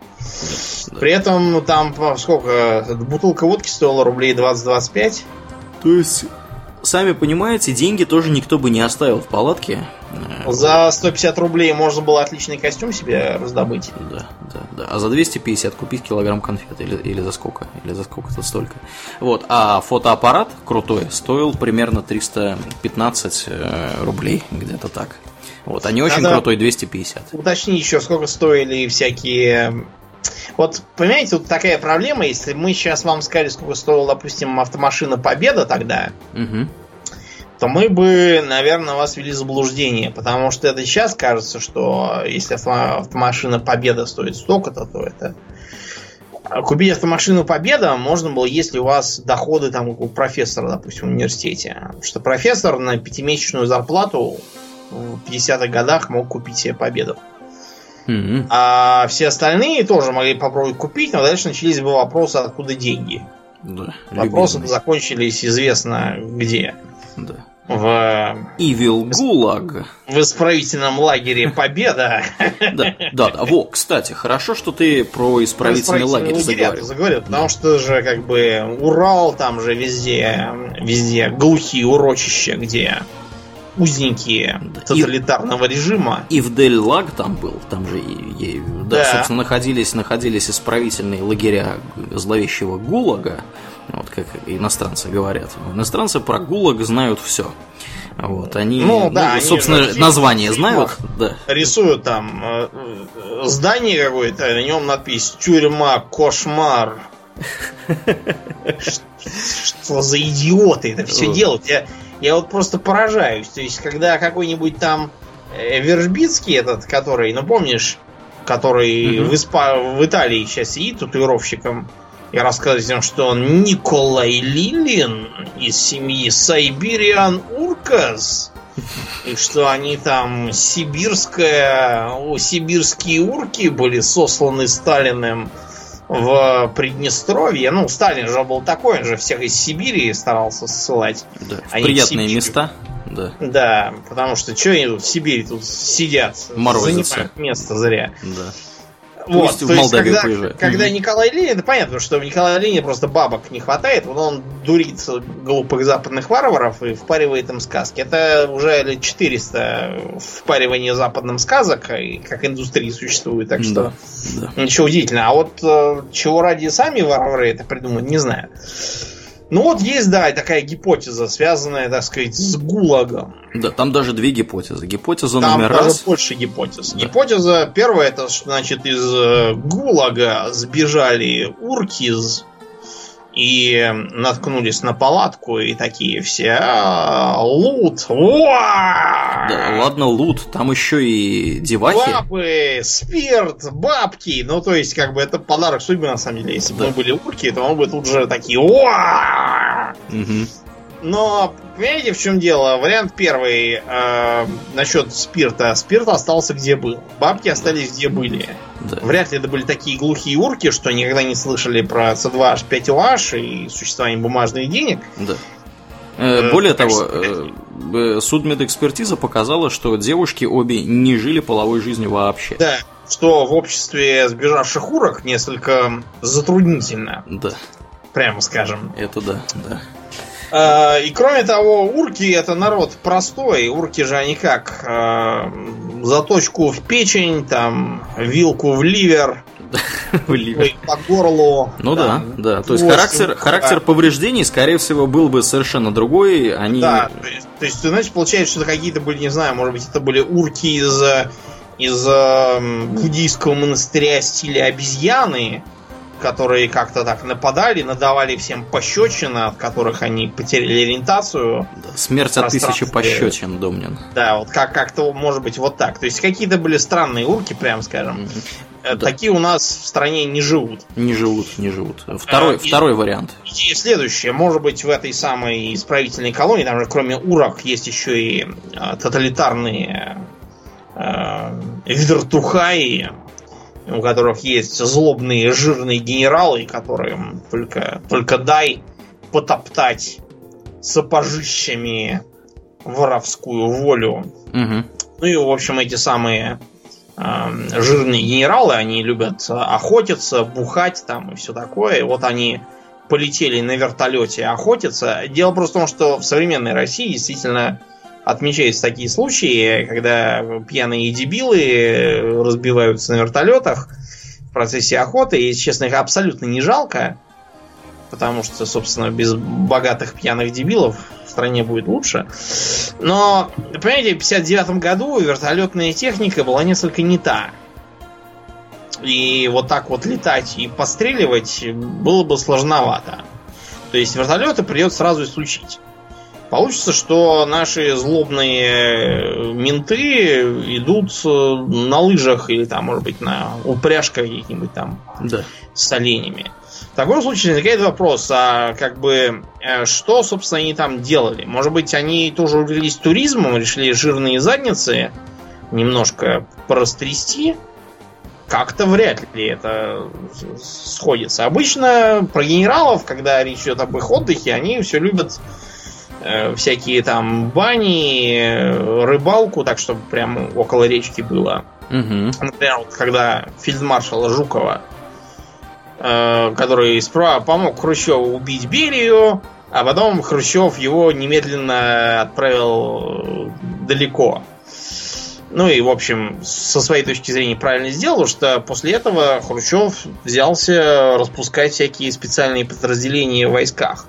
[1.00, 2.86] При этом ну, там сколько?
[3.00, 5.22] Бутылка водки стоила рублей 20-25.
[5.84, 6.26] То есть,
[6.82, 9.88] сами понимаете, деньги тоже никто бы не оставил в палатке.
[10.46, 13.92] Э, За 150 рублей можно было отличный костюм себе раздобыть.
[14.10, 14.88] Да, да, да.
[14.90, 17.68] А за 250 купить килограмм конфет или, или за сколько?
[17.84, 18.74] Или за сколько-то столько.
[19.20, 19.46] Вот.
[19.50, 25.18] А фотоаппарат крутой стоил примерно 315 э, рублей, где-то так.
[25.66, 25.86] Вот.
[25.86, 27.34] А не очень Надо- крутой 250.
[27.34, 29.86] Уточни еще, сколько стоили всякие...
[30.58, 35.66] Вот, понимаете, тут такая проблема, если мы сейчас вам сказали, сколько стоила, допустим, автомашина Победа
[35.66, 36.70] тогда, Мгм.
[37.60, 42.56] то мы бы, наверное, вас ввели в заблуждение, потому что это сейчас кажется, что если
[42.56, 45.36] авто- автомашина Победа стоит столько-то, то это...
[46.50, 51.12] А Купить автомашину Победа можно было, если у вас доходы там у профессора, допустим, в
[51.12, 51.76] университете.
[51.88, 54.38] Потому что профессор на пятимесячную зарплату
[54.90, 57.18] в 50-х годах мог купить себе Победу.
[58.08, 58.46] Mm-hmm.
[58.50, 63.22] А все остальные тоже могли попробовать купить, но дальше начались бы вопросы, откуда деньги.
[63.64, 64.70] Да, Вопросы любимый.
[64.70, 66.76] закончились известно где.
[67.18, 67.36] Да.
[67.68, 69.84] В Evil Gulag.
[70.08, 72.24] В исправительном лагере Победа.
[72.74, 73.44] Да, да, да.
[73.44, 76.86] Во, кстати, хорошо, что ты про исправительный лагерь заговорил.
[76.86, 77.22] заговорил.
[77.24, 80.48] Потому что же как бы Урал, там же везде,
[80.80, 83.00] везде глухие урочища, где
[83.78, 84.82] узники да.
[84.82, 86.24] тоталитарного и, режима.
[86.30, 90.50] И в Дель Лаг там был, там же и, и да, да, собственно, находились, находились
[90.50, 91.78] исправительные лагеря
[92.12, 93.42] зловещего ГУЛАГа,
[93.90, 95.52] вот как иностранцы говорят.
[95.74, 97.52] Иностранцы про ГУЛАГ знают все.
[98.18, 100.98] Вот, они, ну, да, ну, собственно, они название знают.
[101.20, 101.36] Да.
[101.46, 102.68] Рисуют там э,
[103.44, 107.00] здание какое-то, на нем надпись «Тюрьма, кошмар».
[109.64, 111.68] Что за идиоты это все делают?
[111.68, 111.86] Я,
[112.22, 113.48] я вот просто поражаюсь.
[113.48, 115.12] То есть, когда какой-нибудь там
[115.56, 117.98] э, Вержбицкий этот, который, ну помнишь,
[118.46, 119.76] который в, Испа...
[119.76, 121.90] в Италии сейчас сидит татуировщиком,
[122.32, 128.52] и рассказывает, что он Николай Лилин из семьи Сайбириан Уркас.
[129.26, 135.50] И что они там сибирская, сибирские урки были сосланы Сталиным
[136.08, 137.72] в Приднестровье.
[137.72, 141.26] Ну, Сталин же был такой, он же всех из Сибири старался ссылать.
[141.42, 142.72] Да, в приятные места.
[143.06, 143.32] Да.
[143.40, 147.12] да, потому что что они тут в Сибири тут сидят, Морозятся.
[147.12, 148.12] занимают место зря.
[148.22, 148.54] Да.
[149.28, 153.08] Вот, Пусть в Молдавию когда, когда Николай Ленин, это понятно, что в Николая Ленина просто
[153.08, 155.04] бабок не хватает, вот он дурит
[155.44, 158.02] глупых западных варваров и впаривает им сказки.
[158.02, 163.94] Это уже лет 400 впаривания западным сказок, и как индустрии существует, так что
[164.38, 164.62] да, да.
[164.62, 165.28] ничего удивительного.
[165.28, 168.50] А вот э, чего ради сами варвары это придумать, не знаю.
[169.50, 173.34] Ну вот есть, да, такая гипотеза, связанная, так сказать, с ГУЛАГом.
[173.54, 174.86] Да, там даже две гипотезы.
[174.86, 176.04] Гипотеза там номер даже раз.
[176.04, 176.94] больше гипотез.
[176.94, 177.00] Да.
[177.00, 182.12] Гипотеза первая, это, значит, из э, ГУЛАГа сбежали урки
[183.38, 188.06] и наткнулись на палатку и такие все «А, лут.
[188.10, 192.12] Да, ладно, лут, там еще и девахи.
[192.12, 194.44] Бабы, спирт, бабки.
[194.44, 196.56] Ну, то есть, как бы это подарок судьбы, на самом деле.
[196.56, 198.60] Если бы мы были урки, то мы бы тут же такие
[200.10, 200.48] угу.
[201.02, 202.78] Но, понимаете, в чем дело?
[202.78, 205.74] Вариант первый э, насчет спирта.
[205.76, 207.00] Спирт остался где был.
[207.20, 208.50] Бабки остались где были.
[208.82, 208.98] Да.
[209.02, 214.20] Вряд ли это были такие глухие урки, что никогда не слышали про C2H5OH и существование
[214.20, 215.00] бумажных денег.
[215.18, 215.36] Да.
[216.18, 217.50] Э, более того, э,
[217.94, 222.56] э, судмедэкспертиза показала, что девушки обе не жили половой жизнью вообще.
[222.58, 227.24] Да, что в обществе сбежавших урок несколько затруднительно.
[227.28, 227.52] Да.
[228.14, 228.94] Прямо скажем.
[228.98, 229.82] Это да, да.
[230.52, 233.68] А, и кроме того, урки это народ простой.
[233.68, 234.84] Урки же они как?
[234.88, 235.52] А,
[236.04, 239.44] заточку в печень, там, вилку в ливер,
[240.86, 241.74] по горлу.
[241.80, 242.64] Ну да, да.
[242.64, 246.56] То есть характер, характер повреждений, скорее всего, был бы совершенно другой.
[246.56, 246.80] Они...
[246.80, 247.10] Да,
[247.60, 250.78] то есть, знаете, получается, что это какие-то были, не знаю, может быть, это были урки
[250.78, 251.02] из,
[251.78, 252.06] из
[252.94, 255.64] буддийского монастыря стиля обезьяны,
[256.22, 261.68] которые как-то так нападали, надавали всем пощечины, от которых они потеряли ориентацию.
[261.84, 263.98] Да, смерть от тысячи пощечин, Домнин.
[264.16, 266.00] Да, вот как- как-то может быть вот так.
[266.00, 268.22] То есть какие-то были странные урки, прям скажем.
[268.22, 268.68] Mm-hmm.
[268.96, 270.82] Такие у нас в стране не живут.
[270.96, 272.06] Не живут, не живут.
[272.20, 273.32] Второй, а, второй и, вариант.
[273.44, 274.32] И следующее.
[274.32, 278.96] Может быть, в этой самой исправительной колонии, там же кроме урок есть еще и а,
[278.96, 280.18] тоталитарные
[280.96, 283.12] э, вертухаи,
[283.90, 288.82] у которых есть злобные жирные генералы, которым только, только дай
[289.32, 290.20] потоптать
[290.82, 292.22] сапожищами
[292.84, 294.34] воровскую волю.
[294.54, 294.84] Угу.
[295.20, 296.60] Ну и, в общем, эти самые
[297.18, 297.22] э,
[297.82, 302.00] жирные генералы, они любят охотиться, бухать там и все такое.
[302.00, 302.62] И вот они
[303.10, 305.24] полетели на вертолете охотиться.
[305.30, 307.82] Дело просто в том, что в современной России действительно
[308.28, 313.88] отмечаются такие случаи, когда пьяные дебилы разбиваются на вертолетах
[314.50, 315.42] в процессе охоты.
[315.42, 317.18] И, честно, их абсолютно не жалко.
[318.12, 322.28] Потому что, собственно, без богатых пьяных дебилов в стране будет лучше.
[323.00, 327.52] Но, понимаете, в 59 году вертолетная техника была несколько не та.
[329.02, 333.24] И вот так вот летать и постреливать было бы сложновато.
[333.92, 335.80] То есть вертолеты придется сразу исключить.
[336.50, 340.42] Получится, что наши злобные менты
[340.78, 345.44] идут на лыжах или там, может быть, на упряжках каких-нибудь там да.
[345.74, 346.52] с оленями.
[346.94, 351.46] В таком случае возникает вопрос, а как бы э, что, собственно, они там делали?
[351.46, 355.12] Может быть, они тоже увлеклись туризмом, решили жирные задницы
[355.72, 357.56] немножко порастрясти
[358.48, 360.10] как-то вряд ли это
[360.62, 361.46] сходится.
[361.46, 365.67] Обычно про генералов, когда речь идет об их отдыхе, они все любят э,
[366.56, 371.66] всякие там бани, рыбалку, так чтобы прям около речки было.
[371.90, 372.32] Угу.
[372.42, 374.82] Например, вот когда фельдмаршала Жукова,
[376.00, 379.42] э, который справа помог Хрущеву убить Берию,
[379.72, 383.52] а потом Хрущев его немедленно отправил
[383.88, 384.44] далеко.
[385.50, 391.18] Ну и, в общем, со своей точки зрения правильно сделал, что после этого Хрущев взялся
[391.18, 394.08] распускать всякие специальные подразделения в войсках.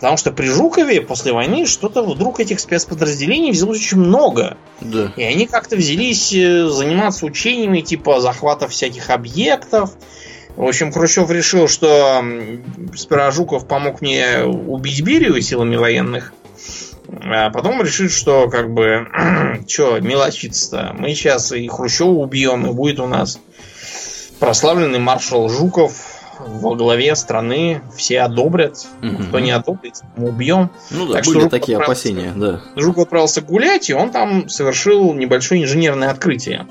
[0.00, 4.56] Потому что при Жукове после войны что-то вдруг этих спецподразделений взялось очень много.
[4.80, 5.12] Да.
[5.16, 9.90] И они как-то взялись э, заниматься учениями типа захвата всяких объектов.
[10.54, 12.24] В общем, Хрущев решил, что
[12.94, 16.32] сперва Жуков помог мне убить Берию силами военных.
[17.08, 19.08] А потом решит, что как бы,
[19.68, 20.94] что мелочиться-то.
[20.96, 23.40] Мы сейчас и Хрущева убьем, и будет у нас
[24.38, 27.82] прославленный маршал Жуков во главе страны.
[27.96, 28.86] Все одобрят.
[29.02, 29.24] Угу.
[29.24, 30.70] Кто не одобрит, мы убьем.
[30.90, 32.60] Ну да, так были что такие опасения, да.
[32.76, 36.66] Жуков отправился гулять, и он там совершил небольшое инженерное открытие.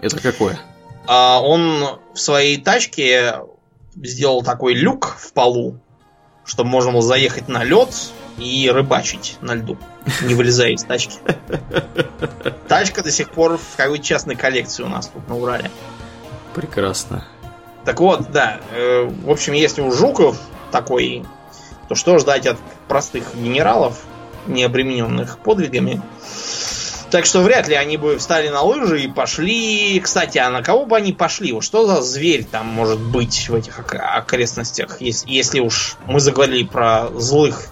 [0.00, 0.58] Это какое?
[1.06, 3.36] А он в своей тачке
[3.94, 5.78] сделал такой люк в полу,
[6.44, 7.90] чтобы можно было заехать на лед,
[8.38, 9.78] и рыбачить на льду,
[10.22, 11.18] не вылезая из тачки.
[12.68, 15.70] Тачка до сих пор в какой-то частной коллекции у нас тут на Урале.
[16.54, 17.26] Прекрасно.
[17.86, 18.58] Так вот, да.
[18.72, 20.36] Э, в общем, если у Жуков
[20.72, 21.24] такой,
[21.88, 22.58] то что ждать от
[22.88, 24.02] простых генералов,
[24.46, 26.02] не обремененных подвигами?
[27.12, 30.00] Так что вряд ли они бы встали на лыжи и пошли.
[30.00, 31.52] Кстати, а на кого бы они пошли?
[31.52, 36.64] Вот что за зверь там может быть в этих окрестностях, если, если уж мы заговорили
[36.64, 37.68] про злых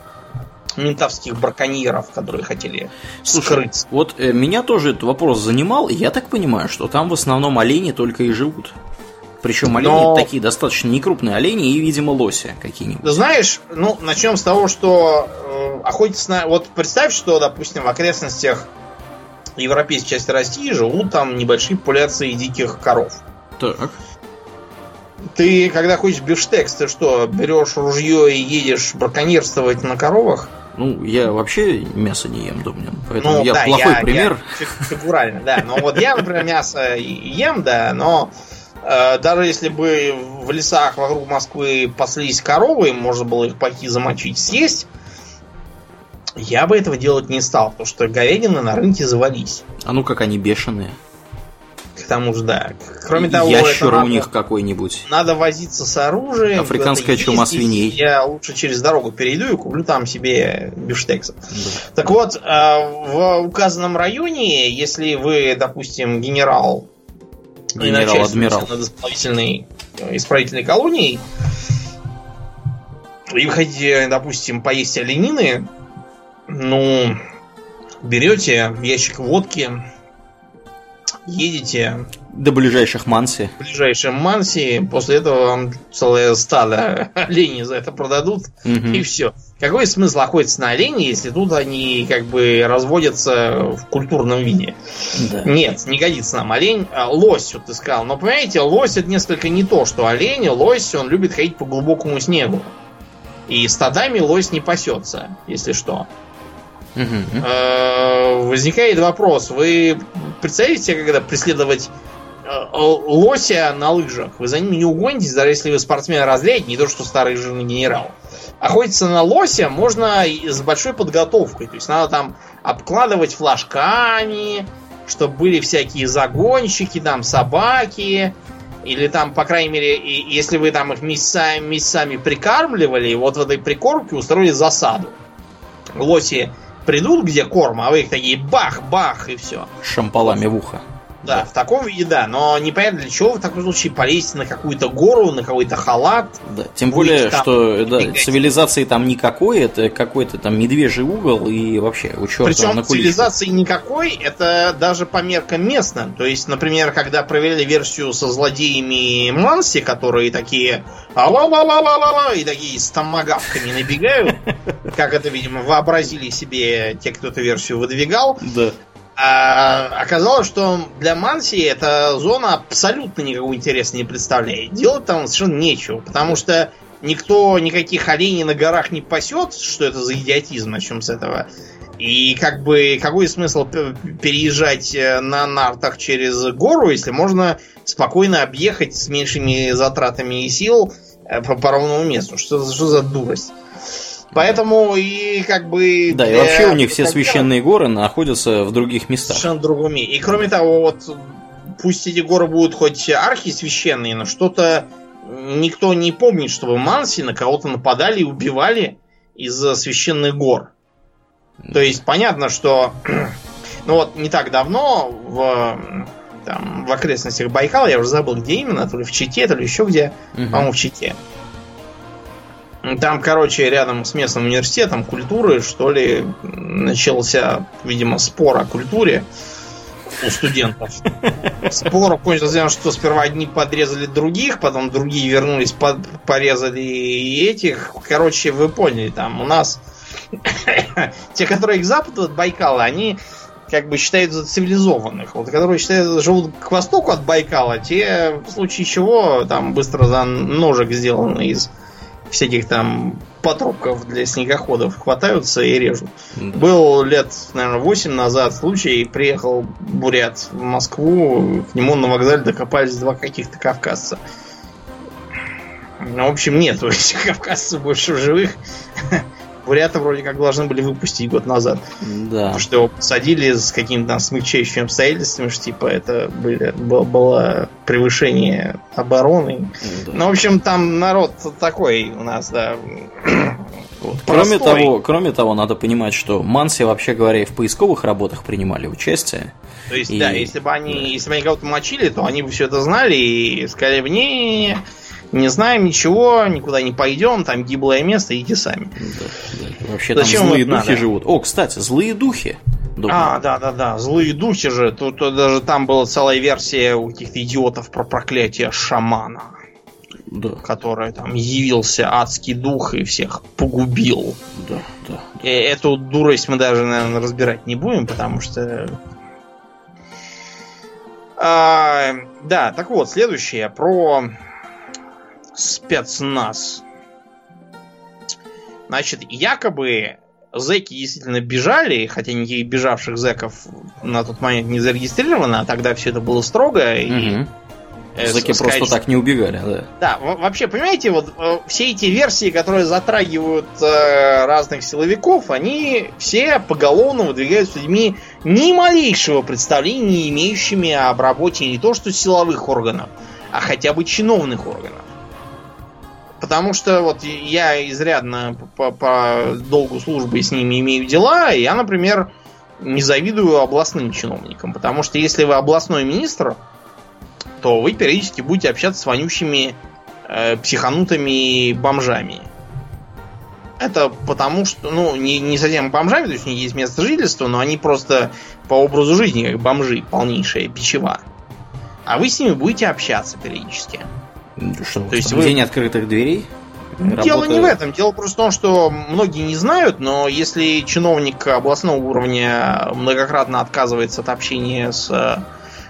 [0.77, 2.91] ментовских браконьеров, которые хотели
[3.25, 3.89] Слушай, скрыться.
[3.91, 7.59] Вот э, меня тоже этот вопрос занимал, и я так понимаю, что там в основном
[7.59, 8.73] олени только и живут.
[9.45, 10.15] Причем олени Но...
[10.15, 13.05] такие достаточно некрупные олени и, видимо, лоси какие-нибудь.
[13.05, 16.47] Знаешь, ну, начнем с того, что э, охотиться на...
[16.47, 18.67] Вот представь, что, допустим, в окрестностях
[19.59, 23.13] европейской части России живут там небольшие популяции диких коров.
[23.61, 23.91] Так.
[25.35, 30.49] Ты, когда хочешь бифштекс, ты что, берешь ружье и едешь браконьерствовать на коровах?
[30.79, 32.95] Ну, я вообще мясо не ем, думаю.
[33.11, 34.39] Поэтому ну, я да, плохой я, пример.
[34.59, 35.63] Я, фигурально, да.
[35.67, 38.31] Но вот я, например, мясо ем, да, но
[39.23, 44.87] даже если бы в лесах вокруг Москвы паслись коровы, можно было их пойти замочить, съесть,
[46.37, 49.63] я бы этого делать не стал, потому что говядины на рынке завались.
[49.85, 50.91] А ну как они бешеные
[52.05, 52.73] к тому же, да.
[53.07, 55.07] Кроме того, Ящер у них какой-нибудь.
[55.11, 56.61] Надо возиться с оружием.
[56.61, 57.89] Африканская чума свиней.
[57.91, 61.37] Я лучше через дорогу перейду и куплю там себе бифштексов.
[61.37, 61.47] Да.
[61.95, 66.89] Так вот, э, в указанном районе, если вы, допустим, генерал,
[67.75, 69.67] генерал-адмирал над исправительной,
[70.11, 71.19] исправительной колонией,
[73.33, 75.67] и вы хотите, допустим, поесть оленины,
[76.47, 77.17] ну,
[78.03, 79.71] берете ящик водки,
[81.27, 83.49] едете до ближайших Манси.
[83.59, 84.87] В ближайшем Манси.
[84.91, 88.47] После этого вам целое стадо оленей за это продадут.
[88.65, 88.89] Угу.
[88.89, 89.35] И все.
[89.61, 94.75] Какой смысл охотиться на оленей, если тут они как бы разводятся в культурном виде?
[95.31, 95.45] Да.
[95.45, 96.87] Нет, не годится нам олень.
[96.93, 98.05] А, лось, вот ты сказал.
[98.05, 100.49] Но понимаете, лось это несколько не то, что олень.
[100.49, 102.63] Лось, он любит ходить по глубокому снегу.
[103.49, 106.07] И стадами лось не пасется, если что.
[106.97, 108.49] Угу.
[108.49, 109.99] Возникает вопрос, вы
[110.41, 111.91] представляете когда преследовать
[112.45, 114.33] э, лося на лыжах?
[114.39, 117.65] Вы за ним не угонитесь, даже если вы спортсмен разряд, не то что старый жирный
[117.65, 118.13] генерал.
[118.61, 121.67] Охотиться на лося можно с большой подготовкой.
[121.67, 124.67] То есть надо там обкладывать флажками,
[125.07, 128.35] чтобы были всякие загонщики, там собаки,
[128.85, 133.59] или там, по крайней мере, если вы там их месяцами, месяцами прикармливали, вот в этой
[133.59, 135.09] прикормке устроили засаду.
[135.95, 136.51] Лоси
[136.85, 139.69] придут, где корм, а вы их такие бах-бах и все.
[139.83, 140.81] Шампалами в ухо.
[141.25, 142.27] Да, в таком виде, да.
[142.27, 146.27] Но непонятно для чего в таком случае полезть на какую-то гору, на какой-то халат.
[146.57, 152.15] Да, тем более, что да, цивилизации там никакой, это какой-то там медвежий угол и вообще
[152.17, 156.15] у черта Причем цивилизации никакой, это даже по меркам местным.
[156.15, 160.85] То есть, например, когда проверяли версию со злодеями Манси, которые такие
[161.15, 164.37] ла-ла-ла-ла-ла-ла и такие с томагавками набегают,
[164.97, 168.39] как это, видимо, вообразили себе те, кто эту версию выдвигал.
[168.55, 168.71] Да.
[169.17, 174.73] А, оказалось, что для Манси эта зона абсолютно никакого интереса не представляет.
[174.73, 180.03] Делать там совершенно нечего, потому что никто никаких оленей на горах не пасет, что это
[180.03, 181.47] за идиотизм, начнем с этого.
[181.99, 188.97] И как бы какой смысл переезжать э, на нартах через гору, если можно спокойно объехать
[188.97, 190.93] с меньшими затратами и сил
[191.25, 192.37] э, по, по ровному месту.
[192.37, 193.53] Что, что за дурость?
[194.33, 196.13] Поэтому и как бы...
[196.15, 199.37] Да, и вообще у них все священные горы находятся в других местах.
[199.37, 201.17] Совершенно другом И кроме того, вот
[201.81, 204.87] пусть эти горы будут хоть архисвященные, но что-то
[205.29, 208.99] никто не помнит, чтобы Манси на кого-то нападали и убивали
[209.35, 210.71] из-за священных гор.
[211.73, 212.93] То есть понятно, что
[213.87, 215.79] ну вот не так давно в,
[216.45, 219.65] там, в окрестностях Байкала, я уже забыл, где именно, то ли в Чите, то ли
[219.65, 220.47] еще где, угу.
[220.47, 221.15] по-моему, в Чите.
[223.01, 229.25] Там, короче, рядом с местным университетом культуры, что ли, начался, видимо, спор о культуре
[230.25, 230.91] у студентов.
[231.71, 237.95] Спор кончился тем, что сперва одни подрезали других, потом другие вернулись, под, порезали и этих.
[238.07, 239.81] Короче, вы поняли, там у нас
[241.35, 243.19] те, которые к западу от Байкала, они
[243.71, 245.35] как бы считаются цивилизованных.
[245.35, 250.25] Вот которые считают, живут к востоку от Байкала, те в случае чего там быстро за
[250.25, 251.71] ножик сделаны из
[252.35, 256.09] всяких там патрубков для снегоходов хватаются и режут.
[256.37, 256.59] Да.
[256.59, 262.97] Был лет, наверное, 8 назад случай, приехал бурят в Москву, к нему на вокзале докопались
[262.97, 264.19] два каких-то кавказца.
[266.01, 268.57] Ну, в общем, нет этих кавказцев больше в живых.
[269.67, 271.79] Бурята вроде как должны были выпустить год назад.
[272.01, 272.47] Да.
[272.47, 277.69] Потому что его посадили с какими-то там смягчающими обстоятельствами, что типа это были, было, было
[277.87, 279.71] превышение обороны.
[280.07, 280.13] Да.
[280.13, 282.77] Ну, в общем, там народ такой у нас, да.
[284.01, 284.17] Вот.
[284.27, 288.87] Кроме того, кроме того, надо понимать, что Манси, вообще говоря, и в поисковых работах принимали
[288.87, 289.55] участие.
[289.89, 290.19] То есть, и...
[290.19, 291.01] да, если бы они, да.
[291.01, 294.67] если бы они кого-то мочили, то они бы все это знали и сказали бы, не,
[294.67, 294.79] не
[295.49, 298.85] знаем ничего, никуда не пойдем, там гиблое место, идите сами.
[298.85, 299.27] Да,
[299.61, 299.93] да.
[299.93, 300.97] Вообще Зачем там злые духи надо?
[300.97, 301.23] живут.
[301.27, 302.59] О, кстати, злые духи.
[302.97, 303.15] Думаю.
[303.15, 304.93] А, да, да, да, злые духи же.
[304.93, 309.43] Тут, тут даже там была целая версия у каких-то идиотов про проклятие шамана.
[310.27, 310.51] Да.
[310.51, 314.35] Который там явился адский дух и всех погубил.
[314.69, 314.79] Да,
[315.09, 315.21] да.
[315.43, 318.89] И эту дурость мы даже, наверное, разбирать не будем, потому что
[321.37, 324.31] а, да, так вот, следующее про
[325.55, 326.83] спецназ.
[328.89, 330.19] Значит, якобы
[330.55, 333.67] зэки действительно бежали, хотя никаких бежавших зэков
[334.03, 336.95] на тот момент не зарегистрировано, а тогда все это было строго.
[336.95, 337.45] И,
[338.17, 339.85] э, Зэки сказать, просто так не убегали, да.
[340.01, 346.61] Да, вообще, понимаете, вот э, все эти версии, которые затрагивают э, разных силовиков, они все
[346.61, 353.09] поголовно выдвигаются людьми ни малейшего представления, не имеющими об работе не то что силовых органов,
[353.51, 355.04] а хотя бы чиновных органов.
[356.45, 361.75] Потому что вот я изрядно по, по долгу службы с ними имею дела, и я,
[361.75, 362.33] например,
[362.81, 364.75] не завидую областным чиновникам.
[364.75, 366.55] Потому что если вы областной министр,
[367.63, 369.75] то вы периодически будете общаться с вонючими
[370.29, 372.43] э, психанутыми бомжами.
[373.79, 377.49] Это потому что, ну, не, не совсем бомжами, то есть у них есть место жительства,
[377.49, 378.33] но они просто
[378.69, 381.23] по образу жизни как бомжи, полнейшая печева.
[382.05, 384.01] А вы с ними будете общаться периодически.
[384.57, 385.43] Что, То есть вы...
[385.45, 386.47] день открытых дверей?
[386.99, 387.49] Дело Работа...
[387.49, 387.93] не в этом.
[387.93, 394.21] Дело просто в том, что многие не знают, но если чиновник областного уровня многократно отказывается
[394.21, 395.43] от общения с э,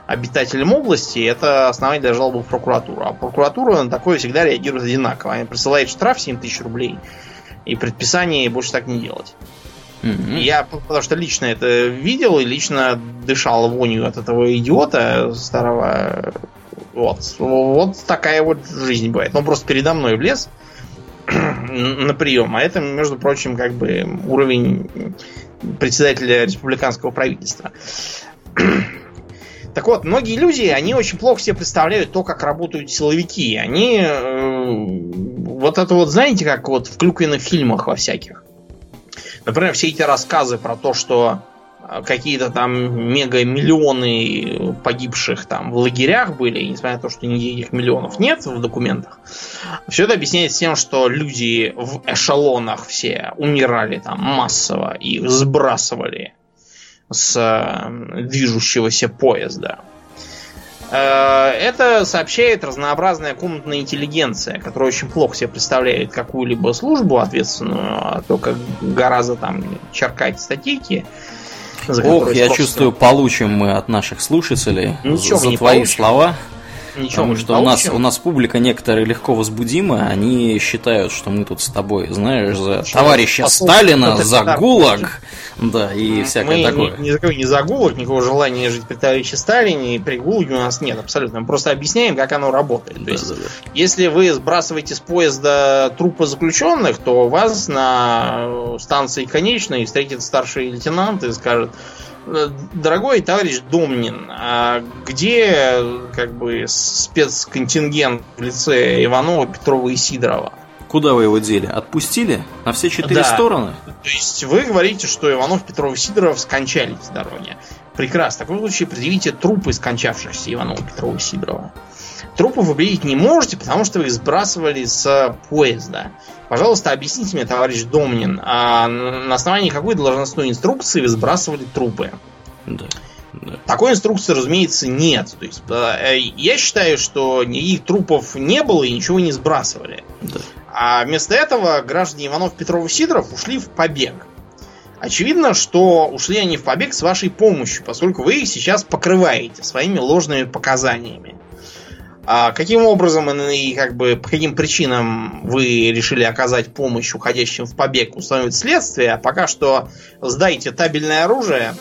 [0.06, 3.02] обитателем области, это основание для жалобы в прокуратуру.
[3.04, 5.34] А прокуратура на такое всегда реагирует одинаково.
[5.34, 6.98] Они присылают штраф 7 тысяч рублей
[7.64, 9.34] и предписание больше так не делать.
[10.02, 10.38] Mm-hmm.
[10.40, 16.34] Я потому что лично это видел и лично дышал вонью от этого идиота старого
[16.94, 17.18] вот.
[17.38, 19.34] Вот такая вот жизнь бывает.
[19.34, 20.48] Он просто передо мной влез
[21.26, 22.54] на прием.
[22.54, 25.14] А это, между прочим, как бы уровень
[25.80, 27.72] председателя республиканского правительства.
[29.74, 33.56] Так вот, многие люди, они очень плохо себе представляют то, как работают силовики.
[33.56, 34.66] Они э,
[35.50, 38.44] вот это вот, знаете, как вот в клюквенных фильмах во всяких.
[39.44, 41.42] Например, все эти рассказы про то, что
[42.04, 48.44] какие-то там мега-миллионы погибших там в лагерях были, несмотря на то, что никаких миллионов нет
[48.46, 49.18] в документах.
[49.88, 56.34] Все это объясняется тем, что люди в эшелонах все умирали там массово и сбрасывали
[57.10, 59.80] с э, движущегося поезда.
[60.90, 68.22] Э, это сообщает разнообразная комнатная интеллигенция, которая очень плохо себе представляет какую-либо службу ответственную, а
[68.26, 71.04] только гораздо там черкать статейки
[71.88, 76.34] Ох, я чувствую, получим мы от наших слушателей Ничего за твои слова.
[76.96, 81.44] Ничего Потому что у нас, у нас публика некоторые легко возбудимы, они считают, что мы
[81.44, 85.20] тут с тобой, знаешь, за что товарища Сталина, за ГУЛАГ,
[85.56, 86.96] да, и всякое мы такое.
[86.98, 90.58] Ни, ни, ни за ГУЛАГ, никакого желания жить при товарище Сталине, и при ГУЛАГе у
[90.58, 91.40] нас нет абсолютно.
[91.40, 92.98] Мы просто объясняем, как оно работает.
[92.98, 93.70] Да, То есть, да, да.
[93.74, 101.24] если вы сбрасываете с поезда трупы заключенных, то вас на станции конечной встретит старший лейтенант
[101.24, 101.70] и скажет,
[102.72, 105.78] Дорогой товарищ Домнин, а где
[106.14, 110.52] как бы спецконтингент в лице Иванова, Петрова и Сидорова?
[110.88, 111.66] Куда вы его дели?
[111.66, 112.44] Отпустили?
[112.64, 113.24] На все четыре да.
[113.24, 113.72] стороны?
[113.84, 117.56] То есть вы говорите, что Иванов, Петров и Сидоров скончались в дороге.
[117.94, 118.44] Прекрасно.
[118.44, 121.72] В таком случае предъявите трупы скончавшихся Иванова, Петрова и Сидорова.
[122.36, 126.12] Трупы вы не можете, потому что вы их сбрасывали с поезда.
[126.48, 132.10] Пожалуйста, объясните мне, товарищ Домнин, а на основании какой должностной инструкции вы сбрасывали трупы?
[132.66, 132.86] Да.
[133.32, 133.58] Да.
[133.66, 135.34] Такой инструкции, разумеется, нет.
[135.38, 140.04] То есть, э, я считаю, что никаких трупов не было и ничего не сбрасывали.
[140.22, 140.40] Да.
[140.72, 144.14] А вместо этого граждане Иванов, Петров и Сидоров ушли в побег.
[145.00, 149.98] Очевидно, что ушли они в побег с вашей помощью, поскольку вы их сейчас покрываете своими
[149.98, 151.34] ложными показаниями.
[152.26, 157.76] А каким образом и как бы по каким причинам вы решили оказать помощь уходящим в
[157.76, 159.88] побег, установить следствие, а пока что
[160.20, 161.74] сдайте табельное оружие,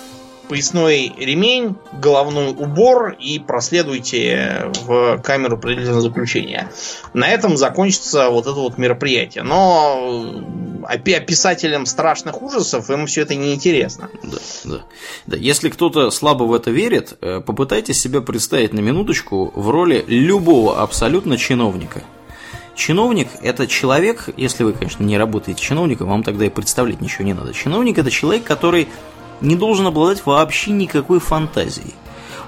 [0.47, 6.69] поясной ремень, головной убор и проследуйте в камеру предварительного заключения.
[7.13, 9.43] На этом закончится вот это вот мероприятие.
[9.43, 10.43] Но
[10.85, 14.09] описателям страшных ужасов им все это неинтересно.
[14.23, 14.79] Да, да.
[15.27, 15.37] да.
[15.37, 20.81] Если кто-то слабо в это верит, э, попытайтесь себя представить на минуточку в роли любого
[20.81, 22.03] абсолютно чиновника.
[22.75, 27.33] Чиновник– это человек, если вы, конечно, не работаете чиновником, вам тогда и представлять ничего не
[27.33, 27.53] надо.
[27.53, 28.87] Чиновник– это человек, который
[29.41, 31.93] не должен обладать вообще никакой фантазией.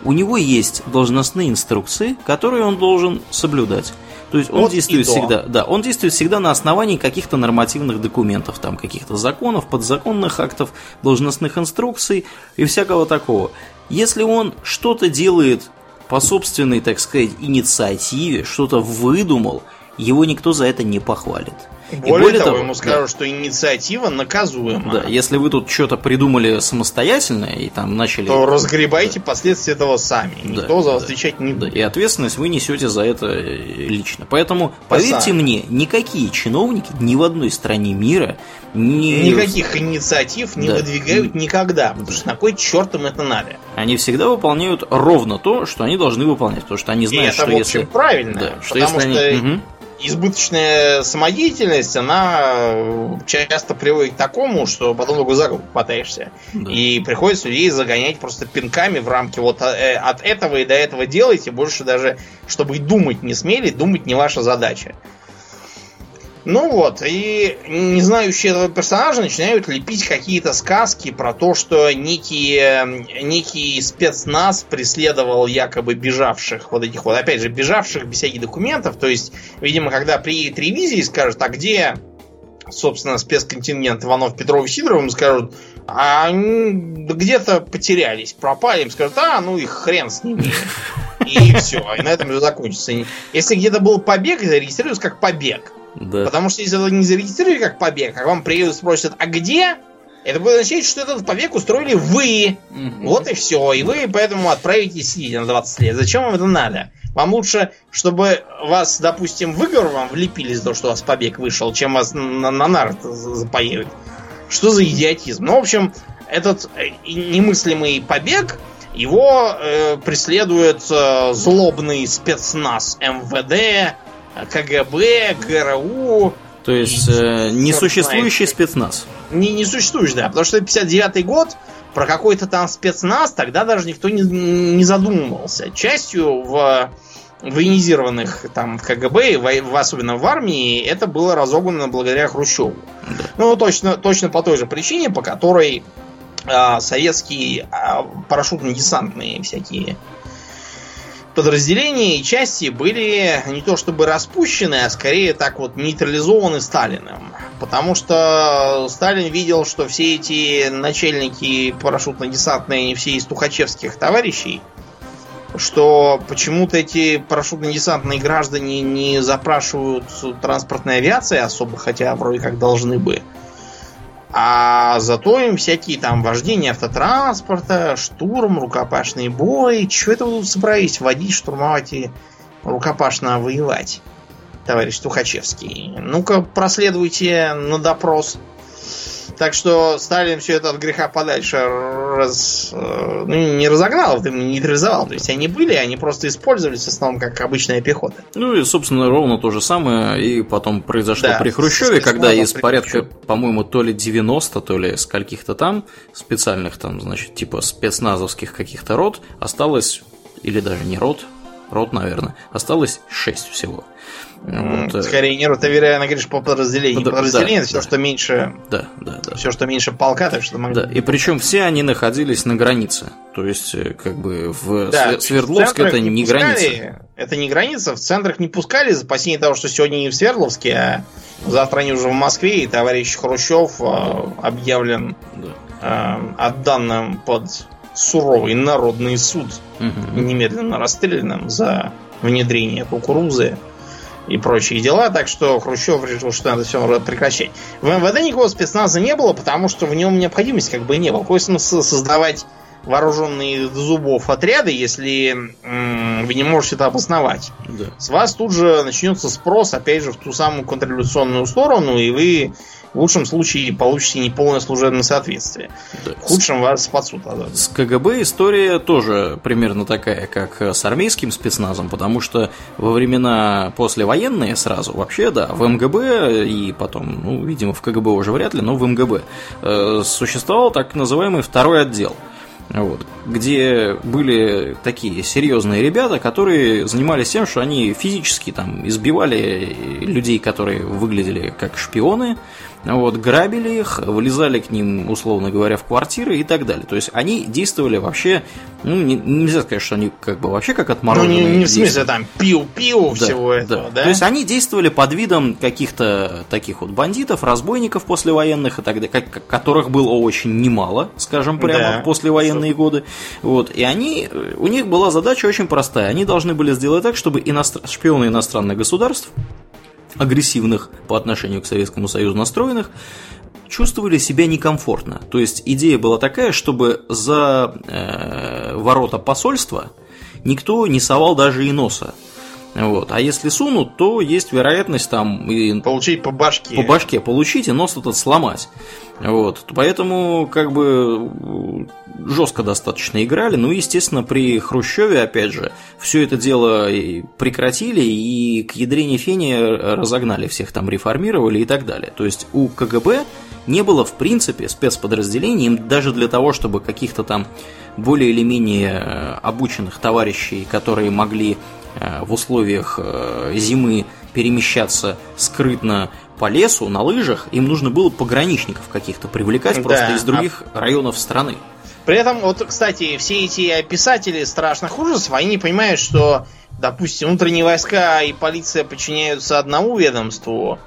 [0.04, 3.94] У него есть должностные инструкции, которые он должен соблюдать.
[4.32, 8.60] То есть он вот действует всегда, да, он действует всегда на основании каких-то нормативных документов,
[8.60, 12.26] там каких-то законов, подзаконных актов, должностных инструкций
[12.56, 13.52] и всякого такого.
[13.90, 15.70] Если он что-то делает
[16.08, 19.64] по собственной, так сказать, инициативе, что-то выдумал,
[19.98, 21.54] его никто за это не похвалит.
[21.92, 23.08] Более, более того, того, ему скажут, да.
[23.08, 24.94] что инициатива наказуема.
[24.94, 28.26] Да, если вы тут что-то придумали самостоятельно и там начали...
[28.26, 29.26] То разгребайте да.
[29.26, 30.34] последствия этого сами.
[30.44, 31.74] Никто да, за вас да, отвечать не будет.
[31.74, 33.56] Да, и ответственность вы несете за это э,
[33.88, 34.26] лично.
[34.28, 35.42] Поэтому, поверьте сами.
[35.42, 38.38] мне, никакие чиновники ни в одной стране мира
[38.74, 39.30] не...
[39.30, 40.76] Никаких инициатив не да.
[40.76, 41.92] выдвигают никогда.
[41.92, 43.58] Потому что на кой черт им это надо?
[43.76, 46.62] Они всегда выполняют ровно то, что они должны выполнять.
[46.62, 47.92] Потому что они знают, и это, что в общем, если...
[47.92, 48.40] правильно.
[48.40, 49.22] Да, что потому если что...
[49.22, 49.38] Они...
[49.38, 49.62] Угу
[50.00, 56.32] избыточная самодеятельность, она часто приводит к такому, что потом только за руку хватаешься.
[56.54, 56.72] Да.
[56.72, 61.06] И приходится людей загонять просто пинками в рамки вот э, от этого и до этого
[61.06, 62.18] делайте, больше даже,
[62.48, 64.96] чтобы и думать не смели, думать не ваша задача.
[66.46, 72.62] Ну вот, и не знающие этого персонажа начинают лепить какие-то сказки про то, что некий,
[73.24, 78.98] некий спецназ преследовал якобы бежавших, вот этих вот, опять же, бежавших без всяких документов.
[78.98, 81.96] То есть, видимо, когда приедет ревизия и скажут, а где,
[82.70, 85.56] собственно, спецконтингент Иванов, Петров и Сидоров, им скажут,
[85.88, 90.54] а где-то потерялись, пропали, им скажут, а, ну их хрен с ними.
[91.26, 92.92] И все, и на этом все закончится.
[93.34, 95.72] Если где-то был побег, это регистрируется как побег.
[95.96, 96.26] Да.
[96.26, 99.78] Потому что если вы не зарегистрируете как побег, а вам приедут спросят, а где?
[100.26, 102.58] Это будет означать, что этот побег устроили вы.
[102.72, 103.08] Угу.
[103.08, 103.74] Вот и все.
[103.74, 105.96] И вы поэтому отправитесь сидеть на 20 лет.
[105.96, 106.92] Зачем вам это надо?
[107.14, 111.72] Вам лучше, чтобы вас, допустим, выговор вам влепили за то, что у вас побег вышел,
[111.74, 113.88] чем вас на, на нарт запоют.
[114.50, 115.46] Что за идиотизм?
[115.46, 115.94] Ну, в общем,
[116.28, 118.60] этот э, немыслимый побег,
[118.96, 123.96] его э, преследует э, злобный спецназ МВД,
[124.52, 126.34] КГБ, ГРУ.
[126.64, 129.06] То есть э, несуществующий спецназ.
[129.32, 130.28] Не, не существующий, да.
[130.28, 131.56] Потому что 59-й год
[131.94, 135.70] про какой-то там спецназ тогда даже никто не, не задумывался.
[135.72, 136.92] Частью в
[137.42, 142.76] военизированных там в КГБ, в, особенно в армии, это было разогнано благодаря Хрущеву.
[143.08, 143.26] Да.
[143.38, 145.84] Ну, точно, точно по той же причине, по которой
[146.46, 147.66] э, советские э,
[148.30, 149.98] парашютно-десантные всякие
[151.36, 157.34] подразделения и части были не то чтобы распущены, а скорее так вот нейтрализованы Сталиным.
[157.60, 164.62] Потому что Сталин видел, что все эти начальники парашютно-десантные, все из тухачевских товарищей,
[165.58, 170.06] что почему-то эти парашютно-десантные граждане не запрашивают
[170.42, 173.22] транспортной авиации особо, хотя вроде как должны бы.
[174.38, 179.88] А зато им всякие там вождения автотранспорта, штурм, рукопашный бой.
[179.88, 182.12] Чего это вы тут собрались водить, штурмовать и
[182.62, 184.02] рукопашно воевать,
[184.66, 185.96] товарищ Тухачевский.
[185.98, 188.38] Ну-ка, проследуйте на допрос.
[189.38, 195.08] Так что Сталин все это от греха подальше раз, э, ну, не разогнал, нейтрализовал.
[195.08, 198.24] То есть они были, они просто использовались в основном как обычная пехота.
[198.36, 202.54] Ну и, собственно, ровно то же самое и потом произошло да, при Хрущеве, когда из
[202.54, 208.96] порядка, по-моему, то ли 90, то ли скольких-то там специальных там, значит, типа спецназовских каких-то
[208.96, 210.04] рот осталось,
[210.44, 211.26] или даже не рот,
[211.72, 213.84] рот, наверное, осталось 6 всего.
[214.48, 214.94] Вот.
[214.94, 217.04] Э, Скорее не ротоверяно говоришь по подразделению.
[217.04, 217.14] Под...
[217.14, 217.82] Подразделение да, все, да.
[217.82, 218.54] что меньше.
[218.70, 219.36] Да, да, да.
[219.36, 220.76] Все, что меньше полка, так что могли.
[220.76, 223.12] Да, и причем все они находились на границе.
[223.34, 227.02] То есть, э, как бы в да, Свердловск это не, не граница.
[227.16, 230.74] Это не граница, в центрах не пускали за опасение того, что сегодня не в Свердловске,
[230.74, 231.04] а
[231.48, 233.86] завтра они уже в Москве, и товарищ Хрущев э,
[234.42, 235.16] объявлен
[235.82, 236.20] да.
[236.38, 239.48] отданным под суровый народный суд,
[239.80, 240.20] угу.
[240.20, 241.92] немедленно расстрелянным за
[242.22, 243.58] внедрение кукурузы
[244.28, 247.52] и прочие дела, так что Хрущев решил, что надо все прекращать.
[247.82, 251.22] В МВД никакого спецназа не было, потому что в нем необходимости как бы не было.
[251.22, 252.46] Какой смысл создавать
[252.84, 255.32] вооруженные до зубов отряды, если
[255.64, 257.52] м- вы не можете это обосновать.
[257.68, 257.86] Да.
[257.98, 262.54] С вас тут же начнется спрос, опять же, в ту самую контрреволюционную сторону, и вы
[262.96, 265.70] в лучшем случае получите неполное служебное соответствие.
[266.06, 266.14] Да.
[266.14, 267.56] В худшем вас под суд отдадут.
[267.56, 274.56] С КГБ история тоже примерно такая, как с армейским спецназом, потому что во времена послевоенные
[274.56, 278.76] сразу, вообще, да, в МГБ и потом, ну, видимо, в КГБ уже вряд ли, но
[278.76, 279.22] в МГБ
[279.62, 282.16] э, существовал так называемый второй отдел–
[282.70, 290.40] вот, где были такие серьезные ребята, которые занимались тем, что они физически там избивали людей,
[290.40, 292.38] которые выглядели как шпионы,
[292.86, 296.86] вот, грабили их, вылезали к ним, условно говоря, в квартиры и так далее.
[296.88, 298.44] То есть они действовали вообще,
[298.84, 301.42] ну, не, нельзя сказать, что они как бы вообще как отмороженные.
[301.42, 303.60] Ну, не, не в смысле там пиу-пиу да, всего да.
[303.60, 304.04] этого, да?
[304.04, 309.10] То есть они действовали под видом каких-то таких вот бандитов, разбойников послевоенных и так далее,
[309.48, 312.02] которых было очень немало, скажем прямо, да.
[312.02, 313.04] в послевоенные годы.
[313.42, 316.10] Вот, и они, у них была задача очень простая.
[316.10, 317.82] Они должны были сделать так, чтобы иностр...
[317.88, 319.30] шпионы иностранных государств
[320.18, 322.90] агрессивных по отношению к Советскому Союзу настроенных,
[323.68, 325.22] чувствовали себя некомфортно.
[325.30, 329.92] То есть идея была такая, чтобы за э, ворота посольства
[330.44, 332.14] никто не совал даже и носа.
[332.76, 333.12] Вот.
[333.14, 336.76] А если сунут, то есть вероятность там и получить по башке.
[336.76, 338.68] По башке получить и нос этот сломать.
[339.22, 339.66] Вот.
[339.74, 341.88] Поэтому как бы
[342.26, 343.56] жестко достаточно играли.
[343.56, 346.90] Ну, естественно, при Хрущеве, опять же, все это дело
[347.38, 352.12] прекратили и к ядрене фени разогнали всех там, реформировали и так далее.
[352.16, 353.24] То есть у КГБ
[353.68, 357.48] не было, в принципе, спецподразделений даже для того, чтобы каких-то там
[357.98, 361.58] более или менее э, обученных товарищей, которые могли
[362.22, 369.28] в условиях э, зимы перемещаться скрытно по лесу на лыжах, им нужно было пограничников каких-то
[369.28, 369.82] привлекать да.
[369.82, 370.82] просто из других а...
[370.82, 371.56] районов страны.
[372.06, 376.46] При этом, вот, кстати, все эти писатели страшных ужасов, они не понимают, что,
[376.80, 380.78] допустим, внутренние войска и полиция подчиняются одному ведомству,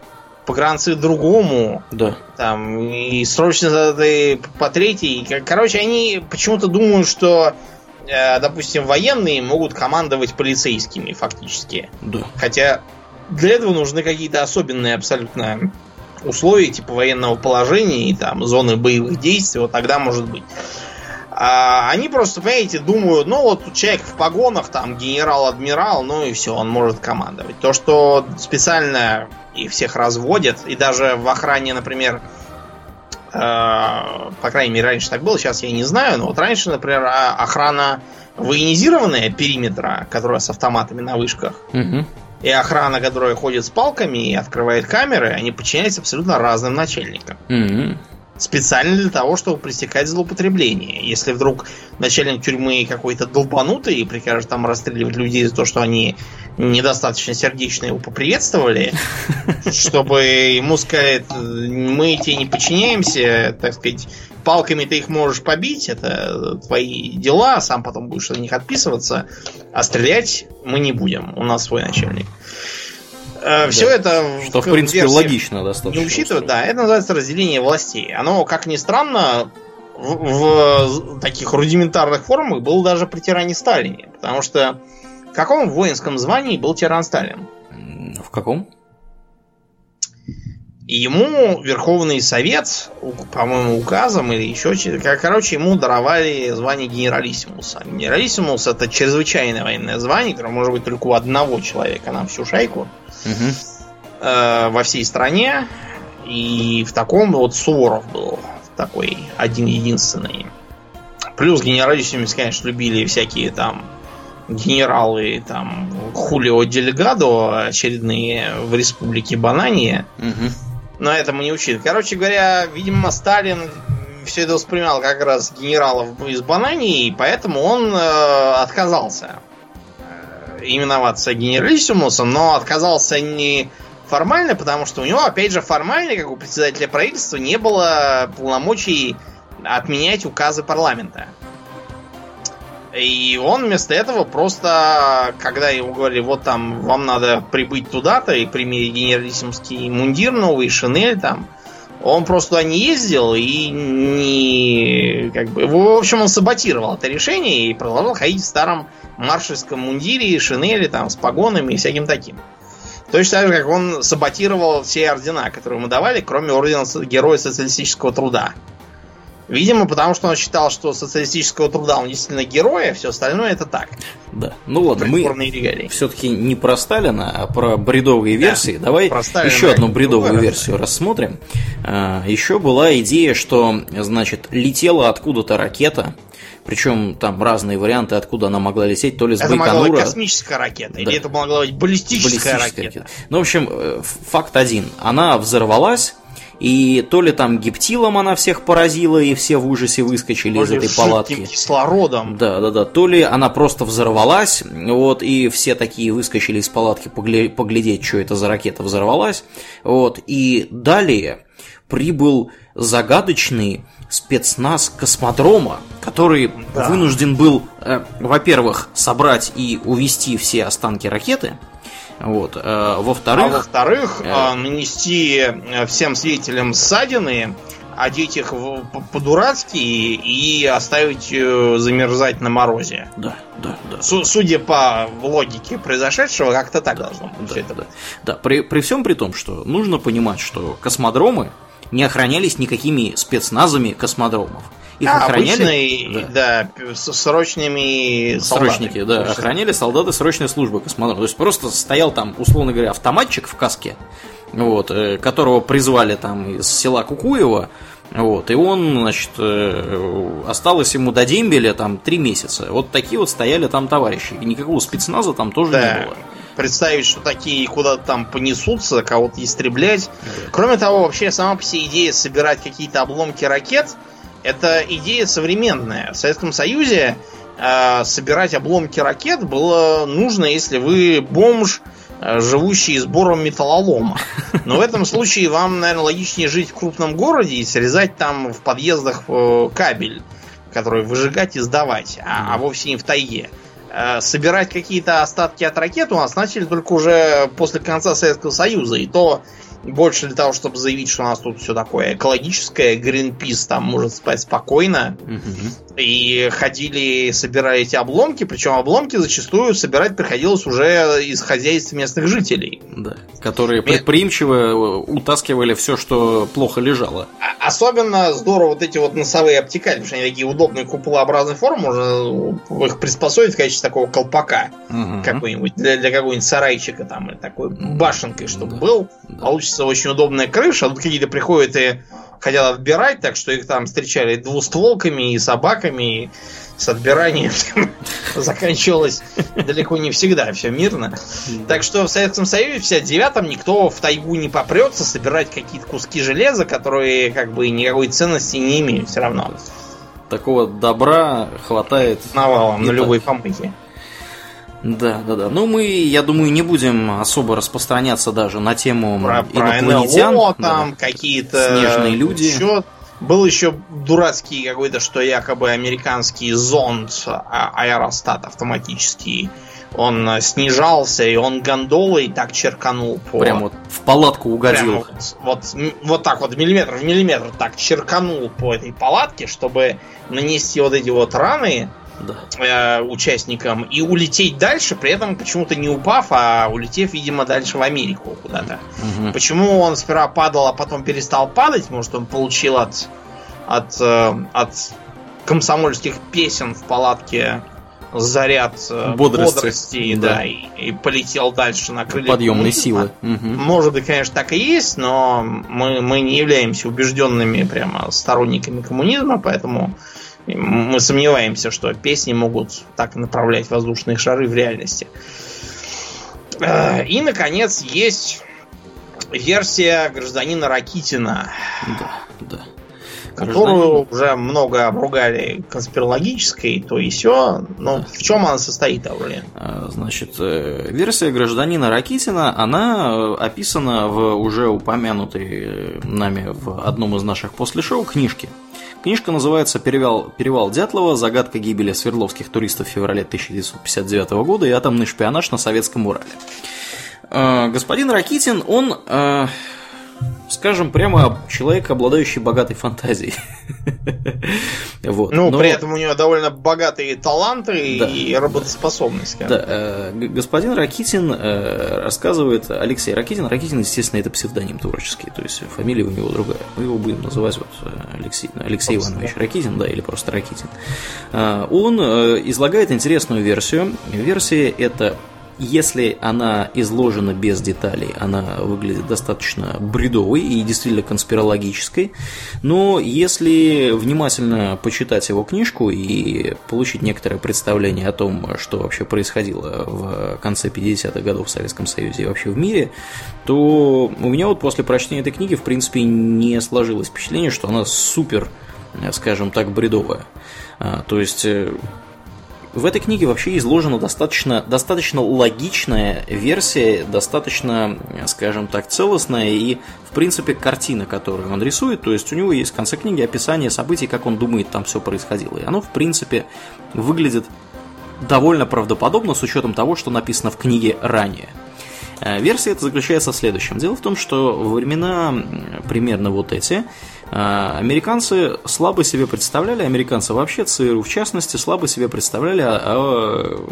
[0.47, 1.83] погранцы другому.
[1.91, 2.17] Да.
[2.37, 3.97] Там, и срочно
[4.59, 5.27] по третьей.
[5.45, 7.55] Короче, они почему-то думают, что Э,
[8.09, 11.91] допустим, военные могут командовать полицейскими фактически.
[12.01, 12.21] Да.
[12.37, 12.81] Хотя
[13.29, 15.73] для этого нужны какие-то особенные абсолютно
[16.25, 20.43] условия, типа военного положения и там зоны боевых действий, вот тогда может быть.
[21.31, 26.53] А они просто, понимаете, думают, ну вот человек в погонах, там генерал-адмирал, ну и все,
[26.55, 27.61] он может командовать.
[27.61, 32.48] То, что специально и всех разводят, и даже в охране, например, Э,
[33.33, 37.35] по крайней мере, раньше так было, сейчас я не знаю, но вот раньше, например, а,
[37.35, 38.01] охрана
[38.37, 42.07] военизированная периметра, которая с автоматами на вышках, угу.
[42.43, 47.37] и охрана, которая ходит с палками и открывает камеры, они подчиняются абсолютно разным начальникам.
[47.49, 47.99] Угу
[48.39, 51.07] специально для того, чтобы пресекать злоупотребление.
[51.07, 51.67] Если вдруг
[51.99, 56.17] начальник тюрьмы какой-то долбанутый и прикажет там расстреливать людей за то, что они
[56.59, 58.93] недостаточно сердечно его поприветствовали,
[59.73, 64.09] чтобы ему сказать, мы тебе не подчиняемся, так сказать,
[64.45, 69.27] палками ты их можешь побить, это твои дела, сам потом будешь от них отписываться,
[69.73, 72.27] а стрелять мы не будем, у нас свой начальник.
[73.41, 73.71] Э, да.
[73.71, 76.01] Все это что в, в принципе логично достаточно.
[76.01, 78.13] Не учитывая, да, это называется разделение властей.
[78.13, 79.51] Оно, как ни странно,
[79.97, 84.81] в, в таких рудиментарных формах было даже при тиране Сталине, потому что
[85.39, 87.47] каком воинском звании был тиран Сталин?
[88.21, 88.69] В каком?
[90.89, 92.91] И ему Верховный Совет,
[93.31, 97.85] по-моему, указом или еще что-то, короче, ему даровали звание генералиссимуса.
[97.85, 102.89] Генералиссимус это чрезвычайное военное звание, которое может быть только у одного человека на всю шайку
[103.25, 103.45] угу.
[104.21, 105.69] э, во всей стране.
[106.27, 108.41] И в таком вот Суворов был
[108.77, 110.47] такой один-единственный.
[111.37, 113.85] Плюс генералиссимус, конечно, любили всякие там
[114.49, 120.07] генералы, там, Хулио Дельгадо очередные в республике Банания.
[120.19, 120.53] Угу
[120.99, 121.81] но этому не учили.
[121.83, 123.71] Короче говоря, видимо, Сталин
[124.25, 129.39] все это воспринимал как раз генералов из Банании, и поэтому он э, отказался
[129.99, 133.71] э, именоваться генералиссимусом, но отказался не
[134.07, 139.17] формально, потому что у него, опять же, формально, как у председателя правительства, не было полномочий
[139.65, 141.27] отменять указы парламента.
[142.99, 148.47] И он вместо этого просто, когда ему говорили, вот там, вам надо прибыть туда-то и
[148.47, 151.49] примерить генералиссимский мундир новый, шинель там,
[152.03, 155.31] он просто туда не ездил и не...
[155.35, 160.39] Как бы, в общем, он саботировал это решение и продолжал ходить в старом маршальском мундире,
[160.39, 162.39] шинели там с погонами и всяким таким.
[163.11, 168.13] Точно так же, как он саботировал все ордена, которые ему давали, кроме ордена Героя Социалистического
[168.13, 168.53] Труда.
[169.49, 173.65] Видимо, потому что он считал, что социалистического труда он действительно герой, а все остальное это
[173.65, 173.89] так.
[174.33, 174.55] Да.
[174.67, 178.77] Ну ладно, мы все-таки не про Сталина, а про бредовые да, версии.
[178.77, 181.39] Давай еще одну бредовую версию рассмотрим.
[181.83, 186.15] А, еще была идея, что, значит, летела откуда-то ракета,
[186.67, 189.71] причем там разные варианты, откуда она могла лететь, то ли с это Байконура.
[189.71, 191.01] Это могла быть космическая ракета, да.
[191.01, 192.83] или это могла быть баллистическая, баллистическая ракета.
[192.83, 193.07] ракета.
[193.31, 194.91] Ну, в общем, э, факт один.
[194.99, 196.15] Она взорвалась,
[196.61, 200.89] и то ли там гептилом она всех поразила, и все в ужасе выскочили из этой
[200.95, 201.47] палатки.
[201.47, 202.37] кислородом.
[202.37, 202.85] Да, да, да.
[202.85, 208.35] То ли она просто взорвалась, вот, и все такие выскочили из палатки поглядеть, что это
[208.35, 209.45] за ракета взорвалась.
[209.85, 211.45] Вот, и далее
[211.89, 216.89] прибыл загадочный спецназ космодрома, который да.
[216.89, 221.59] вынужден был, э, во-первых, собрать и увести все останки ракеты,
[222.21, 222.57] вот.
[222.57, 223.45] Э, во-вторых...
[223.45, 224.55] А во-вторых, э...
[224.55, 227.55] нанести э, всем свидетелям ссадины,
[227.97, 228.55] одеть их
[229.13, 233.11] по-дурацки и оставить замерзать на морозе.
[233.17, 234.01] Да, да, да.
[234.01, 237.49] С судя по логике произошедшего, как-то так должно быть.
[237.53, 237.85] Да, это да.
[238.25, 238.35] да.
[238.35, 241.51] При, при всем при том, что нужно понимать, что космодромы
[241.91, 244.63] не охранялись никакими спецназами космодромов.
[245.01, 245.63] Их а, охраняли.
[245.63, 251.21] Обычные, да, да срочными Срочники, да, охраняли солдаты срочной службы космонавтов.
[251.21, 253.97] То есть просто стоял там, условно говоря, автоматчик в каске,
[254.53, 257.69] вот, э, которого призвали там из села Кукуева,
[258.11, 262.67] вот, и он, значит, э, осталось ему до дембеля там три месяца.
[262.71, 264.35] Вот такие вот стояли там товарищи.
[264.41, 265.99] И никакого спецназа там тоже да.
[265.99, 266.17] не было
[266.57, 270.11] представить, что такие куда-то там понесутся, кого-то истреблять.
[270.51, 273.97] Кроме того, вообще сама по себе идея собирать какие-то обломки ракет,
[274.49, 276.13] это идея современная.
[276.13, 277.17] В Советском Союзе
[277.59, 281.83] э, собирать обломки ракет было нужно, если вы бомж,
[282.21, 284.19] э, живущий сбором металлолома.
[284.65, 288.61] Но в этом случае вам, наверное, логичнее жить в крупном городе и срезать там в
[288.61, 290.23] подъездах э, кабель,
[290.73, 293.51] который выжигать и сдавать, а, а вовсе не в тайге.
[293.91, 298.97] Э, собирать какие-то остатки от ракет у нас начали только уже после конца Советского Союза.
[298.97, 299.43] И то
[299.93, 304.15] больше для того, чтобы заявить, что у нас тут все такое экологическое, Greenpeace там может
[304.15, 305.17] спать спокойно.
[305.21, 306.01] Угу.
[306.01, 312.81] И ходили, собирали эти обломки, причем обломки зачастую собирать приходилось уже из хозяйств местных жителей.
[312.97, 314.73] Да, которые предприимчиво э,
[315.13, 317.27] утаскивали все, что плохо лежало.
[317.41, 321.83] А, особенно здорово вот эти вот носовые обтекали, потому что они такие удобные куполообразной формы,
[321.83, 325.23] можно их приспособить в качестве такого колпака угу.
[325.25, 328.79] какой-нибудь, для, для какого-нибудь сарайчика там, или такой башенкой, чтобы да.
[328.79, 329.09] был.
[329.29, 329.47] Да.
[329.79, 332.01] Получится очень удобная крыша, тут какие-то приходят и
[332.41, 336.31] хотят отбирать, так что их там встречали двустволками и собаками, и
[336.77, 337.53] с отбиранием
[338.35, 339.23] заканчивалось
[339.55, 341.13] далеко не всегда все мирно.
[341.69, 346.23] Так что в Советском Союзе в 59-м никто в тайгу не попрется собирать какие-то куски
[346.23, 349.55] железа, которые как бы никакой ценности не имеют все равно.
[350.29, 353.73] Такого добра хватает навалом на любой помойке.
[354.83, 355.49] Да, да, да.
[355.49, 360.29] Ну, мы, я думаю, не будем особо распространяться даже на тему про, инопланетян.
[360.29, 360.97] Про НЛО, там да.
[360.97, 362.45] какие-то снежные люди.
[362.45, 362.85] Еще,
[363.21, 369.51] был еще дурацкий какой-то, что якобы американский зонд а, аэростат автоматический.
[369.97, 373.39] Он снижался, и он гондолой так черканул по...
[373.39, 374.97] Прям вот в палатку угодил.
[374.97, 375.65] вот, вот,
[376.03, 379.99] вот так вот, миллиметр в миллиметр так черканул по этой палатке, чтобы
[380.29, 381.89] нанести вот эти вот раны
[382.21, 382.99] да.
[382.99, 387.83] э, участникам и улететь дальше, при этом почему-то не упав, а улетев, видимо, дальше в
[387.83, 388.79] Америку куда-то.
[388.99, 389.33] Угу.
[389.33, 391.91] Почему он сперва падал, а потом перестал падать?
[391.91, 393.09] Может, он получил от,
[393.67, 394.75] от, э, от
[395.45, 397.63] комсомольских песен в палатке
[398.13, 403.11] заряд э, бодрости, бодрости да, да и, и полетел дальше на крыльях подъемной силы.
[403.23, 403.47] Угу.
[403.47, 409.39] Может быть, конечно, так и есть, но мы, мы не являемся убежденными прямо сторонниками коммунизма,
[409.39, 409.95] поэтому
[410.55, 415.07] мы сомневаемся, что песни могут так направлять воздушные шары в реальности.
[416.61, 418.43] Э, и, наконец, есть
[419.31, 421.51] версия гражданина Ракитина.
[421.99, 422.11] Да,
[422.41, 422.65] да
[423.39, 427.65] которую уже много обругали конспирологической, то и все.
[427.79, 429.45] Но в чем она состоит, Аурлин?
[429.55, 437.17] А, значит, э, версия гражданина Ракитина, она э, описана в уже упомянутой нами в одном
[437.17, 438.49] из наших после шоу книжке.
[439.03, 441.17] Книжка называется «Перевал, «Перевал Дятлова.
[441.17, 446.27] Загадка гибели свердловских туристов в феврале 1959 года и атомный шпионаж на Советском Урале».
[447.31, 448.97] Господин Ракитин, он
[450.49, 453.35] скажем прямо, человек, обладающий богатой фантазией.
[455.03, 455.33] вот.
[455.33, 455.59] Ну, Но...
[455.59, 459.39] при этом у него довольно богатые таланты да, и работоспособность.
[459.39, 465.63] Да, э, господин Ракитин э, рассказывает, Алексей Ракитин, Ракитин, естественно, это псевдоним творческий, то есть
[465.77, 466.59] фамилия у него другая.
[466.77, 470.67] Мы его будем называть вот э, Алексей, Алексей Иванович Ракитин, да, или просто Ракитин.
[471.33, 473.95] Э, он э, излагает интересную версию.
[474.13, 475.17] Версия это
[475.59, 482.13] если она изложена без деталей, она выглядит достаточно бредовой и действительно конспирологической.
[482.63, 489.85] Но если внимательно почитать его книжку и получить некоторое представление о том, что вообще происходило
[489.87, 492.91] в конце 50-х годов в Советском Союзе и вообще в мире,
[493.45, 497.85] то у меня вот после прочтения этой книги, в принципе, не сложилось впечатление, что она
[497.85, 498.49] супер,
[499.13, 500.25] скажем так, бредовая.
[500.79, 501.73] А, то есть э,
[502.75, 509.79] в этой книге вообще изложена достаточно, достаточно логичная версия, достаточно, скажем так, целостная и,
[510.11, 512.03] в принципе, картина, которую он рисует.
[512.03, 515.01] То есть у него есть в конце книги описание событий, как он думает, там все
[515.01, 515.59] происходило.
[515.59, 516.47] И оно, в принципе,
[516.95, 517.47] выглядит
[518.29, 521.49] довольно правдоподобно с учетом того, что написано в книге ранее.
[522.21, 523.79] Э, версия это заключается в следующем.
[523.79, 525.35] Дело в том, что во времена
[525.89, 526.85] примерно вот эти
[527.31, 533.63] американцы слабо себе представляли, американцы вообще, ЦРУ в частности, слабо себе представляли о, о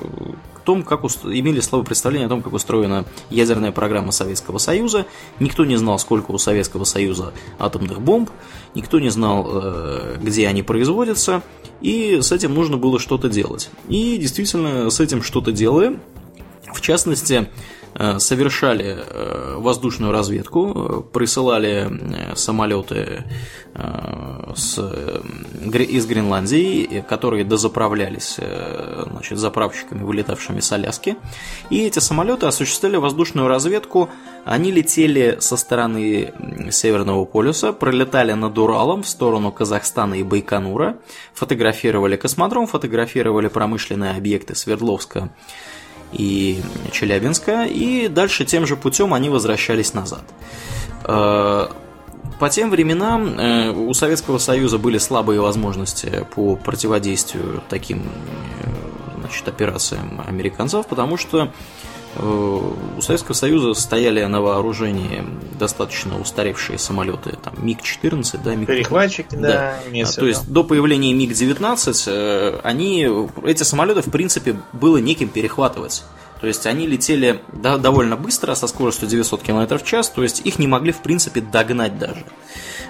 [0.64, 1.24] том, как уст...
[1.24, 5.06] имели слабое представление о том, как устроена ядерная программа Советского Союза.
[5.40, 8.30] Никто не знал, сколько у Советского Союза атомных бомб,
[8.74, 11.42] никто не знал, э, где они производятся,
[11.80, 13.70] и с этим нужно было что-то делать.
[13.88, 15.98] И действительно, с этим что-то делая,
[16.74, 17.48] в частности,
[18.18, 21.90] совершали э, воздушную разведку, э, присылали
[22.34, 23.24] самолеты
[24.54, 28.38] с, из Гренландии, которые дозаправлялись
[29.06, 31.16] значит, заправщиками, вылетавшими с Аляски.
[31.68, 34.08] И эти самолеты осуществляли воздушную разведку.
[34.46, 36.32] Они летели со стороны
[36.70, 40.96] Северного полюса, пролетали над Уралом в сторону Казахстана и Байконура,
[41.34, 45.30] фотографировали космодром, фотографировали промышленные объекты Свердловска
[46.12, 46.60] и
[46.92, 50.22] Челябинска, и дальше тем же путем они возвращались назад.
[51.04, 51.68] Э,
[52.38, 59.48] по тем временам э, у Советского Союза были слабые возможности по противодействию таким э, значит,
[59.48, 61.50] операциям американцев, потому что
[62.18, 65.24] у Советского Союза стояли на вооружении
[65.58, 69.78] достаточно устаревшие самолеты, там МиГ-14, да, МиГ Перехватчики, да.
[69.92, 70.02] да.
[70.02, 73.08] А, то есть до появления МиГ-19 э, они,
[73.44, 76.04] эти самолеты, в принципе, было неким перехватывать.
[76.40, 80.40] То есть они летели да, довольно быстро, со скоростью 900 км в час, то есть
[80.44, 82.24] их не могли, в принципе, догнать даже.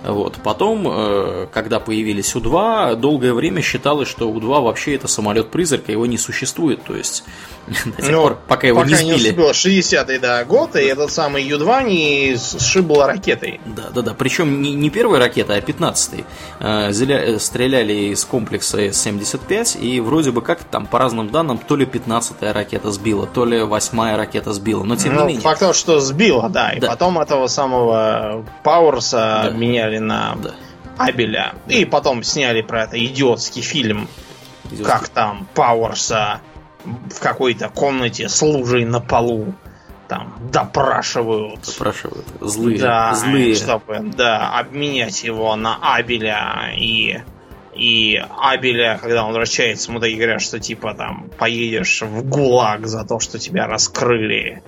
[0.02, 0.36] Вот.
[0.43, 6.18] Потом, э, когда появились У-2, долгое время считалось, что У-2 вообще это самолет-призрак, его не
[6.18, 6.85] существует.
[6.85, 7.24] То есть
[7.66, 9.31] до тех ну, пор, пока его пока не сбили.
[9.31, 13.60] Не 60-й да, год, и этот самый Ю-2 не сшибла ракетой.
[13.64, 14.14] Да, да, да.
[14.14, 16.24] Причем не, не первая ракета, а 15-й.
[16.60, 21.77] Э, э, стреляли из комплекса С-75, и вроде бы как там, по разным данным, то
[21.77, 25.42] ли 15-я ракета сбила, то ли 8-я ракета сбила, но тем ну, не менее.
[25.42, 26.70] Факт того, что сбила, да.
[26.70, 26.88] И да.
[26.88, 29.50] потом этого самого Пауэрса да.
[29.50, 30.54] меняли на да.
[30.96, 31.52] Абеля.
[31.68, 34.08] И потом сняли про это идиотский фильм.
[34.64, 34.86] Идиотский.
[34.86, 36.40] Как там Пауэрса
[36.84, 39.52] в какой-то комнате с лужей на полу
[40.08, 41.60] там допрашивают.
[41.60, 42.26] Допрашивают.
[42.40, 42.78] Злые.
[42.78, 43.54] Да, злые.
[43.54, 47.18] чтобы да, обменять его на Абеля и
[47.77, 53.05] и Абеля, когда он возвращается, ему такие говорят, что типа там поедешь в ГУЛАГ за
[53.05, 54.62] то, что тебя раскрыли.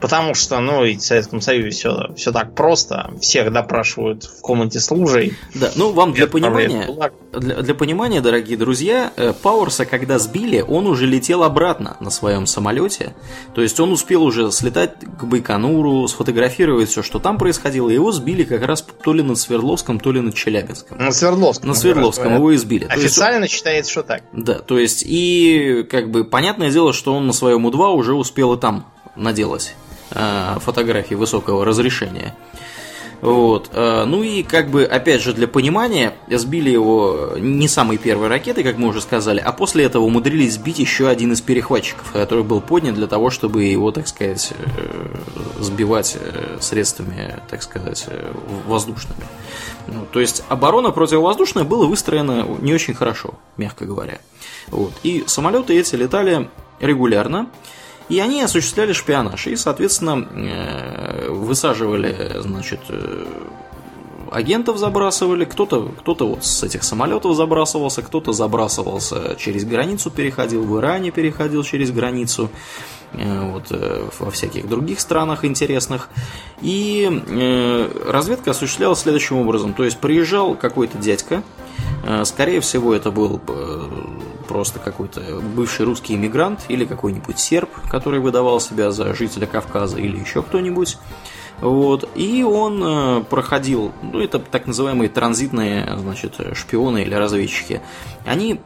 [0.00, 3.10] Потому что, ну, и в Советском Союзе все, все так просто.
[3.20, 5.36] Всех допрашивают в комнате с лужей.
[5.54, 6.88] Да, ну вам для понимания,
[7.32, 12.46] для, для понимания, дорогие друзья, э, Пауэрса, когда сбили, он уже летел обратно на своем
[12.46, 13.14] самолете.
[13.54, 17.90] То есть он успел уже слетать к Байконуру, сфотографировать все, что там происходило.
[17.90, 20.98] И его сбили как раз то ли над Свердловском, то ли над Челябинском.
[20.98, 21.68] На Свердловском.
[21.68, 22.84] На Свердловском его избили.
[22.84, 24.22] Официально есть, считается, что так.
[24.32, 28.54] Да, то есть и как бы понятное дело, что он на своем У-2 уже успел
[28.54, 29.74] и там наделать
[30.10, 32.34] фотографий высокого разрешения.
[33.20, 33.70] Вот.
[33.72, 38.62] Э, ну и как бы, опять же, для понимания, сбили его не самой первой ракетой,
[38.62, 42.60] как мы уже сказали, а после этого умудрились сбить еще один из перехватчиков, который был
[42.60, 45.06] поднят для того, чтобы его, так сказать, э,
[45.60, 46.16] сбивать
[46.60, 48.06] средствами, так сказать,
[48.66, 49.24] воздушными.
[49.88, 54.18] Ну, то есть оборона противовоздушная была выстроена не очень хорошо, мягко говоря.
[54.68, 54.92] Вот.
[55.02, 56.48] И самолеты эти летали
[56.78, 57.48] регулярно.
[58.08, 59.46] И они осуществляли шпионаж.
[59.46, 63.26] И, соответственно, э, высаживали, значит, э,
[64.30, 70.78] агентов забрасывали, кто-то кто вот с этих самолетов забрасывался, кто-то забрасывался через границу, переходил в
[70.78, 72.48] Иране, переходил через границу,
[73.12, 73.70] э, вот,
[74.18, 76.08] во всяких других странах интересных.
[76.62, 77.06] И
[78.06, 79.74] разведка осуществлялась следующим образом.
[79.74, 81.42] То есть приезжал какой-то дядька,
[82.24, 83.40] скорее всего это был
[84.48, 85.20] просто какой-то
[85.54, 90.98] бывший русский иммигрант или какой-нибудь серб, который выдавал себя за жителя Кавказа или еще кто-нибудь.
[91.60, 97.80] Вот, и он э, проходил, ну, это так называемые транзитные, значит, шпионы или разведчики.
[98.24, 98.60] Они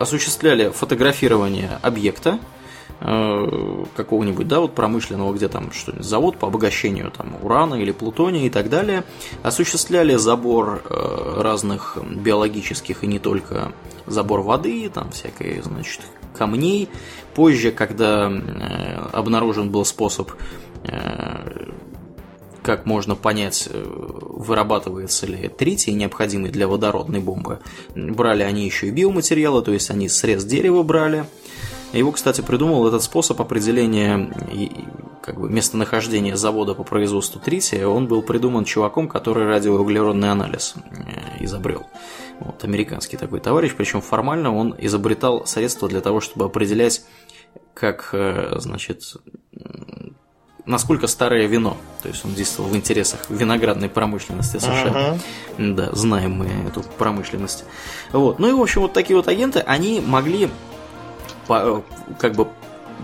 [0.00, 2.40] осуществляли фотографирование объекта,
[3.00, 8.50] какого-нибудь, да, вот промышленного, где там что-нибудь, завод по обогащению там урана или плутония и
[8.50, 9.04] так далее,
[9.42, 13.72] осуществляли забор э, разных биологических и не только
[14.06, 16.00] забор воды, там всякой, значит,
[16.36, 16.88] камней.
[17.34, 20.32] Позже, когда э, обнаружен был способ
[22.62, 27.60] как можно понять, вырабатывается ли тритий, необходимый для водородной бомбы.
[27.94, 31.24] Брали они еще и биоматериалы, то есть они срез дерева брали,
[31.92, 34.30] его, кстати, придумал этот способ определения
[35.22, 37.86] как бы, местонахождения завода по производству трития.
[37.86, 41.86] Он был придуман чуваком, который радиоуглеродный анализ э, изобрел.
[42.40, 47.02] Вот, американский такой товарищ, причем формально он изобретал средства для того, чтобы определять,
[47.74, 49.16] как, э, значит,
[50.68, 51.76] насколько старое вино.
[52.02, 55.18] То есть он действовал в интересах виноградной промышленности США.
[55.56, 55.74] Uh-huh.
[55.74, 57.64] Да, знаем мы эту промышленность.
[58.12, 58.38] Вот.
[58.38, 60.50] Ну и, в общем, вот такие вот агенты, они могли
[61.48, 62.48] как бы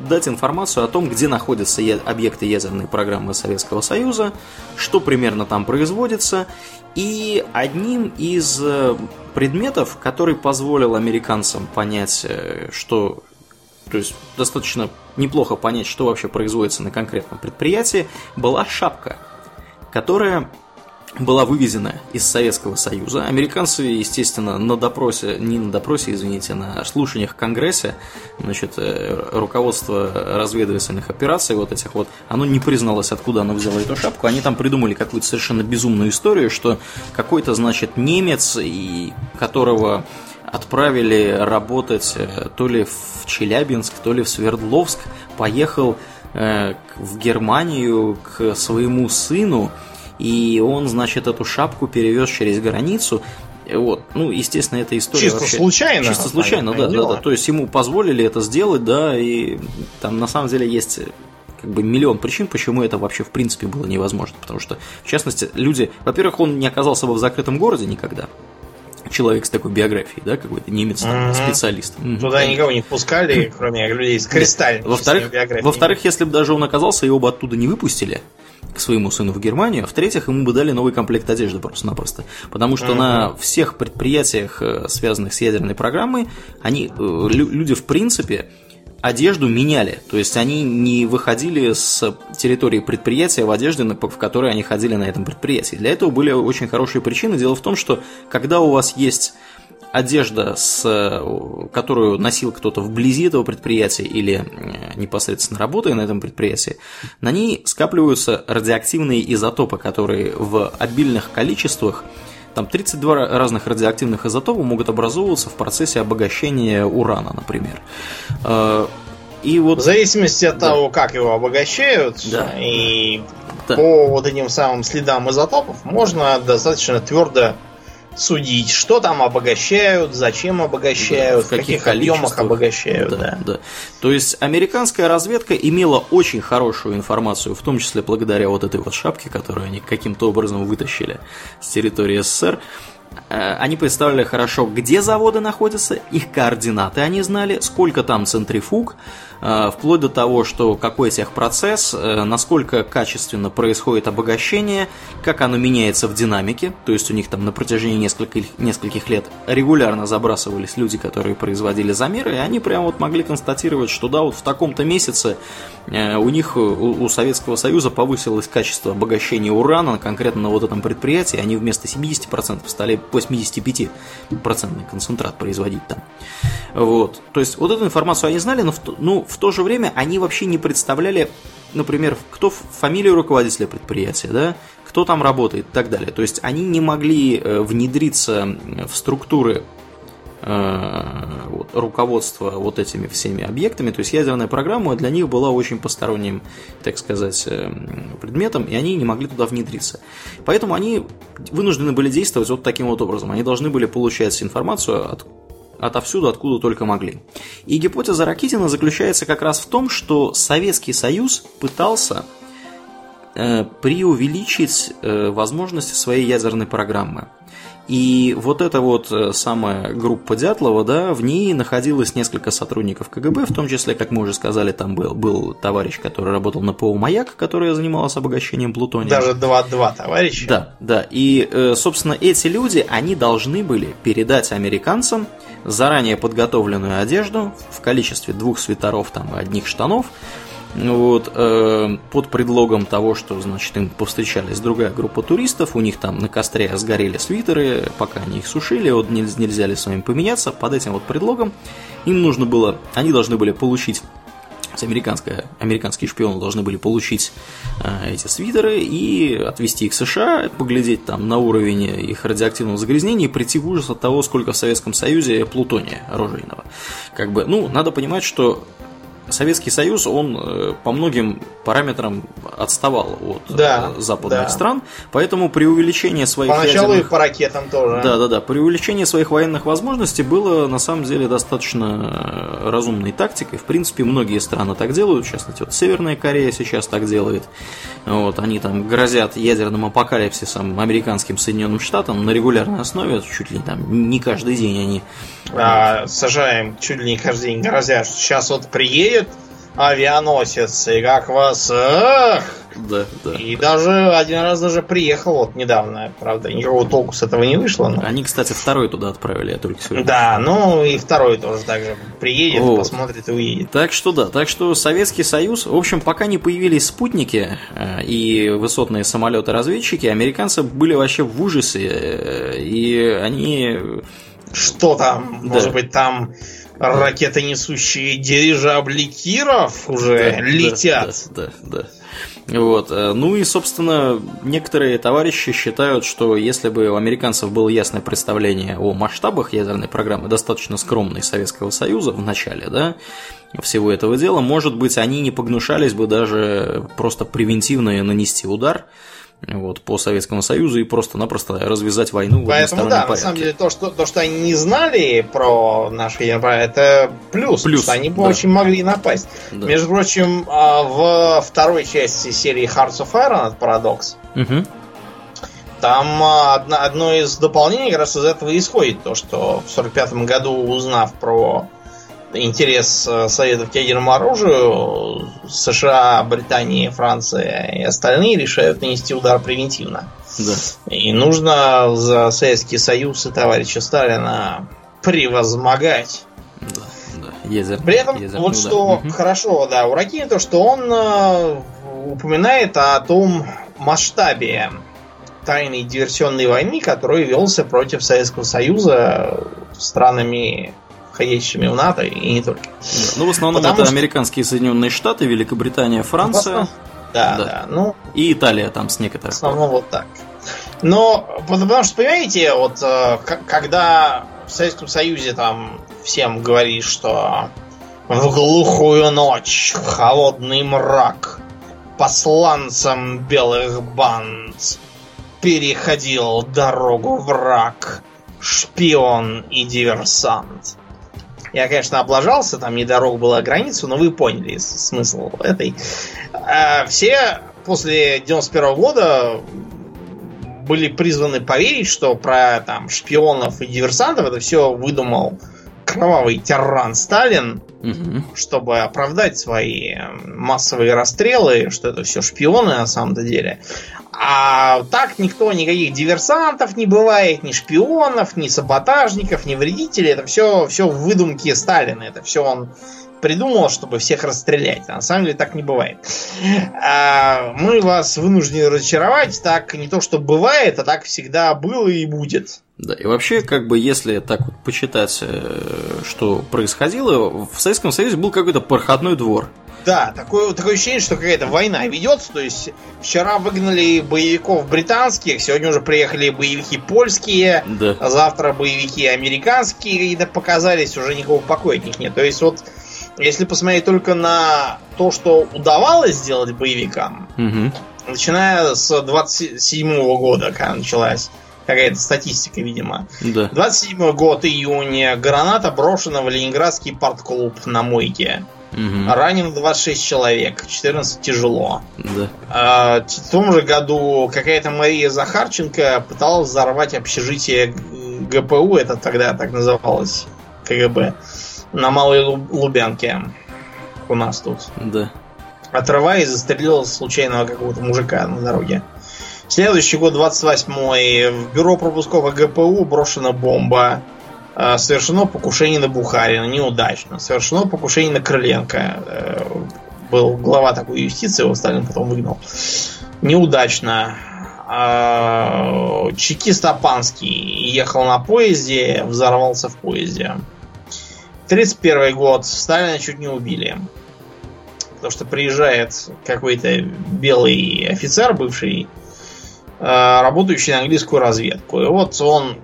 [0.09, 4.33] дать информацию о том, где находятся объекты ядерной программы Советского Союза,
[4.77, 6.47] что примерно там производится.
[6.95, 8.97] И одним из э,
[9.35, 13.25] предметов, который позволил американцам понять, э, что
[13.91, 18.07] то есть достаточно неплохо понять, что вообще производится на конкретном предприятии,
[18.37, 19.19] была шапка,
[19.93, 20.49] которая
[21.19, 23.25] была вывезена из Советского Союза.
[23.25, 27.95] Американцы, естественно, на допросе, не на допросе, извините, на слушаниях в Конгрессе,
[28.41, 33.95] значит, э, руководство разведывательных операций вот этих вот, оно не призналось, откуда оно взяло эту
[33.95, 34.27] шапку.
[34.27, 36.79] Они там придумали какую-то совершенно безумную историю, что
[37.13, 40.05] какой-то, значит, немец, и которого
[40.45, 44.99] отправили работать э, то ли в Челябинск, то ли в Свердловск,
[45.37, 45.97] поехал
[46.33, 49.71] э, в Германию к своему сыну,
[50.19, 53.23] и он, значит, эту шапку перевез через границу.
[53.73, 55.57] Вот, ну, естественно, эта история чисто вообще...
[55.57, 56.07] случайно.
[56.07, 57.17] Чисто случайно, да, да, да.
[57.17, 59.59] То есть ему позволили это сделать, да, и
[60.01, 61.01] там на самом деле есть
[61.65, 64.37] как бы миллион причин, почему это вообще в принципе было невозможно.
[64.39, 68.29] Потому что, в частности, люди, во-первых, он не оказался бы в закрытом городе никогда.
[69.11, 71.35] Человек с такой биографией, да, какой-то немец, там, угу.
[71.35, 71.95] специалист.
[72.21, 75.31] Туда никого не впускали, кроме людей с кристальной Во-вторых,
[75.63, 78.21] во-вторых, если бы даже он оказался, его бы оттуда не выпустили,
[78.73, 82.25] к своему сыну в Германию, а в-третьих, ему бы дали новый комплект одежды просто-напросто.
[82.51, 82.99] Потому что uh-huh.
[82.99, 86.29] на всех предприятиях, э, связанных с ядерной программой,
[86.63, 88.49] они, э, люди в принципе
[89.05, 89.99] одежду меняли.
[90.11, 95.05] То есть они не выходили с территории предприятия в одежде, в которой они ходили на
[95.05, 95.77] этом предприятии.
[95.77, 97.37] Для этого были очень хорошие причины.
[97.37, 98.01] Дело в том, что
[98.31, 99.35] когда у вас есть
[99.95, 100.83] одежда, с,
[101.73, 106.79] которую носил кто-то вблизи этого предприятия или э, непосредственно работая на этом предприятии,
[107.21, 112.03] на ней скапливаются радиоактивные изотопы, которые в обильных количествах
[112.57, 117.81] там 32 разных радиоактивных изотопа могут образовываться в процессе обогащения урана, например.
[118.43, 118.89] Э,
[119.45, 119.79] и вот...
[119.79, 120.71] В зависимости от да.
[120.71, 122.51] того, как его обогащают, да.
[122.59, 123.23] и
[123.69, 123.77] да.
[123.77, 127.55] по вот этим самым следам изотопов, можно достаточно твердо
[128.17, 133.11] судить, что там обогащают, зачем обогащают, Да, в каких каких, объемах обогащают.
[133.11, 133.61] Да, Да, да.
[134.01, 138.95] То есть американская разведка имела очень хорошую информацию, в том числе благодаря вот этой вот
[138.95, 141.21] шапке, которую они каким-то образом вытащили
[141.61, 142.61] с территории СССР.
[143.29, 148.97] Э, Они представляли хорошо, где заводы находятся, их координаты они знали, сколько там центрифуг,
[149.41, 154.89] э, вплоть до того, что какой техпроцесс, э, насколько качественно происходит обогащение,
[155.23, 159.25] как оно меняется в динамике, то есть у них там на протяжении нескольких, нескольких лет
[159.47, 164.35] регулярно забрасывались люди, которые производили замеры, и они прямо вот могли констатировать, что да, вот
[164.35, 165.37] в таком-то месяце
[165.87, 171.39] у них, у, у Советского Союза повысилось качество обогащения урана конкретно на вот этом предприятии,
[171.39, 173.91] они вместо 70% стали 85%
[174.91, 175.99] концентрат производить там.
[176.75, 177.21] Вот.
[177.33, 180.19] То есть вот эту информацию они знали, но в, ну, в то же время они
[180.19, 181.31] вообще не представляли,
[181.75, 184.57] например, кто фамилию руководителя предприятия, да,
[184.87, 186.13] кто там работает и так далее.
[186.13, 188.57] То есть они не могли э, внедриться
[188.89, 189.84] в структуры э,
[190.45, 196.43] вот, руководства вот этими всеми объектами, то есть ядерная программа для них была очень посторонним,
[196.83, 197.73] так сказать, э,
[198.21, 200.01] предметом, и они не могли туда внедриться.
[200.45, 201.07] Поэтому они
[201.51, 203.31] вынуждены были действовать вот таким вот образом.
[203.31, 205.27] Они должны были получать информацию от
[205.79, 207.21] отовсюду, откуда только могли.
[207.67, 212.25] И гипотеза Ракитина заключается как раз в том, что Советский Союз пытался
[213.35, 217.29] э, преувеличить э, возможности своей ядерной программы.
[217.87, 223.45] И вот эта вот э, самая группа Дятлова, да, в ней находилось несколько сотрудников КГБ,
[223.47, 226.95] в том числе, как мы уже сказали, там был, был товарищ, который работал на ПО
[226.95, 229.11] «Маяк», который занимался обогащением плутония.
[229.11, 230.49] Даже 2-2 товарища.
[230.49, 231.07] Да, да.
[231.11, 235.27] И, э, собственно, эти люди, они должны были передать американцам
[235.65, 240.07] заранее подготовленную одежду в количестве двух свитеров там, и одних штанов,
[240.75, 246.19] вот, э, под предлогом того, что, значит, им повстречались другая группа туристов, у них там
[246.19, 250.51] на костре сгорели свитеры, пока они их сушили, вот нельзя, нельзя ли с вами поменяться,
[250.51, 251.53] под этим вот предлогом
[252.05, 254.03] им нужно было, они должны были получить
[254.83, 257.33] американская, американские шпионы должны были получить
[257.83, 263.27] э, эти свитеры и отвезти их в США, поглядеть там на уровень их радиоактивного загрязнения
[263.27, 266.65] и прийти в ужас от того, сколько в Советском Союзе плутония оружейного.
[267.17, 268.67] Как бы, ну, надо понимать, что
[269.29, 272.23] Советский Союз, он э, по многим параметрам
[272.57, 274.49] отставал от Да, э, западных да.
[274.49, 274.83] стран,
[275.13, 278.01] поэтому при увеличении своих Поначалу ядерных- и по ракетам тоже.
[278.03, 278.41] да, да, да.
[278.41, 283.59] При увеличении своих военных возможностей было на самом деле достаточно э, разумной тактикой.
[283.59, 285.27] В принципе, многие страны так делают.
[285.27, 287.45] В частности, вот Северная Корея сейчас так делает.
[288.05, 294.11] Вот, они там грозят ядерным апокалипсисом американским Соединенным Штатам на регулярной основе, чуть ли там
[294.11, 295.03] не каждый день они.
[295.53, 299.14] А, сажаем чуть ли не каждый день грозят, сейчас вот приедет
[299.77, 301.71] авианосец, и как вас...
[301.71, 302.45] эх!
[302.77, 303.35] Да, да.
[303.35, 307.89] И даже один раз даже приехал вот недавно, правда, никакого толку с этого не вышло.
[307.89, 310.05] но- Они, кстати, второй туда отправили, я только сегодня.
[310.05, 312.79] Да, ну и второй тоже так же приедет, Вот.
[312.79, 313.71] посмотрит и уедет.
[313.71, 318.49] Так что да, так что Советский Союз, в общем, пока не появились спутники э, и
[318.51, 323.79] высотные самолеты-разведчики, американцы были вообще в ужасе, э, и они...
[324.53, 325.41] Что там?
[325.45, 325.55] Да.
[325.55, 326.35] Может быть, там
[326.79, 331.29] ракетонесущие дирижабли Киров уже Да, летят?
[331.31, 331.79] Да, да,
[332.49, 332.61] да.
[332.61, 332.91] Вот.
[332.91, 338.79] э, Ну и, собственно, некоторые товарищи считают, что если бы у американцев было ясное представление
[338.79, 342.97] о масштабах ядерной программы, достаточно скромной Советского Союза в начале, да,
[343.63, 348.85] всего этого дела, может быть, они не погнушались бы даже просто превентивно нанести удар
[349.49, 353.23] вот, по Советскому Союзу и просто-напросто развязать войну в Поэтому да, на порядке.
[353.23, 357.83] самом деле то что, то, что они не знали про наши ядерные, это плюс, Плюс,
[357.83, 358.29] что они бы да.
[358.29, 359.29] очень могли напасть.
[359.53, 359.67] Да.
[359.67, 364.67] Между прочим, а, в второй части серии Hearts of Iron от Paradox Мгм.
[365.81, 370.13] там а, одно, одно из дополнений как раз из этого исходит, то, что в 45
[370.25, 371.69] году, узнав про
[372.35, 380.09] интерес э, Советов к ядерному оружию, США, Британия, Франция и остальные решают нанести удар превентивно.
[380.39, 380.53] Да.
[380.91, 384.69] И нужно за Советский Союз и товарища Сталина
[385.03, 386.25] превозмогать.
[386.61, 386.83] Да,
[387.23, 387.49] да.
[387.49, 388.63] Ядерный- При этом, ядерный вот удар.
[388.71, 389.11] что Мгм.
[389.11, 391.57] хорошо, да, у Ракини, то, что он э,
[392.07, 393.47] упоминает о том
[393.79, 394.71] масштабе
[395.45, 399.45] тайной диверсионной войны, который велся против Советского Союза
[399.79, 400.73] странами,
[401.15, 402.63] входящими в НАТО и не только.
[402.65, 402.71] Да,
[403.17, 406.69] Ну, в основном Потому это что- американские Соединенные Штаты, Великобритания, Франция
[407.15, 407.45] Да, Да.
[407.45, 409.35] да, ну, и Италия там с в некоторых.
[409.35, 410.07] основном вот так.
[410.83, 417.49] Но, потому что, понимаете, вот э, когда в Советском Союзе там всем говорили, что
[418.09, 421.39] в глухую ночь, холодный мрак,
[421.97, 424.79] посланцам белых банд
[425.41, 428.03] переходил дорогу враг,
[428.41, 430.77] шпион и диверсант.
[431.55, 435.73] Я, конечно, облажался, там не дорога была границу, но вы поняли смысл этой.
[436.33, 439.41] А все после 91 года
[440.67, 445.39] были призваны поверить, что про там шпионов и диверсантов это все выдумал
[445.85, 448.25] кровавый тиран Сталин, угу.
[448.35, 449.95] чтобы оправдать свои
[450.25, 453.61] массовые расстрелы, что это все шпионы на самом-то деле.
[454.13, 460.11] А так никто, никаких диверсантов не бывает, ни шпионов, ни саботажников, ни вредителей.
[460.11, 462.03] Это все, все выдумки Сталина.
[462.03, 462.69] Это все он
[463.21, 464.87] придумал, чтобы всех расстрелять.
[464.87, 465.99] На самом деле так не бывает.
[466.81, 469.41] А мы вас вынуждены разочаровать.
[469.43, 472.61] Так не то, что бывает, а так всегда было и будет.
[472.77, 478.17] Да, и вообще, как бы, если так вот почитать, э, что происходило, в Советском Союзе
[478.17, 479.49] был какой-то проходной двор.
[479.85, 482.33] Да, такое, такое ощущение, что какая-то война ведется.
[482.33, 482.71] То есть
[483.01, 487.97] вчера выгнали боевиков британских, сегодня уже приехали боевики польские, да.
[488.01, 492.15] а завтра боевики американские какие-то показались, уже никакого покоя от них нет.
[492.15, 492.65] То есть вот
[493.19, 497.73] если посмотреть только на то, что удавалось сделать боевикам, угу.
[498.09, 501.31] начиная с 27 -го года, когда началась
[501.67, 503.07] какая-то статистика, видимо.
[503.21, 503.49] Да.
[503.49, 508.45] 27 год, июня, граната брошена в Ленинградский партклуб на мойке.
[508.73, 509.13] Угу.
[509.15, 511.83] Ранено 26 человек, 14 тяжело.
[511.99, 512.29] Да.
[512.51, 517.73] А, в том же году какая-то Мария Захарченко пыталась взорвать общежитие
[518.31, 520.27] ГПУ, это тогда так называлось,
[520.65, 521.15] КГБ
[521.75, 523.23] на Малой Лубянке.
[524.09, 524.59] У нас тут.
[524.77, 525.11] Да.
[525.73, 528.83] Отрываясь, застрелил случайного какого-то мужика на дороге.
[529.47, 531.31] Следующий год, 28-й.
[531.31, 534.03] В бюро пропусков ГПУ брошена бомба.
[534.57, 536.47] Э, совершено покушение на Бухарина.
[536.47, 537.19] Неудачно.
[537.19, 539.05] Совершено покушение на Крыленко.
[539.07, 539.45] Э,
[540.11, 542.39] был глава такой юстиции, его Сталин потом выгнал.
[543.21, 544.17] Неудачно.
[544.67, 550.37] Э, чекист Апанский ехал на поезде, взорвался в поезде.
[551.49, 552.47] 31 год.
[552.47, 553.79] Сталина чуть не убили.
[554.95, 555.93] Потому что приезжает
[556.25, 558.89] какой-то белый офицер, бывший,
[559.85, 561.81] работающий на английскую разведку.
[561.81, 562.57] И вот он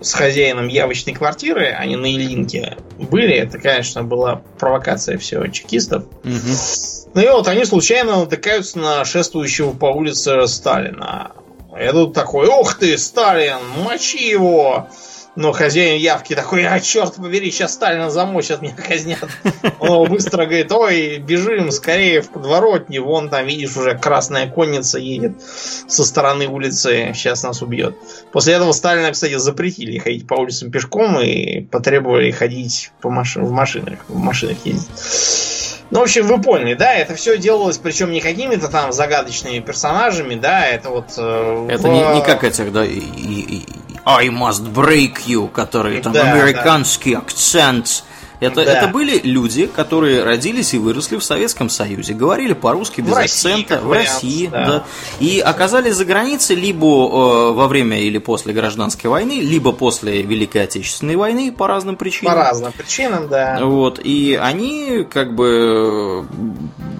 [0.00, 3.34] с хозяином явочной квартиры, они на Ильинке были.
[3.34, 6.04] Это, конечно, была провокация всего чекистов.
[6.22, 7.12] Угу.
[7.14, 11.32] Ну и вот они случайно натыкаются на шествующего по улице Сталина.
[11.78, 14.88] Я тут такой, ух ты, Сталин, мочи его!
[15.36, 19.28] Но хозяин явки такой, а черт побери, сейчас Сталина замочат, меня казнят.
[19.78, 25.32] Он быстро говорит, ой, бежим скорее в подворотню, вон там, видишь, уже красная конница едет
[25.86, 27.96] со стороны улицы, сейчас нас убьет.
[28.32, 33.36] После этого Сталина, кстати, запретили ходить по улицам пешком и потребовали ходить по маш...
[33.36, 34.88] в машинах, в машинах ездить.
[35.90, 40.34] Ну, в общем, вы поняли, да, это все делалось, причем не какими-то там загадочными персонажами,
[40.34, 41.14] да, это вот...
[41.16, 41.92] Э, это в...
[41.92, 43.64] не, не как этих, да, и, и,
[44.06, 47.18] I must break you, который там да, американский да.
[47.18, 48.04] акцент
[48.40, 48.72] это, да.
[48.72, 53.80] это были люди, которые родились и выросли в Советском Союзе, говорили по-русски без в акцента,
[53.80, 54.66] в России, да.
[54.66, 54.84] да.
[55.20, 60.64] И оказались за границей либо э, во время или после гражданской войны, либо после Великой
[60.64, 62.34] Отечественной войны по разным причинам.
[62.34, 63.58] По разным причинам, да.
[63.62, 66.26] Вот, и они как бы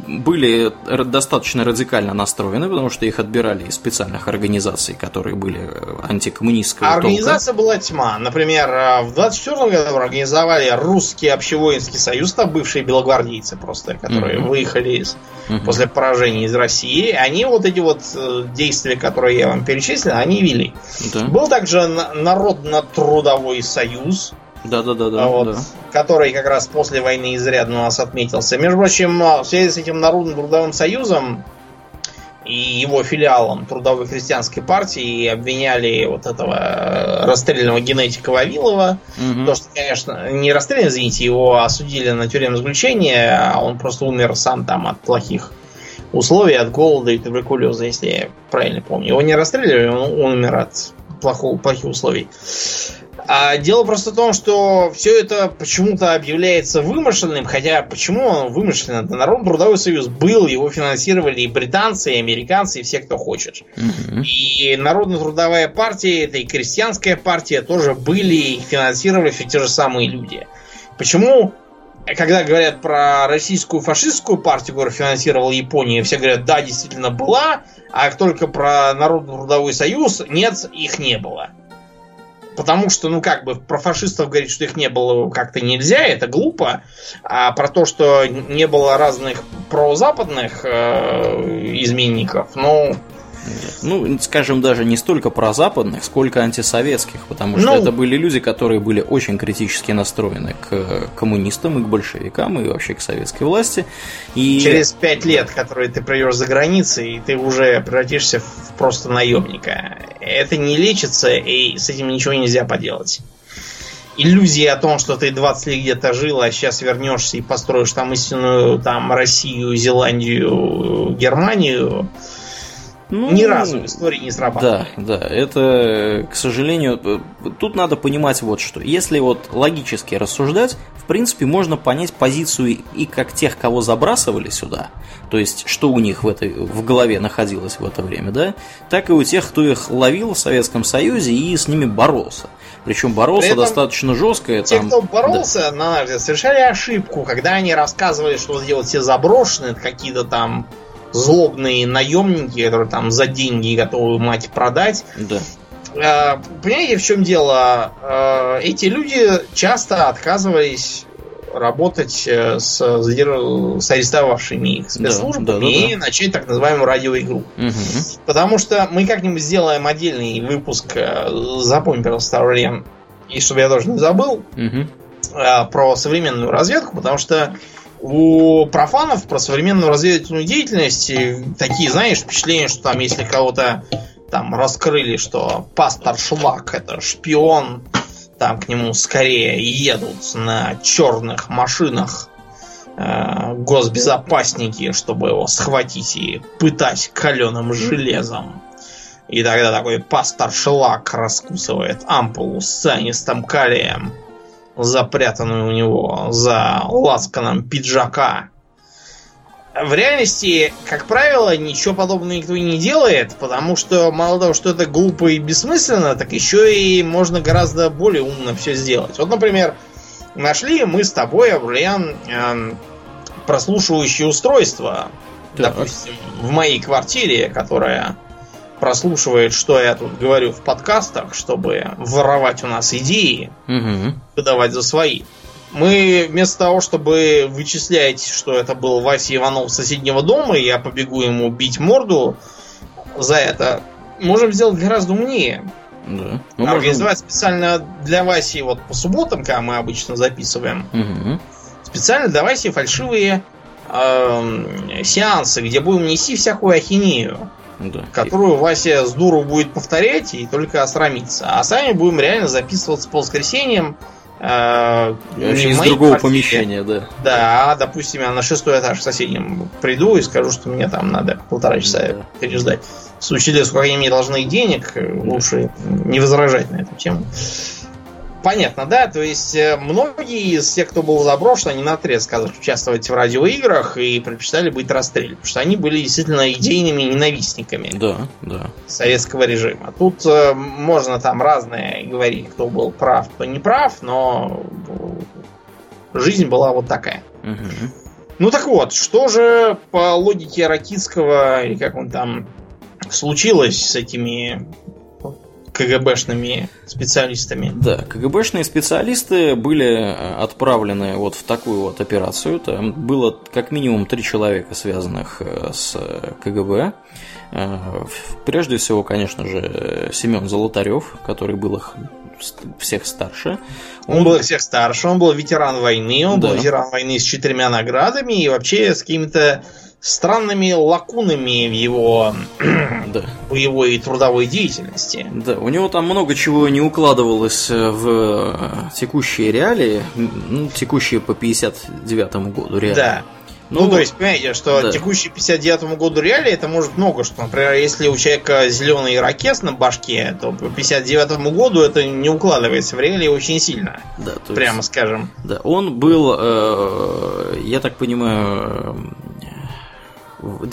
[0.07, 0.73] были
[1.05, 5.71] достаточно радикально настроены, потому что их отбирали из специальных организаций, которые были
[6.09, 8.19] антикоммунистского а Организация была тьма.
[8.19, 14.38] Например, э, в 24 году организовали русские Русский общевоинский союз, там бывшие белогвардейцы просто, которые
[14.38, 14.48] mm-hmm.
[14.48, 15.16] выехали из,
[15.48, 15.64] mm-hmm.
[15.64, 20.40] после поражения из России, они вот эти вот э, действия, которые я вам перечислил, они
[20.43, 20.72] вели.
[21.13, 21.24] Да.
[21.24, 24.32] Был также Народно-трудовой союз,
[24.64, 25.59] да, да, да, да, вот, да.
[25.93, 28.59] Который как раз после войны изрядно у нас отметился.
[28.59, 31.45] Между прочим, в связи с этим Народным трудовым союзом
[32.47, 38.99] и его филиалом Трудовой христианской партии обвиняли вот этого э, расстрелянного генетика Вавилова.
[39.19, 39.47] Угу.
[39.47, 44.37] То, что, конечно, не расстрелян, извините, его осудили на тюремное заключение, а он просто умер
[44.37, 45.53] сам там от плохих
[46.13, 49.09] условий, от голода и туберкулеза, если я правильно помню.
[49.09, 52.29] Его не расстреливали, он, он умер от плохого, плохих условий.
[53.29, 59.03] А дело просто в том, что все это почему-то объявляется вымышленным, хотя почему он вымышленно?
[59.03, 63.63] Народный трудовой союз был, его финансировали и британцы, и американцы, и все, кто хочет.
[63.77, 64.22] Угу.
[64.22, 69.69] И Народная трудовая партия, это и крестьянская партия тоже были, и финансировали все те же
[69.69, 70.46] самые люди.
[70.98, 71.53] Почему
[72.14, 78.11] когда говорят про российскую фашистскую партию, которую финансировала Япония, все говорят, да, действительно была, а
[78.13, 81.51] только про Народный трудовой союз, нет, их не было.
[82.56, 86.26] Потому что, ну как бы, про фашистов говорить, что их не было как-то нельзя, это
[86.26, 86.82] глупо.
[87.22, 92.96] А про то, что не было разных прозападных э, изменников, ну...
[93.83, 98.81] ну, скажем, даже не столько прозападных, сколько антисоветских, потому что ну, это были люди, которые
[98.81, 103.85] были очень критически настроены к коммунистам и к большевикам, и вообще к советской власти.
[104.35, 104.61] И...
[104.61, 109.99] Через пять лет, которые ты проведешь за границей, ты уже превратишься в просто наемника.
[110.21, 113.21] Это не лечится, и с этим ничего нельзя поделать
[114.16, 118.13] иллюзии о том, что ты 20 лет где-то жил, а сейчас вернешься и построишь там
[118.13, 122.09] истинную там Россию, Зеландию, Германию,
[123.09, 124.88] ну, Ни разу в истории не срабатывает.
[124.96, 127.18] Да, да, это, к сожалению, э,
[127.60, 128.80] тут надо понимать вот что.
[128.80, 134.90] Если вот логически рассуждать, в принципе, можно понять позицию и как тех, кого забрасывали сюда,
[135.30, 138.54] то есть, что у них в, этой, в голове находилось в это время, да,
[138.90, 142.48] так и у тех, кто их ловил в Советском Союзе и с ними боролся.
[142.85, 144.62] Причем боролся При достаточно жестко.
[144.62, 145.72] Те, там, кто боролся, да.
[145.72, 150.24] на наш взгляд, совершали ошибку, когда они рассказывали, что вот эти вот все заброшенные, какие-то
[150.24, 150.66] там
[151.12, 155.04] злобные наемники, которые там за деньги готовы мать продать.
[155.16, 155.38] Да.
[156.02, 157.93] А, понимаете, в чем дело?
[158.02, 161.06] А, эти люди часто отказывались
[161.52, 165.98] работать э, с, с арестовавшими их спецслужбами да, да, да, и да.
[165.98, 167.44] начать так называемую радиоигру.
[167.56, 167.72] Угу.
[168.26, 171.28] Потому что мы как-нибудь сделаем отдельный выпуск, э,
[171.60, 172.85] запомни, пожалуйста, Аурельян,
[173.28, 175.68] и чтобы я тоже не забыл, угу.
[175.72, 177.56] про современную разведку, потому что
[178.06, 181.10] у профанов про современную разведывательную деятельность
[181.59, 183.85] такие, знаешь, впечатления, что там, если кого-то
[184.30, 187.82] там раскрыли, что пастор Шлак это шпион,
[188.38, 192.28] там к нему скорее едут на черных машинах
[192.96, 198.62] э, госбезопасники, чтобы его схватить и пытать каленым железом.
[199.28, 204.12] И тогда такой пастор Шлак раскусывает ампулу с цианистым калием
[204.77, 208.51] запрятанную у него за ласканом пиджака.
[209.74, 214.87] В реальности, как правило, ничего подобного никто не делает, потому что мало того, что это
[214.87, 219.19] глупо и бессмысленно, так еще и можно гораздо более умно все сделать.
[219.19, 219.74] Вот, например,
[220.35, 222.72] нашли мы с тобой, Аврелиан, э,
[223.46, 225.09] прослушивающее устройство,
[225.56, 225.74] так.
[225.74, 228.16] допустим, в моей квартире, которая
[228.80, 234.14] прослушивает, что я тут говорю в подкастах, чтобы воровать у нас идеи, угу.
[234.37, 235.22] выдавать за свои.
[235.72, 241.22] Мы вместо того, чтобы вычислять, что это был Вася Иванов соседнего дома, и я побегу
[241.22, 242.37] ему бить морду
[243.19, 243.82] за это,
[244.21, 245.64] можем сделать гораздо умнее.
[246.06, 246.40] Да.
[246.56, 247.30] Ну, Организовать можем...
[247.30, 251.40] специально для Васи вот по субботам, когда мы обычно записываем, угу.
[251.82, 253.43] специально для Васи фальшивые
[253.88, 257.51] э, сеансы, где будем нести всякую ахинею.
[257.79, 258.05] Да.
[258.13, 261.46] Которую Вася с дуру будет повторять и только осрамиться.
[261.48, 263.96] А сами будем реально записываться по воскресеньям.
[264.38, 266.19] Э, из другого квартире.
[266.21, 267.09] помещения, да.
[267.24, 271.11] Да, а, допустим, я на шестой этаж в соседнем приду и скажу, что мне там
[271.11, 272.27] надо полтора часа да.
[272.38, 272.80] переждать.
[273.19, 275.01] В случае, сколько они мне должны денег, да.
[275.24, 275.71] лучше
[276.05, 277.24] не возражать на эту тему.
[278.47, 279.09] Понятно, да?
[279.09, 283.97] То есть э, многие из тех, кто был заброшен, они на сказали участвовать в радиоиграх
[283.97, 285.35] и предпочитали быть расстреляны.
[285.35, 288.71] Потому что они были действительно идейными ненавистниками да, да.
[288.87, 289.93] советского режима.
[289.99, 294.63] Тут э, можно там разное говорить, кто был прав, кто не прав, но
[296.15, 297.25] жизнь была вот такая.
[297.43, 297.91] Угу.
[298.39, 302.47] Ну так вот, что же по логике Ракитского, или как он там
[303.11, 304.69] случилось с этими
[305.77, 307.71] КГБшными специалистами.
[307.74, 312.59] Да, КГБшные специалисты были э, отправлены вот в такую вот операцию.
[312.61, 315.96] Там было как минимум три человека, связанных э, с
[316.43, 316.95] КГБ.
[317.53, 317.79] Э,
[318.46, 321.95] прежде всего, конечно же, Семен Золотарев, который был их
[322.79, 323.59] всех старше.
[324.06, 326.48] Он, он был всех старше, он был ветеран войны, он да.
[326.48, 329.63] был ветеран войны с четырьмя наградами и вообще с какими-то
[330.06, 332.35] странными лакунами в его
[333.09, 333.24] да.
[333.51, 335.26] боевой и трудовой деятельности.
[335.32, 341.20] Да, у него там много чего не укладывалось э, в э, текущие реалии, ну, текущие
[341.20, 342.94] по 59 году реалии.
[342.94, 343.22] Да.
[343.68, 344.93] Ну, ну, то есть, понимаете, что да.
[344.93, 347.43] текущий 59 году реалии это может много что.
[347.43, 352.94] Например, если у человека зеленый ракет на башке, то по 59 году это не укладывается
[352.94, 354.01] в реалии очень сильно.
[354.18, 355.30] Да, то прямо есть, скажем.
[355.43, 359.16] Да, он был, э, я так понимаю,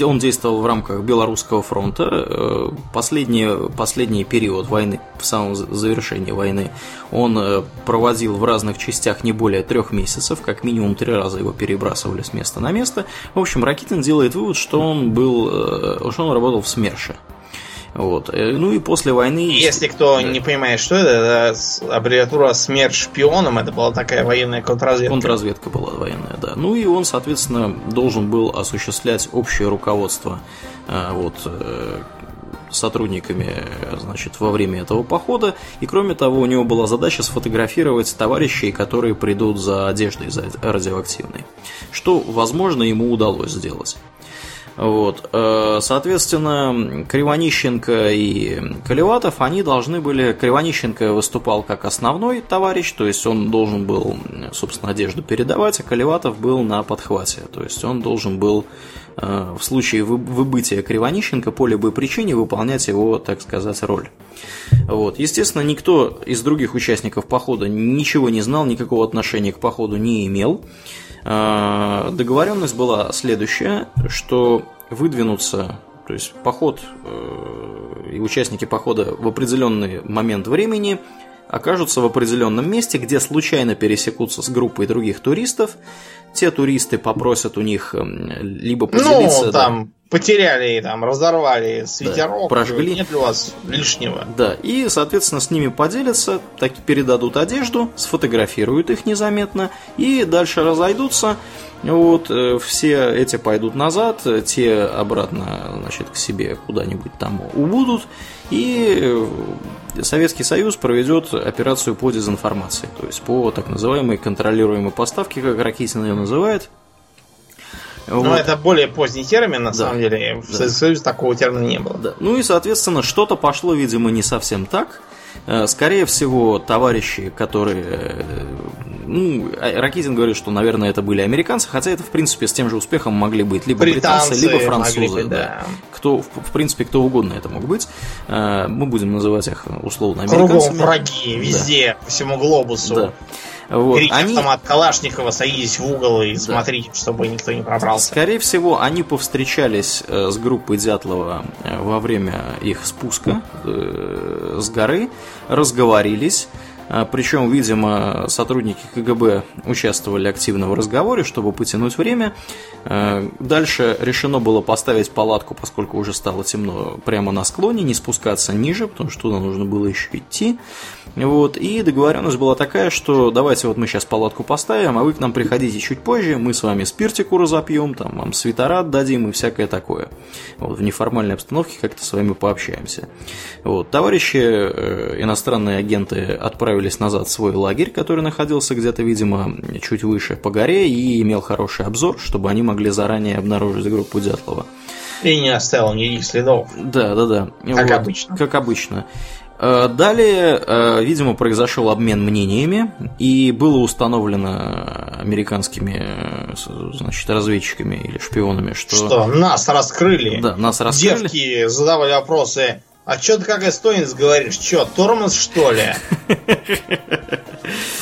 [0.02, 2.08] он действовал в рамках Белорусского фронта.
[2.12, 6.72] Э, последний, последний период войны, в самом завершении войны,
[7.12, 11.52] он э, проводил в разных частях не более трех месяцев, как минимум три раза его
[11.52, 13.06] перебрасывали с места на место.
[13.34, 17.16] В общем, Ракитин делает вывод, что он был, э, что он работал в СМЕРШе.
[17.94, 18.30] Вот.
[18.34, 19.52] Э, ну и после войны...
[19.52, 20.24] Если кто да.
[20.24, 25.14] не понимает, что это, это аббревиатура «Смерть шпионам», это была такая военная контрразведка.
[25.14, 26.54] Контрразведка была военная, да.
[26.56, 30.40] Ну и он, соответственно, должен был осуществлять общее руководство
[30.88, 32.02] э, вот, э,
[32.72, 33.68] сотрудниками
[34.00, 35.56] значит, во время этого похода.
[35.80, 41.46] И кроме того, у него была задача сфотографировать товарищей, которые придут за одеждой за радиоактивной.
[41.92, 43.98] Что, возможно, ему удалось сделать.
[44.76, 45.30] Вот.
[45.32, 50.34] Э, соответственно, Кривонищенко и Колеватов, они должны были...
[50.34, 54.18] Кривонищенко выступал как основной товарищ, то есть он должен был,
[54.52, 58.66] собственно, одежду передавать, а Колеватов был на подхвате, то есть он должен был
[59.18, 64.10] э, в случае выбытия Кривонищенко по любой причине выполнять его, так сказать, роль.
[64.88, 65.20] Вот.
[65.20, 70.66] Естественно, никто из других участников похода ничего не знал, никакого отношения к походу не имел.
[71.26, 80.02] А, договоренность была следующая, что выдвинуться, то есть поход э, и участники похода в определенный
[80.04, 81.00] момент времени
[81.48, 85.78] окажутся в определенном месте, где случайно пересекутся с группой других туристов.
[86.34, 89.46] Те туристы попросят у них эм, либо поделиться...
[89.46, 92.94] Ну, там, да, потеряли, там, разорвали свитерок, да, прожгли.
[92.94, 94.28] нет ли у вас лишнего.
[94.38, 101.38] Да, и, соответственно, с ними поделятся, так передадут одежду, сфотографируют их незаметно и дальше разойдутся.
[101.82, 108.04] Вот, э, все эти пойдут назад, те обратно, значит, к себе куда-нибудь там убудут,
[108.52, 115.42] и э, Советский Союз проведет операцию по дезинформации, то есть по так называемой контролируемой поставке,
[115.42, 116.70] как Ракитин ее называет,
[118.08, 118.40] ну, вот.
[118.40, 119.78] это более поздний термин, на да.
[119.78, 120.42] самом деле.
[120.42, 120.70] В да.
[120.70, 121.98] Союзе такого термина не было.
[121.98, 122.14] Да.
[122.20, 125.02] Ну и, соответственно, что-то пошло, видимо, не совсем так.
[125.46, 127.84] Э, скорее всего, товарищи, которые...
[127.86, 128.46] Э,
[129.06, 132.70] ну, а, Ракитин говорит, что, наверное, это были американцы, хотя это, в принципе, с тем
[132.70, 135.16] же успехом могли быть либо британцы, британцы либо французы.
[135.16, 135.38] Быть, да.
[135.38, 135.64] Да.
[135.92, 137.88] Кто, в принципе, кто угодно это мог быть.
[138.28, 140.60] Э, мы будем называть их условно американцами.
[140.60, 142.06] Кругом враги, везде, да.
[142.06, 142.96] по всему глобусу.
[142.96, 143.14] Да.
[143.74, 143.98] Вот.
[143.98, 144.34] Берите они...
[144.34, 146.40] автомат Калашникова, садитесь в угол и да.
[146.40, 148.08] смотрите, чтобы никто не пробрался.
[148.08, 154.70] Скорее всего, они повстречались э, с группой Дятлова э, во время их спуска э, с
[154.70, 155.10] горы,
[155.48, 156.48] разговорились.
[157.12, 162.36] Причем, видимо, сотрудники КГБ участвовали активно в разговоре, чтобы потянуть время.
[162.84, 168.88] Дальше решено было поставить палатку, поскольку уже стало темно, прямо на склоне, не спускаться ниже,
[168.88, 170.60] потому что туда нужно было еще идти.
[171.16, 175.20] Вот, и договоренность была такая, что давайте вот мы сейчас палатку поставим, а вы к
[175.20, 179.68] нам приходите чуть позже, мы с вами спиртику разопьем, там вам свитера отдадим и всякое
[179.68, 180.08] такое.
[180.58, 183.08] Вот, в неформальной обстановке как-то с вами пообщаемся.
[183.64, 190.04] Вот, товарищи э, иностранные агенты отправились назад в свой лагерь, который находился где-то, видимо, чуть
[190.04, 194.66] выше по горе и имел хороший обзор, чтобы они могли заранее обнаружить группу Дятлова.
[195.24, 196.70] И не оставил никаких следов.
[196.76, 197.50] Да, да, да.
[197.76, 198.38] Как вот, обычно.
[198.38, 199.06] Как обычно.
[199.66, 206.54] Э, далее, э, видимо, произошел обмен мнениями, и было установлено американскими э,
[206.92, 208.98] значит, разведчиками или шпионами, что...
[208.98, 210.42] Что, нас раскрыли.
[210.42, 211.22] Да, нас раскрыли.
[211.22, 214.60] Девки задавали вопросы, а что ты как эстонец говоришь?
[214.60, 215.94] Что, тормоз что ли?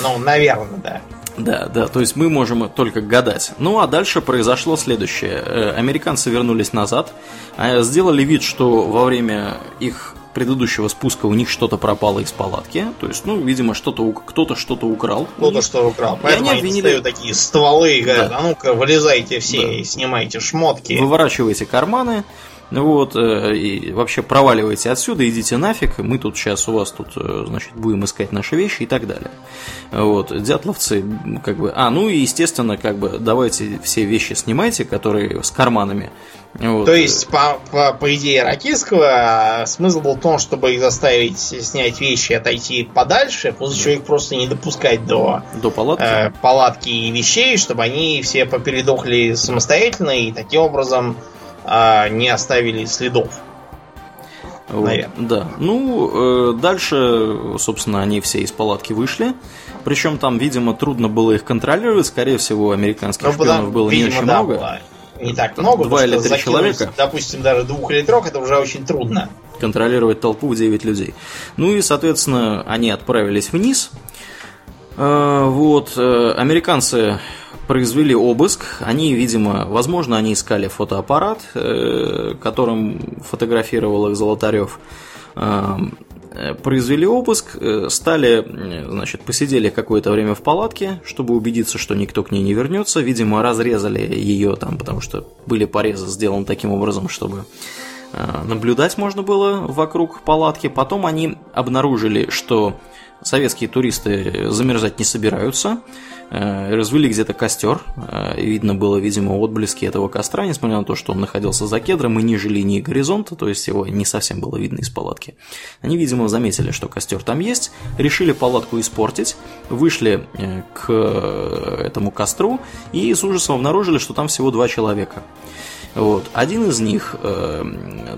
[0.02, 1.02] Ну, наверное, да.
[1.38, 3.52] Да, да, то есть мы можем только гадать.
[3.60, 5.40] Ну а дальше произошло следующее.
[5.78, 7.14] Американцы вернулись назад,
[7.56, 12.86] а сделали вид, что во время их предыдущего спуска у них что-то пропало из палатки.
[13.00, 15.28] То есть, ну, видимо, что-то кто-то что-то украл.
[15.38, 16.20] Кто-то что украл.
[16.22, 17.00] Поэтому они обвинили...
[17.00, 18.38] такие стволы и говорят, да.
[18.40, 19.74] а ну-ка, вылезайте все да.
[19.74, 20.94] и снимайте шмотки.
[20.94, 22.24] Выворачивайте карманы.
[22.72, 27.44] Вот, э, и вообще проваливайте отсюда, идите нафиг, мы тут сейчас у вас тут, э,
[27.46, 29.32] значит, будем искать наши вещи и так далее.
[29.92, 31.04] Вот, дятловцы,
[31.44, 36.12] как бы, а, ну и, естественно, как бы, давайте все вещи снимайте, которые с карманами,
[36.54, 36.86] вот.
[36.86, 42.02] То есть, по, по, по идее Ракитского, смысл был в том, чтобы их заставить снять
[42.02, 46.04] вещи и отойти подальше, после чего их просто не допускать до, до палатки?
[46.04, 51.16] Э, палатки и вещей, чтобы они все попередохли самостоятельно и таким образом
[51.64, 53.30] э, не оставили следов.
[54.68, 55.48] Вот, да.
[55.58, 59.34] Ну, э, дальше, собственно, они все из палатки вышли.
[59.84, 62.06] Причем там, видимо, трудно было их контролировать.
[62.06, 64.58] Скорее всего, американских ну, шпионов было видимо, не очень да, много.
[64.58, 64.80] Было
[65.22, 65.86] не так много.
[65.86, 66.92] Два или три человека.
[66.98, 69.30] Допустим, даже двух или трех, это уже очень трудно.
[69.60, 71.14] Контролировать толпу в 9 людей.
[71.58, 73.92] Ну и, соответственно, они отправились вниз.
[74.98, 77.20] Э, вот, э, американцы
[77.68, 78.66] произвели обыск.
[78.80, 84.80] Они, видимо, возможно, они искали фотоаппарат, э, которым фотографировал их Золотарев.
[86.34, 88.46] Э, произвели обыск, э, стали,
[88.88, 93.02] значит, посидели какое-то время в палатке, чтобы убедиться, что никто к ней не вернется.
[93.02, 97.46] Видимо, разрезали ее там, потому что были порезы сделаны таким образом, чтобы
[98.44, 100.68] наблюдать можно было вокруг палатки.
[100.68, 102.76] Потом они обнаружили, что
[103.22, 105.80] советские туристы замерзать не собираются.
[106.34, 107.82] Э, развели где-то костер.
[107.98, 112.18] Э, видно было, видимо, отблески этого костра, несмотря на то, что он находился за кедром
[112.20, 115.36] и ниже линии горизонта, то есть его не совсем было видно из палатки.
[115.82, 119.36] Они, видимо, заметили, что костер там есть, решили палатку испортить,
[119.70, 120.90] вышли э, к
[121.84, 122.62] этому костру
[122.94, 125.24] и с ужасом обнаружили, что там всего два человека.
[125.96, 126.24] Вот.
[126.32, 127.18] Один из них,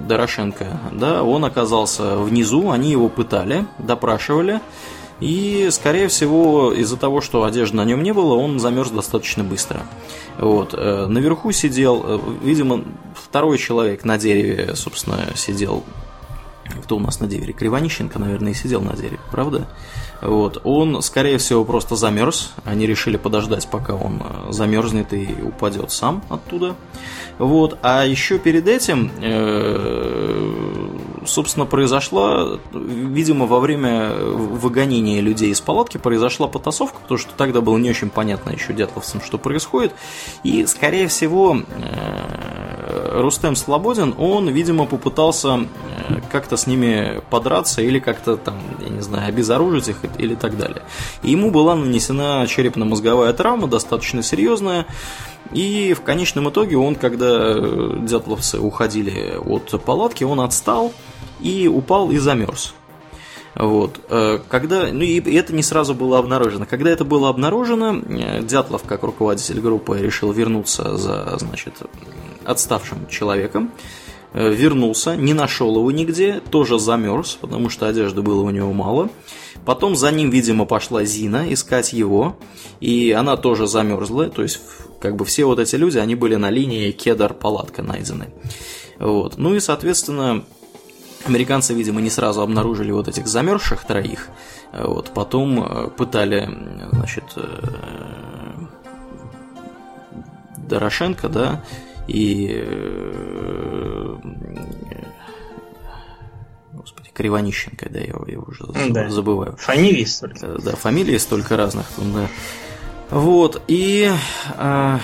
[0.08, 4.62] Дорошенко, да, он оказался внизу, они его пытали, допрашивали,
[5.24, 9.84] и, скорее всего, из-за того, что одежды на нем не было, он замерз достаточно быстро.
[10.38, 10.74] Вот.
[10.74, 12.84] Э, наверху сидел, э, видимо,
[13.16, 15.86] второй человек на дереве, собственно, сидел.
[16.84, 17.54] Кто у нас на дереве?
[17.54, 19.70] Кривонищенко, наверное, и сидел на дереве, правда?
[20.22, 20.60] Вот.
[20.66, 22.52] Он, скорее всего, просто замерз.
[22.66, 26.76] Они решили подождать, пока он э, замерзнет и упадет сам оттуда.
[27.40, 27.78] Вот.
[27.82, 36.48] А еще перед этим, э, собственно, произошла, видимо, во время выгонения людей из палатки произошла
[36.48, 39.94] потасовка, потому что тогда было не очень понятно еще дятловцам, что происходит.
[40.44, 45.68] И, скорее всего, э, Рустем Слободин, он, видимо, попытался
[46.32, 50.82] как-то с ними подраться или как-то там, я не знаю, обезоружить их или так далее.
[51.22, 54.86] И ему была нанесена черепно-мозговая травма, достаточно серьезная.
[55.52, 57.54] И в конечном итоге он, когда
[58.00, 60.94] дятловцы уходили от палатки, он отстал
[61.42, 62.74] и упал и замерз.
[63.56, 64.00] Вот.
[64.10, 66.66] Э, когда, ну и это не сразу было обнаружено.
[66.66, 71.76] Когда это было обнаружено, э, Дятлов, как руководитель группы, решил вернуться за значит,
[72.46, 73.72] отставшим человеком.
[74.34, 79.10] Э, вернулся, не нашел его нигде, тоже замерз, потому что одежды было у него мало.
[79.66, 82.36] Потом за ним, видимо, пошла Зина искать его,
[82.80, 84.60] и она тоже замерзла, то есть
[85.00, 88.30] как бы все вот эти люди, они были на линии кедар-палатка найдены.
[89.00, 89.38] Вот.
[89.38, 90.44] Ну и, соответственно,
[91.26, 94.30] американцы, видимо, не сразу обнаружили вот этих замерзших троих,
[94.74, 96.50] вот, потом э, пытали,
[96.92, 97.70] значит, э,
[100.68, 101.64] Дорошенко, да,
[102.08, 104.18] и э,
[107.14, 109.10] Кривонищенко, да, я его, уже да.
[109.10, 109.56] забываю.
[109.58, 110.46] Фамилии столько.
[110.46, 111.86] Э, да, фамилии столько разных.
[111.98, 112.28] Да.
[113.10, 114.12] Вот, и
[114.58, 115.00] а,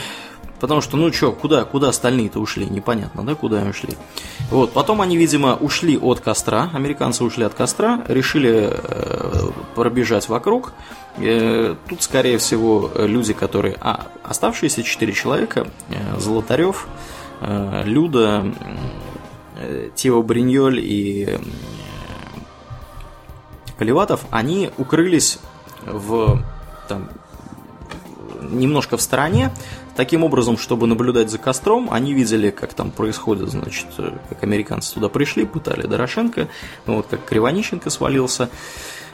[0.59, 2.65] Потому что, ну что, куда, куда остальные-то ушли?
[2.65, 3.93] Непонятно, да, куда они ушли.
[4.51, 10.73] Вот, потом они, видимо, ушли от костра, американцы ушли от костра, решили э, пробежать вокруг.
[11.17, 13.77] Э, тут, скорее всего, люди, которые...
[13.79, 16.87] А, оставшиеся четыре человека, э, Золотарев,
[17.39, 18.45] э, Люда,
[19.55, 21.39] э, Тео Бриньоль и
[23.79, 25.39] э, Колеватов, они укрылись
[25.85, 26.43] в
[26.87, 27.09] там,
[28.41, 29.51] немножко в стороне,
[29.95, 33.87] таким образом, чтобы наблюдать за костром, они видели, как там происходит, значит,
[34.29, 36.47] как американцы туда пришли, пытали Дорошенко,
[36.85, 38.49] ну, вот как Кривонищенко свалился.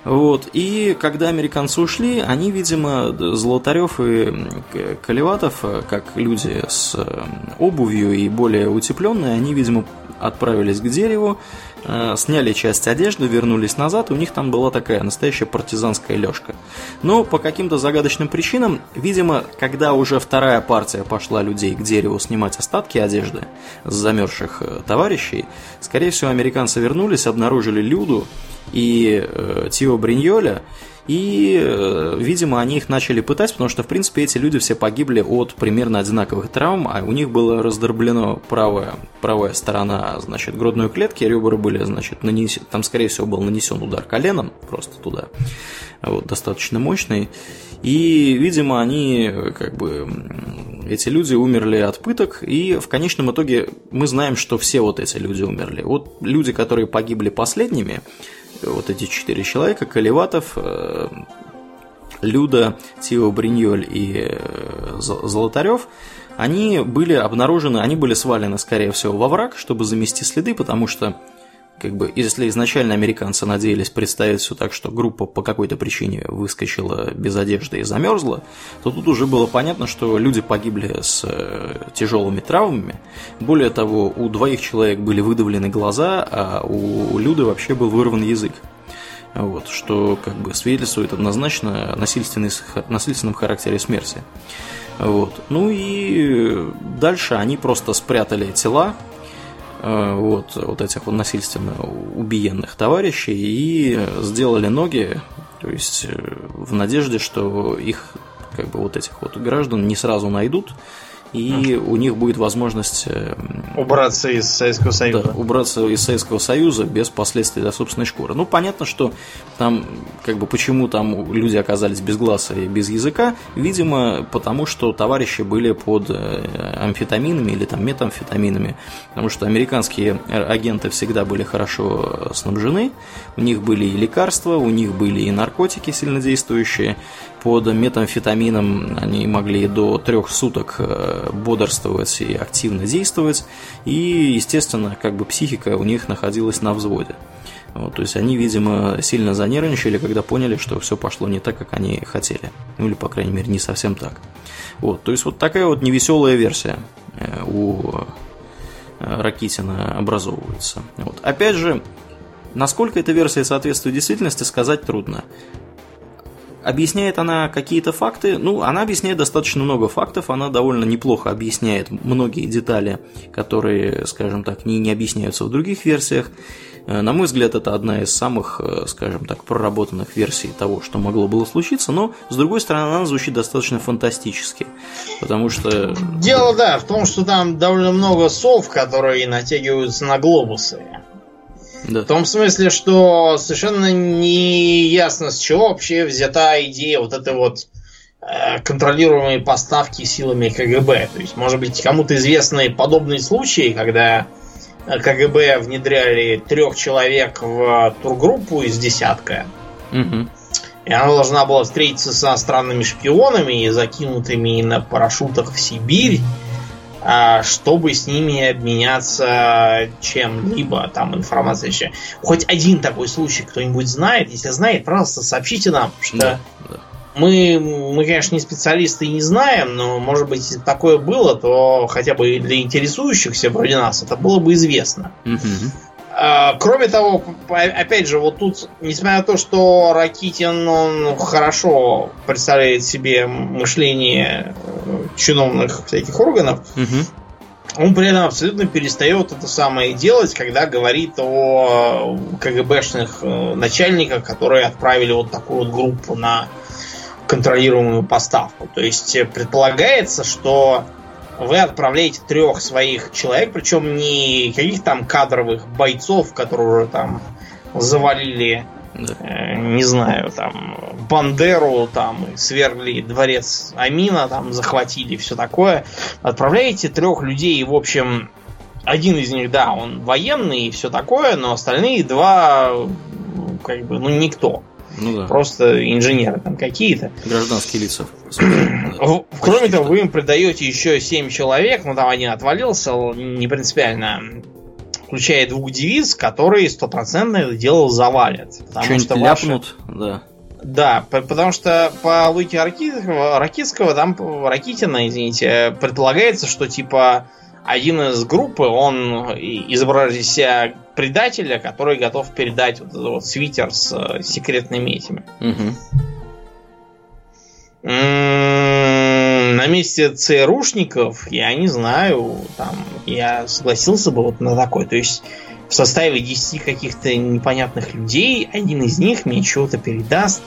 [0.05, 0.47] Вот.
[0.53, 4.33] И когда американцы ушли, они, видимо, Золотарев и
[5.05, 6.95] Колеватов, как люди с
[7.59, 9.83] обувью и более утепленные, они, видимо,
[10.19, 11.37] отправились к дереву,
[11.87, 16.55] Э, сняли часть одежды, вернулись назад, и у них там была такая настоящая партизанская лёжка.
[17.03, 22.57] Но по каким-то загадочным причинам, видимо, когда уже вторая партия пошла людей к дереву снимать
[22.57, 23.41] остатки одежды
[23.83, 25.45] с замерзших э, товарищей,
[25.79, 28.25] скорее всего, американцы вернулись, обнаружили Люду
[28.75, 30.61] и э, Тио Бриньоля,
[31.07, 35.21] и, э, видимо, они их начали пытать, потому что, в принципе, эти люди все погибли
[35.21, 41.23] от примерно одинаковых травм, а у них было раздроблено правая, правая сторона, значит, грудной клетки,
[41.23, 45.25] ребра были, значит, нанесен, там, скорее всего, был нанесен удар коленом просто туда,
[46.01, 47.29] вот, достаточно мощный.
[47.83, 50.07] И, видимо, они, как бы,
[50.89, 55.17] эти люди умерли от пыток, и в конечном итоге мы знаем, что все вот эти
[55.17, 55.83] люди умерли.
[55.83, 58.01] Вот люди, которые погибли последними,
[58.65, 61.07] вот эти четыре человека, Каливатов, э,
[62.21, 65.87] Люда, Тио Бриньоль и э, Золотарев,
[66.37, 71.21] они были обнаружены, они были свалены, скорее всего, во враг, чтобы замести следы, потому что
[71.79, 77.11] как бы, если изначально американцы надеялись представить все так, что группа по какой-то причине выскочила
[77.11, 78.43] без одежды и замерзла,
[78.83, 82.95] то тут уже было понятно, что люди погибли с э, тяжелыми травмами.
[83.39, 88.53] Более того, у двоих человек были выдавлены глаза, а у Люды вообще был вырван язык.
[89.33, 94.23] Вот, что как бы свидетельствует однозначно о насильственном характере смерти.
[94.97, 95.33] Вот.
[95.49, 98.95] Ну и дальше они просто спрятали тела
[99.85, 101.73] вот, вот этих вот насильственно
[102.15, 105.21] убиенных товарищей и сделали ноги,
[105.61, 108.13] то есть э, в надежде, что их
[108.55, 110.73] как бы вот этих вот граждан не сразу найдут
[111.35, 113.35] и у них будет возможность э,
[113.75, 115.23] убраться из Советского Союза.
[115.23, 118.33] Да, убраться из Советского Союза без последствий для собственной шкуры.
[118.33, 119.11] Ну, понятно, что
[119.57, 119.85] там,
[120.23, 125.41] как бы, почему там люди оказались без глаза и без языка, видимо, потому что товарищи
[125.41, 128.75] были под э, амфетаминами или там метамфетаминами,
[129.09, 132.91] потому что американские агенты всегда были хорошо снабжены,
[133.35, 136.95] у них были и лекарства, у них были и наркотики сильнодействующие,
[137.45, 143.45] под метамфетамином они могли до трех суток э, бодрствовать и активно действовать,
[143.85, 147.15] и, естественно, как бы психика у них находилась на взводе.
[147.75, 151.73] Вот, то есть они, видимо, сильно занервничали, когда поняли, что все пошло не так, как
[151.73, 152.51] они хотели.
[152.79, 154.19] Ну или, по крайней мере, не совсем так.
[154.79, 156.79] Вот, то есть вот такая вот невеселая версия
[157.19, 160.81] э, у э, Ракитина образовывается.
[160.97, 161.19] Вот.
[161.21, 161.83] Опять же,
[162.55, 165.23] насколько эта версия соответствует действительности, сказать трудно.
[166.65, 168.39] Объясняет она какие-то факты?
[168.39, 172.97] Ну, она объясняет достаточно много фактов, она довольно неплохо объясняет многие детали,
[173.31, 176.31] которые, скажем так, не, не объясняются в других версиях.
[176.87, 180.97] Э, на мой взгляд, это одна из самых, э, скажем так, проработанных версий того, что
[180.97, 184.65] могло было случиться, но, с другой стороны, она звучит достаточно фантастически,
[185.21, 185.93] потому что...
[186.19, 190.81] Дело, да, в том, что там довольно много сов, которые натягиваются на глобусы.
[191.87, 192.01] Да.
[192.01, 197.67] В том смысле, что совершенно не ясно, с чего вообще взята идея вот этой вот
[198.21, 201.09] э, контролируемой поставки силами КГБ.
[201.13, 204.27] То есть, может быть, кому-то известны подобные случаи, когда
[204.87, 209.45] КГБ внедряли трех человек в тургруппу из десятка.
[209.91, 210.29] Угу.
[210.85, 216.19] И она должна была встретиться с иностранными шпионами, закинутыми на парашютах в Сибирь
[217.43, 221.91] чтобы с ними обменяться чем-либо, там, информацией еще.
[222.23, 224.31] Хоть один такой случай кто-нибудь знает?
[224.31, 226.77] Если знает, пожалуйста, сообщите нам, что да, да.
[227.15, 231.87] Мы, мы, конечно, не специалисты и не знаем, но, может быть, если такое было, то
[231.87, 235.13] хотя бы для интересующихся вроде нас это было бы известно.
[235.25, 235.71] Угу.
[236.17, 242.85] А, кроме того, опять же, вот тут, несмотря на то, что Ракитин, он хорошо представляет
[242.85, 247.83] себе мышление э, чиновных всяких органов, угу.
[247.83, 254.67] он при этом абсолютно перестает это самое делать, когда говорит о КГБшных э, начальниках, которые
[254.67, 256.47] отправили вот такую вот группу на
[257.27, 258.69] контролируемую поставку.
[258.73, 260.85] То есть э, предполагается, что
[261.39, 267.21] вы отправляете трех своих человек, причем не каких там кадровых бойцов, которые уже там
[267.73, 269.13] завалили, да.
[269.19, 270.77] э, не знаю, там
[271.09, 275.85] Бандеру, там свергли дворец Амина, там захватили все такое.
[276.21, 278.29] Отправляете трех людей, в общем,
[278.83, 282.71] один из них, да, он военный и все такое, но остальные два,
[283.63, 284.63] как бы, ну, никто.
[284.97, 285.27] Ну да.
[285.27, 287.11] Просто инженеры там какие-то.
[287.25, 288.05] Гражданские лица.
[289.41, 294.21] Кроме того, вы им придаете еще 7 человек, ну там один отвалился, не принципиально
[295.05, 298.57] включая двух девиз, которые стопроцентно это дело завалят.
[298.67, 299.99] Потому что ляпнут, ваши...
[299.99, 300.23] да.
[300.63, 304.15] Да, потому что по логике Ракитского, Ракитского там,
[304.47, 307.27] Ракитина, извините, предполагается, что типа
[307.65, 313.73] один из группы, он изображает из себя предателя, который готов передать вот этот вот свитер
[313.73, 315.23] с э, секретными этими.
[315.41, 315.73] Угу.
[317.83, 324.85] На месте ЦРУшников, я не знаю, там, я согласился бы вот на такой.
[324.85, 325.23] То есть
[325.69, 330.41] в составе 10 каких-то непонятных людей, один из них мне чего-то передаст.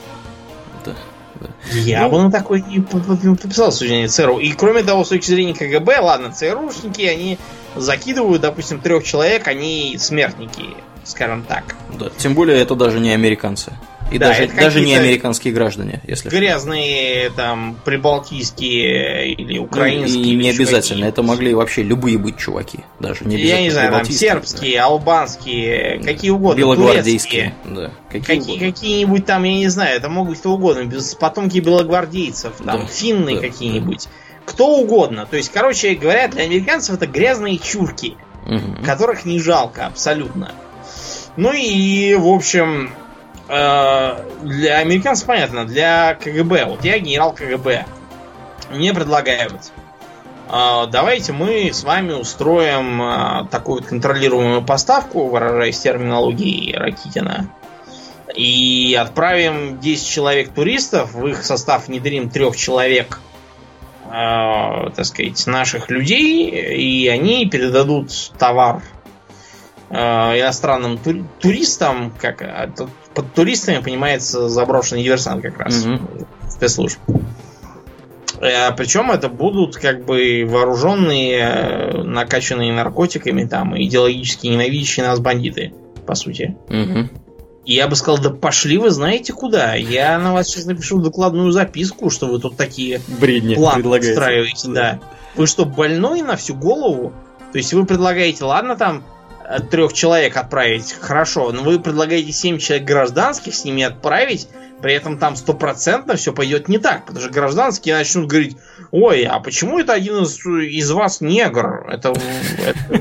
[1.71, 4.39] Я ну, бы на такой не подписал суждение ЦРУ.
[4.39, 7.37] И кроме того, с точки зрения КГБ, ладно, ЦРУшники, они
[7.75, 11.75] закидывают, допустим, трех человек, они смертники, скажем так.
[11.97, 13.73] Да, тем более это даже не американцы.
[14.11, 17.35] И да, даже, даже не американские граждане, если Грязные что.
[17.35, 20.23] там прибалтийские или украинские.
[20.23, 22.79] Ну, и не обязательно, это могли вообще любые быть чуваки.
[22.99, 24.85] Даже не Я не знаю, там сербские, да.
[24.85, 26.59] албанские, какие угодно.
[26.59, 27.53] Белогвардейские.
[27.65, 30.85] Да, какие, какие какие-нибудь там, я не знаю, это могут быть кто угодно.
[30.85, 34.05] Без потомки белогвардейцев, там, да, финны да, какие-нибудь.
[34.05, 34.11] Да.
[34.45, 35.27] Кто угодно.
[35.29, 38.83] То есть, короче говоря, для американцев это грязные чурки, угу.
[38.83, 40.51] которых не жалко абсолютно.
[41.35, 42.91] Ну и, в общем,
[43.49, 46.65] для американцев понятно, для КГБ.
[46.65, 47.85] Вот я генерал КГБ.
[48.69, 49.71] Мне предлагают,
[50.49, 57.49] э, давайте мы с вами устроим э, такую контролируемую поставку, выражаясь терминологией Ракитина,
[58.35, 63.19] и отправим 10 человек туристов, в их состав внедрим трех человек
[64.05, 68.83] э, так сказать, наших людей, и они передадут товар
[69.89, 69.95] э,
[70.39, 72.41] иностранным тур- туристам, как
[73.13, 75.85] под туристами понимается заброшенный диверсант как раз.
[75.85, 76.27] Угу.
[76.49, 76.99] Спецслужб.
[78.41, 85.73] А, причем это будут как бы вооруженные, э, накачанные наркотиками, там, идеологически ненавидящие нас бандиты,
[86.05, 86.55] по сути.
[86.69, 87.09] Угу.
[87.65, 89.75] И я бы сказал, да пошли вы знаете куда.
[89.75, 94.69] Я на вас сейчас напишу докладную записку, что вы тут такие Бредни планы устраиваете.
[94.69, 94.99] Да.
[95.35, 97.13] Вы что, больной на всю голову?
[97.51, 99.03] То есть вы предлагаете, ладно, там
[99.49, 104.47] э, трех человек отправить, хорошо, но вы предлагаете семь человек гражданских с ними отправить,
[104.81, 108.55] при этом там стопроцентно все пойдет не так, потому что гражданские начнут говорить,
[108.91, 111.85] ой, а почему это один из, из вас негр?
[111.89, 112.13] Это,
[112.65, 112.99] это-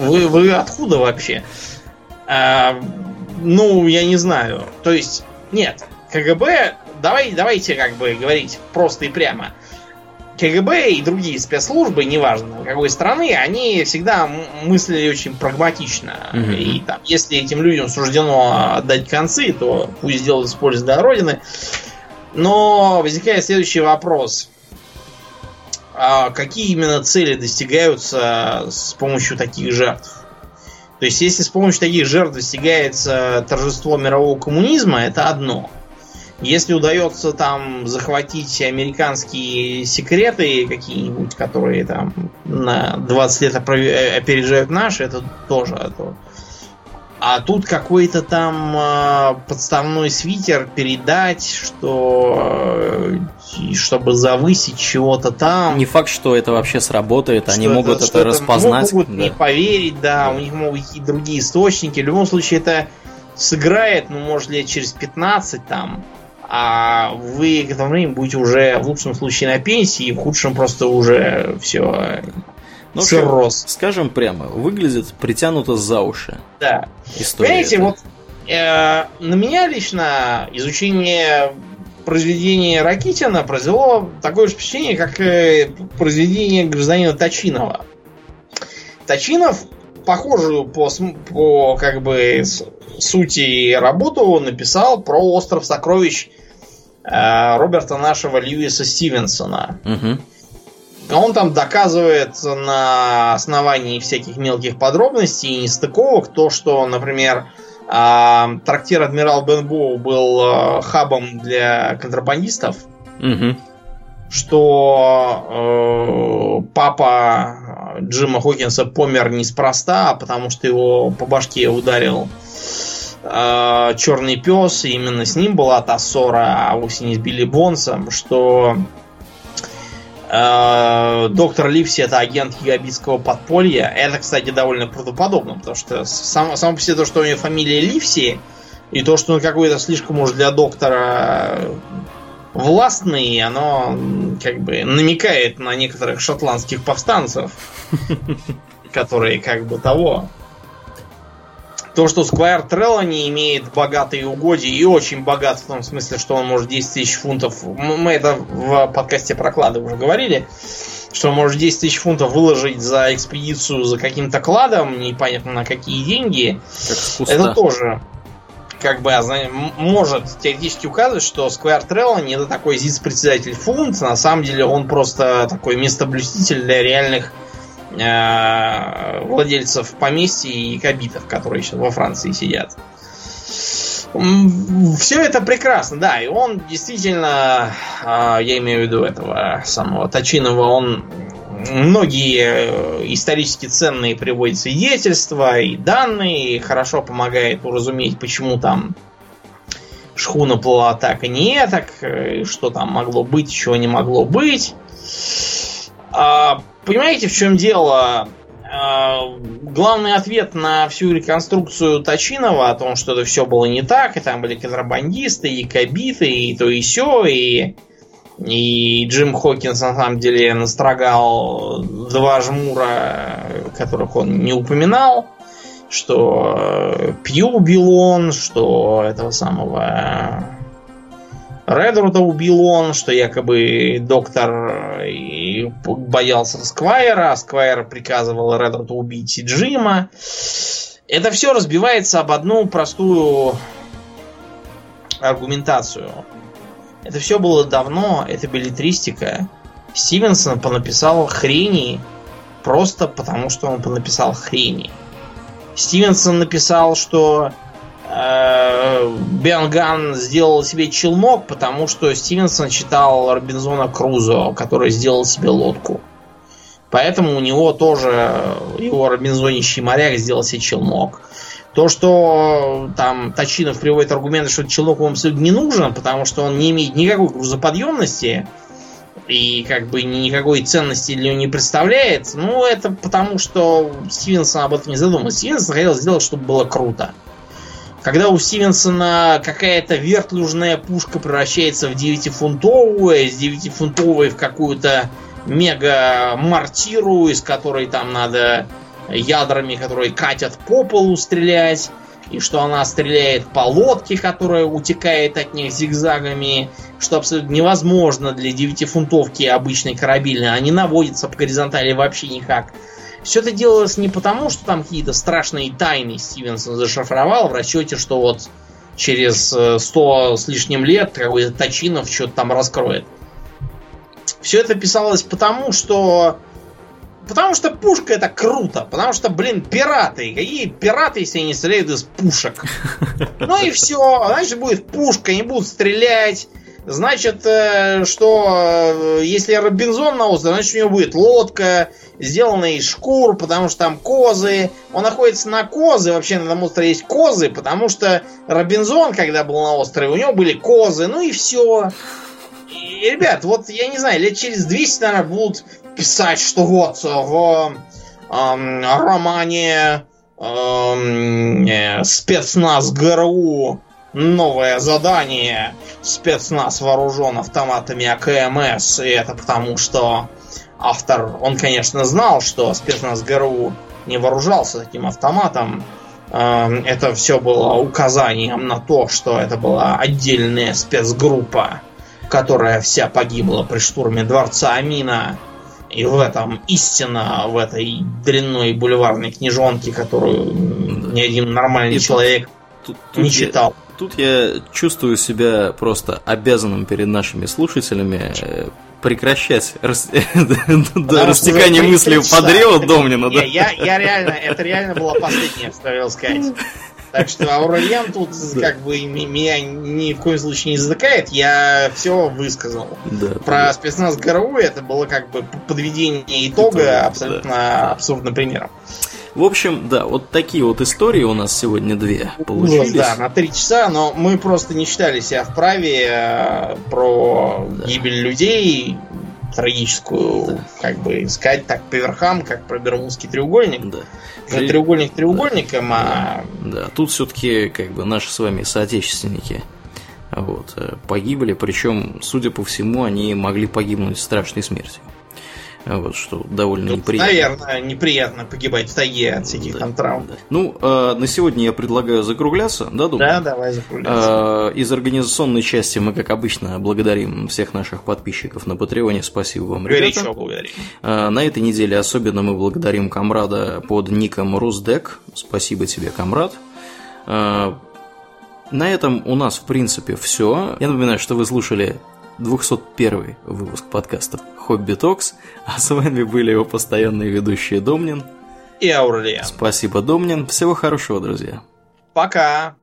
[0.00, 1.42] вы, вы откуда вообще?
[2.26, 2.80] А,
[3.42, 4.64] ну, я не знаю.
[4.82, 9.52] То есть, нет, КГБ, давай, давайте как бы говорить просто и прямо.
[10.40, 14.28] КГБ и другие спецслужбы, неважно какой страны, они всегда
[14.62, 16.30] мыслили очень прагматично.
[16.32, 16.52] Мгм.
[16.52, 21.40] И там, если этим людям суждено отдать концы, то пусть делают с пользой для Родины.
[22.32, 24.48] Но возникает следующий вопрос.
[25.94, 30.24] А какие именно цели достигаются с помощью таких жертв?
[31.00, 35.70] То есть, если с помощью таких жертв достигается торжество мирового коммунизма, это одно.
[36.40, 42.14] Если удается там захватить американские секреты какие-нибудь, которые там
[42.46, 46.14] на 20 лет э, опережают наши, это тоже то.
[47.22, 53.18] А тут какой-то там э, подставной свитер передать, что э,
[53.58, 55.76] и чтобы завысить чего-то там.
[55.76, 58.90] Не факт, что это вообще сработает, они Что могут это- это, что распознать.
[58.92, 59.22] Могут да.
[59.22, 62.00] не поверить, да, у них могут какие-то другие источники.
[62.00, 62.88] В любом случае это
[63.34, 66.02] сыграет, ну, может, лет через 15 там.
[66.52, 70.88] А вы к этому времени будете уже в лучшем случае на пенсии, в худшем просто
[70.88, 72.22] уже все
[72.92, 73.66] Ну, цирроз.
[73.68, 76.88] Скажем прямо, выглядит притянуто за уши Да.
[77.16, 77.50] история.
[77.50, 77.84] Понимаете, эта.
[77.84, 77.98] вот
[78.48, 81.52] э, на меня лично изучение
[82.04, 87.86] произведения Ракитина произвело такое же впечатление, как э, произведение гражданина Точинова.
[89.06, 89.66] Точинов
[90.04, 90.88] похожую по,
[91.28, 92.42] по как бы
[92.98, 96.28] сути работу написал про остров сокровищ
[97.02, 99.78] Роберта нашего Льюиса Стивенсона.
[99.84, 100.20] Мгм.
[101.12, 107.46] Он там доказывает на основании всяких мелких подробностей и нестыковок то, что, например,
[107.88, 112.76] а, трактир Адмирал Бенбоу был а, хабом для контрабандистов,
[113.18, 113.58] Мгм.
[114.30, 122.49] что э, папа Джима Хокинса помер неспроста, а потому что его по башке ударил э,
[123.22, 128.10] черный пес, и именно с ним была та ссора, а вовсе не с Билли Бонсом,
[128.10, 128.78] что
[130.30, 133.92] э, доктор Ливси это агент гигабитского подполья.
[133.94, 137.80] Это, кстати, довольно правдоподобно, потому что сам, само по себе то, что у него фамилия
[137.80, 138.40] Ливси,
[138.90, 141.60] и то, что он какой-то слишком уж для доктора
[142.54, 143.98] властный, оно
[144.42, 147.52] как бы намекает на некоторых шотландских повстанцев,
[148.92, 150.28] которые как бы того.
[152.00, 156.46] То, что Сквайр Треллани имеет богатые угодья и очень богат в том смысле, что он
[156.46, 160.48] может 10 тысяч фунтов, мы это в подкасте проклады уже говорили,
[161.12, 166.02] что он может 10 тысяч фунтов выложить за экспедицию за каким-то кладом, непонятно на какие
[166.02, 166.58] деньги,
[167.18, 168.00] Как это тоже
[168.80, 174.00] как бы м- может теоретически указывать, что Square Trelawney это такой ЗИЦ-председатель фунт.
[174.00, 177.30] На самом деле он просто такой местоблюститель для реальных
[177.92, 182.76] владельцев поместья и кабитов, которые сейчас во Франции сидят.
[184.98, 190.62] Все это прекрасно, да, и он действительно, а, я имею в виду этого самого Точинова,
[190.62, 191.04] он
[191.68, 198.94] многие э, исторически ценные приводит свидетельства и данные, и хорошо помогает уразуметь, почему там
[200.14, 204.74] шхуна плыла так и не так, э, что там могло быть, чего не могло быть.
[206.12, 208.28] А, понимаете, в чем дело?
[208.72, 209.22] А,
[209.62, 214.20] главный ответ на всю реконструкцию Точинова о том, что это все было не так, и
[214.20, 217.74] там были контрабандисты, и кабиты, и то и все, и,
[218.38, 223.44] и Джим Хокинс на самом деле настрогал два жмура,
[223.76, 225.26] которых он не упоминал,
[225.88, 230.59] что э, Пью убил он, что этого самого
[231.70, 239.44] Редрута убил он, что якобы доктор и боялся Сквайра, а Сквайр приказывал Редруту убить и
[239.44, 240.10] Джима.
[241.06, 243.54] Это все разбивается об одну простую
[245.20, 246.10] аргументацию.
[247.04, 249.46] Это все было давно, это билетристика.
[249.94, 252.00] Стивенсон понаписал хрени
[252.64, 254.90] просто потому, что он понаписал хрени.
[255.76, 257.52] Стивенсон написал, что э,
[258.10, 266.00] Бианган сделал себе челнок, потому что Стивенсон читал Робинзона Крузо, который сделал себе лодку.
[266.90, 271.20] Поэтому у него тоже его робинзонищий моряк сделал себе челнок.
[271.72, 276.58] То, что там Точинов приводит аргументы, что челнок ему абсолютно не нужен, потому что он
[276.58, 278.48] не имеет никакой грузоподъемности
[279.28, 284.74] и как бы никакой ценности для него не представляет, ну, это потому, что Стивенсон об
[284.74, 285.38] этом не задумался.
[285.38, 287.12] Стивенсон хотел сделать, чтобы было круто.
[288.02, 295.10] Когда у Стивенсона какая-то вертлюжная пушка превращается в 9-фунтовую, а из 9-фунтовой в какую-то
[295.46, 298.66] мега-мортиру, из которой там надо
[299.08, 301.90] ядрами, которые катят по полу стрелять,
[302.30, 308.50] и что она стреляет по лодке, которая утекает от них зигзагами, что абсолютно невозможно для
[308.50, 312.72] 9-фунтовки обычной корабельной, они наводятся по горизонтали вообще никак.
[313.22, 318.20] Все это делалось не потому, что там какие-то страшные тайны Стивенсон зашифровал в расчете, что
[318.20, 318.48] вот
[318.96, 323.04] через 100 с лишним лет какой-то Точинов что-то там раскроет.
[324.40, 326.38] Все это писалось потому, что
[327.30, 328.88] Потому что пушка это круто.
[328.90, 330.34] Потому что, блин, пираты.
[330.34, 332.64] Какие пираты, если они стреляют из пушек?
[333.38, 334.24] Ну и все.
[334.26, 336.48] Значит, будет пушка, они будут стрелять.
[336.86, 341.90] Значит, э, что э, если Робинзон на острове, значит, у него будет лодка,
[342.20, 344.70] сделанная из шкур, потому что там козы.
[344.92, 346.12] Он находится на козы.
[346.12, 350.32] Вообще на этом острове есть козы, потому что Робинзон, когда был на острове, у него
[350.32, 351.06] были козы.
[351.06, 351.90] Ну и все.
[352.68, 355.64] И, ребят, вот я не знаю, лет через 200, наверное, будут
[355.96, 357.74] писать, что вот в
[358.30, 360.04] эм, романе
[360.38, 363.80] эм, э, спецназ ГРУ
[364.12, 365.74] новое задание.
[366.02, 369.00] Спецназ вооружен автоматами АКМС.
[369.00, 370.28] И это потому, что
[370.80, 373.72] автор, он, конечно, знал, что спецназ ГРУ
[374.06, 375.84] не вооружался таким автоматом.
[376.30, 381.82] Эм, это все было указанием на то, что это была отдельная спецгруппа,
[382.28, 385.38] которая вся погибла при штурме дворца Амина
[385.90, 392.48] и в этом истина, в этой дрянной бульварной книжонке, которую ни один нормальный и человек
[392.86, 393.74] тут, тут, не читал.
[393.76, 398.68] Я, тут я чувствую себя просто обязанным перед нашими слушателями э,
[399.00, 400.08] прекращать рас...
[400.94, 403.30] растекание мыслей по древу Домнина.
[403.30, 403.42] Да?
[403.42, 406.54] Я, я реально, это реально была последняя, я хотел сказать.
[407.12, 408.30] Так что Аурельян тут
[408.60, 411.30] как бы меня ни в коем случае не затыкает.
[411.30, 412.86] Я все высказал.
[413.06, 413.72] Да, Про да.
[413.72, 417.90] спецназ ГРУ это было как бы подведение итога это, абсолютно да.
[417.90, 418.70] абсурдным примером.
[419.34, 422.92] В общем, да, вот такие вот истории у нас сегодня две получились.
[422.92, 427.86] Да, на три часа, но мы просто не считали себя вправе э, про да.
[427.86, 428.96] гибель людей
[429.54, 430.64] трагическую, да.
[430.80, 433.84] как бы сказать так по верхам, как про Бермудский треугольник.
[433.84, 433.98] Да.
[434.50, 436.44] Же треугольник треугольником, а...
[436.64, 439.62] Да, тут все-таки как бы наши с вами соотечественники
[440.32, 445.02] вот, э, погибли, причем, судя по всему, они могли погибнуть страшной смертью.
[445.86, 447.66] Вот, что довольно Тут, неприятно.
[447.66, 450.26] Наверное, неприятно погибать в тайге от всяких да, там травм.
[450.28, 450.34] Да.
[450.50, 453.18] Ну, э, на сегодня я предлагаю закругляться, да, думаю?
[453.18, 454.70] Да, давай закругляться.
[454.74, 459.22] Э, из организационной части мы, как обычно, благодарим всех наших подписчиков на Патреоне.
[459.22, 460.20] Спасибо вам, ребята.
[460.20, 460.70] Горячо благодарим.
[461.02, 465.20] Э, на этой неделе особенно мы благодарим комрада под ником Руздек.
[465.34, 466.52] Спасибо тебе, комрад.
[467.26, 467.72] Э,
[468.70, 470.76] на этом у нас, в принципе, все.
[470.78, 471.96] Я напоминаю, что вы слушали
[472.40, 475.34] 201 выпуск подкаста Хобби Токс,
[475.66, 478.24] а с вами были его постоянные ведущие Домнин
[478.80, 479.44] и Аурлиан.
[479.44, 480.46] Спасибо, Домнин.
[480.46, 481.62] Всего хорошего, друзья.
[482.14, 482.76] Пока.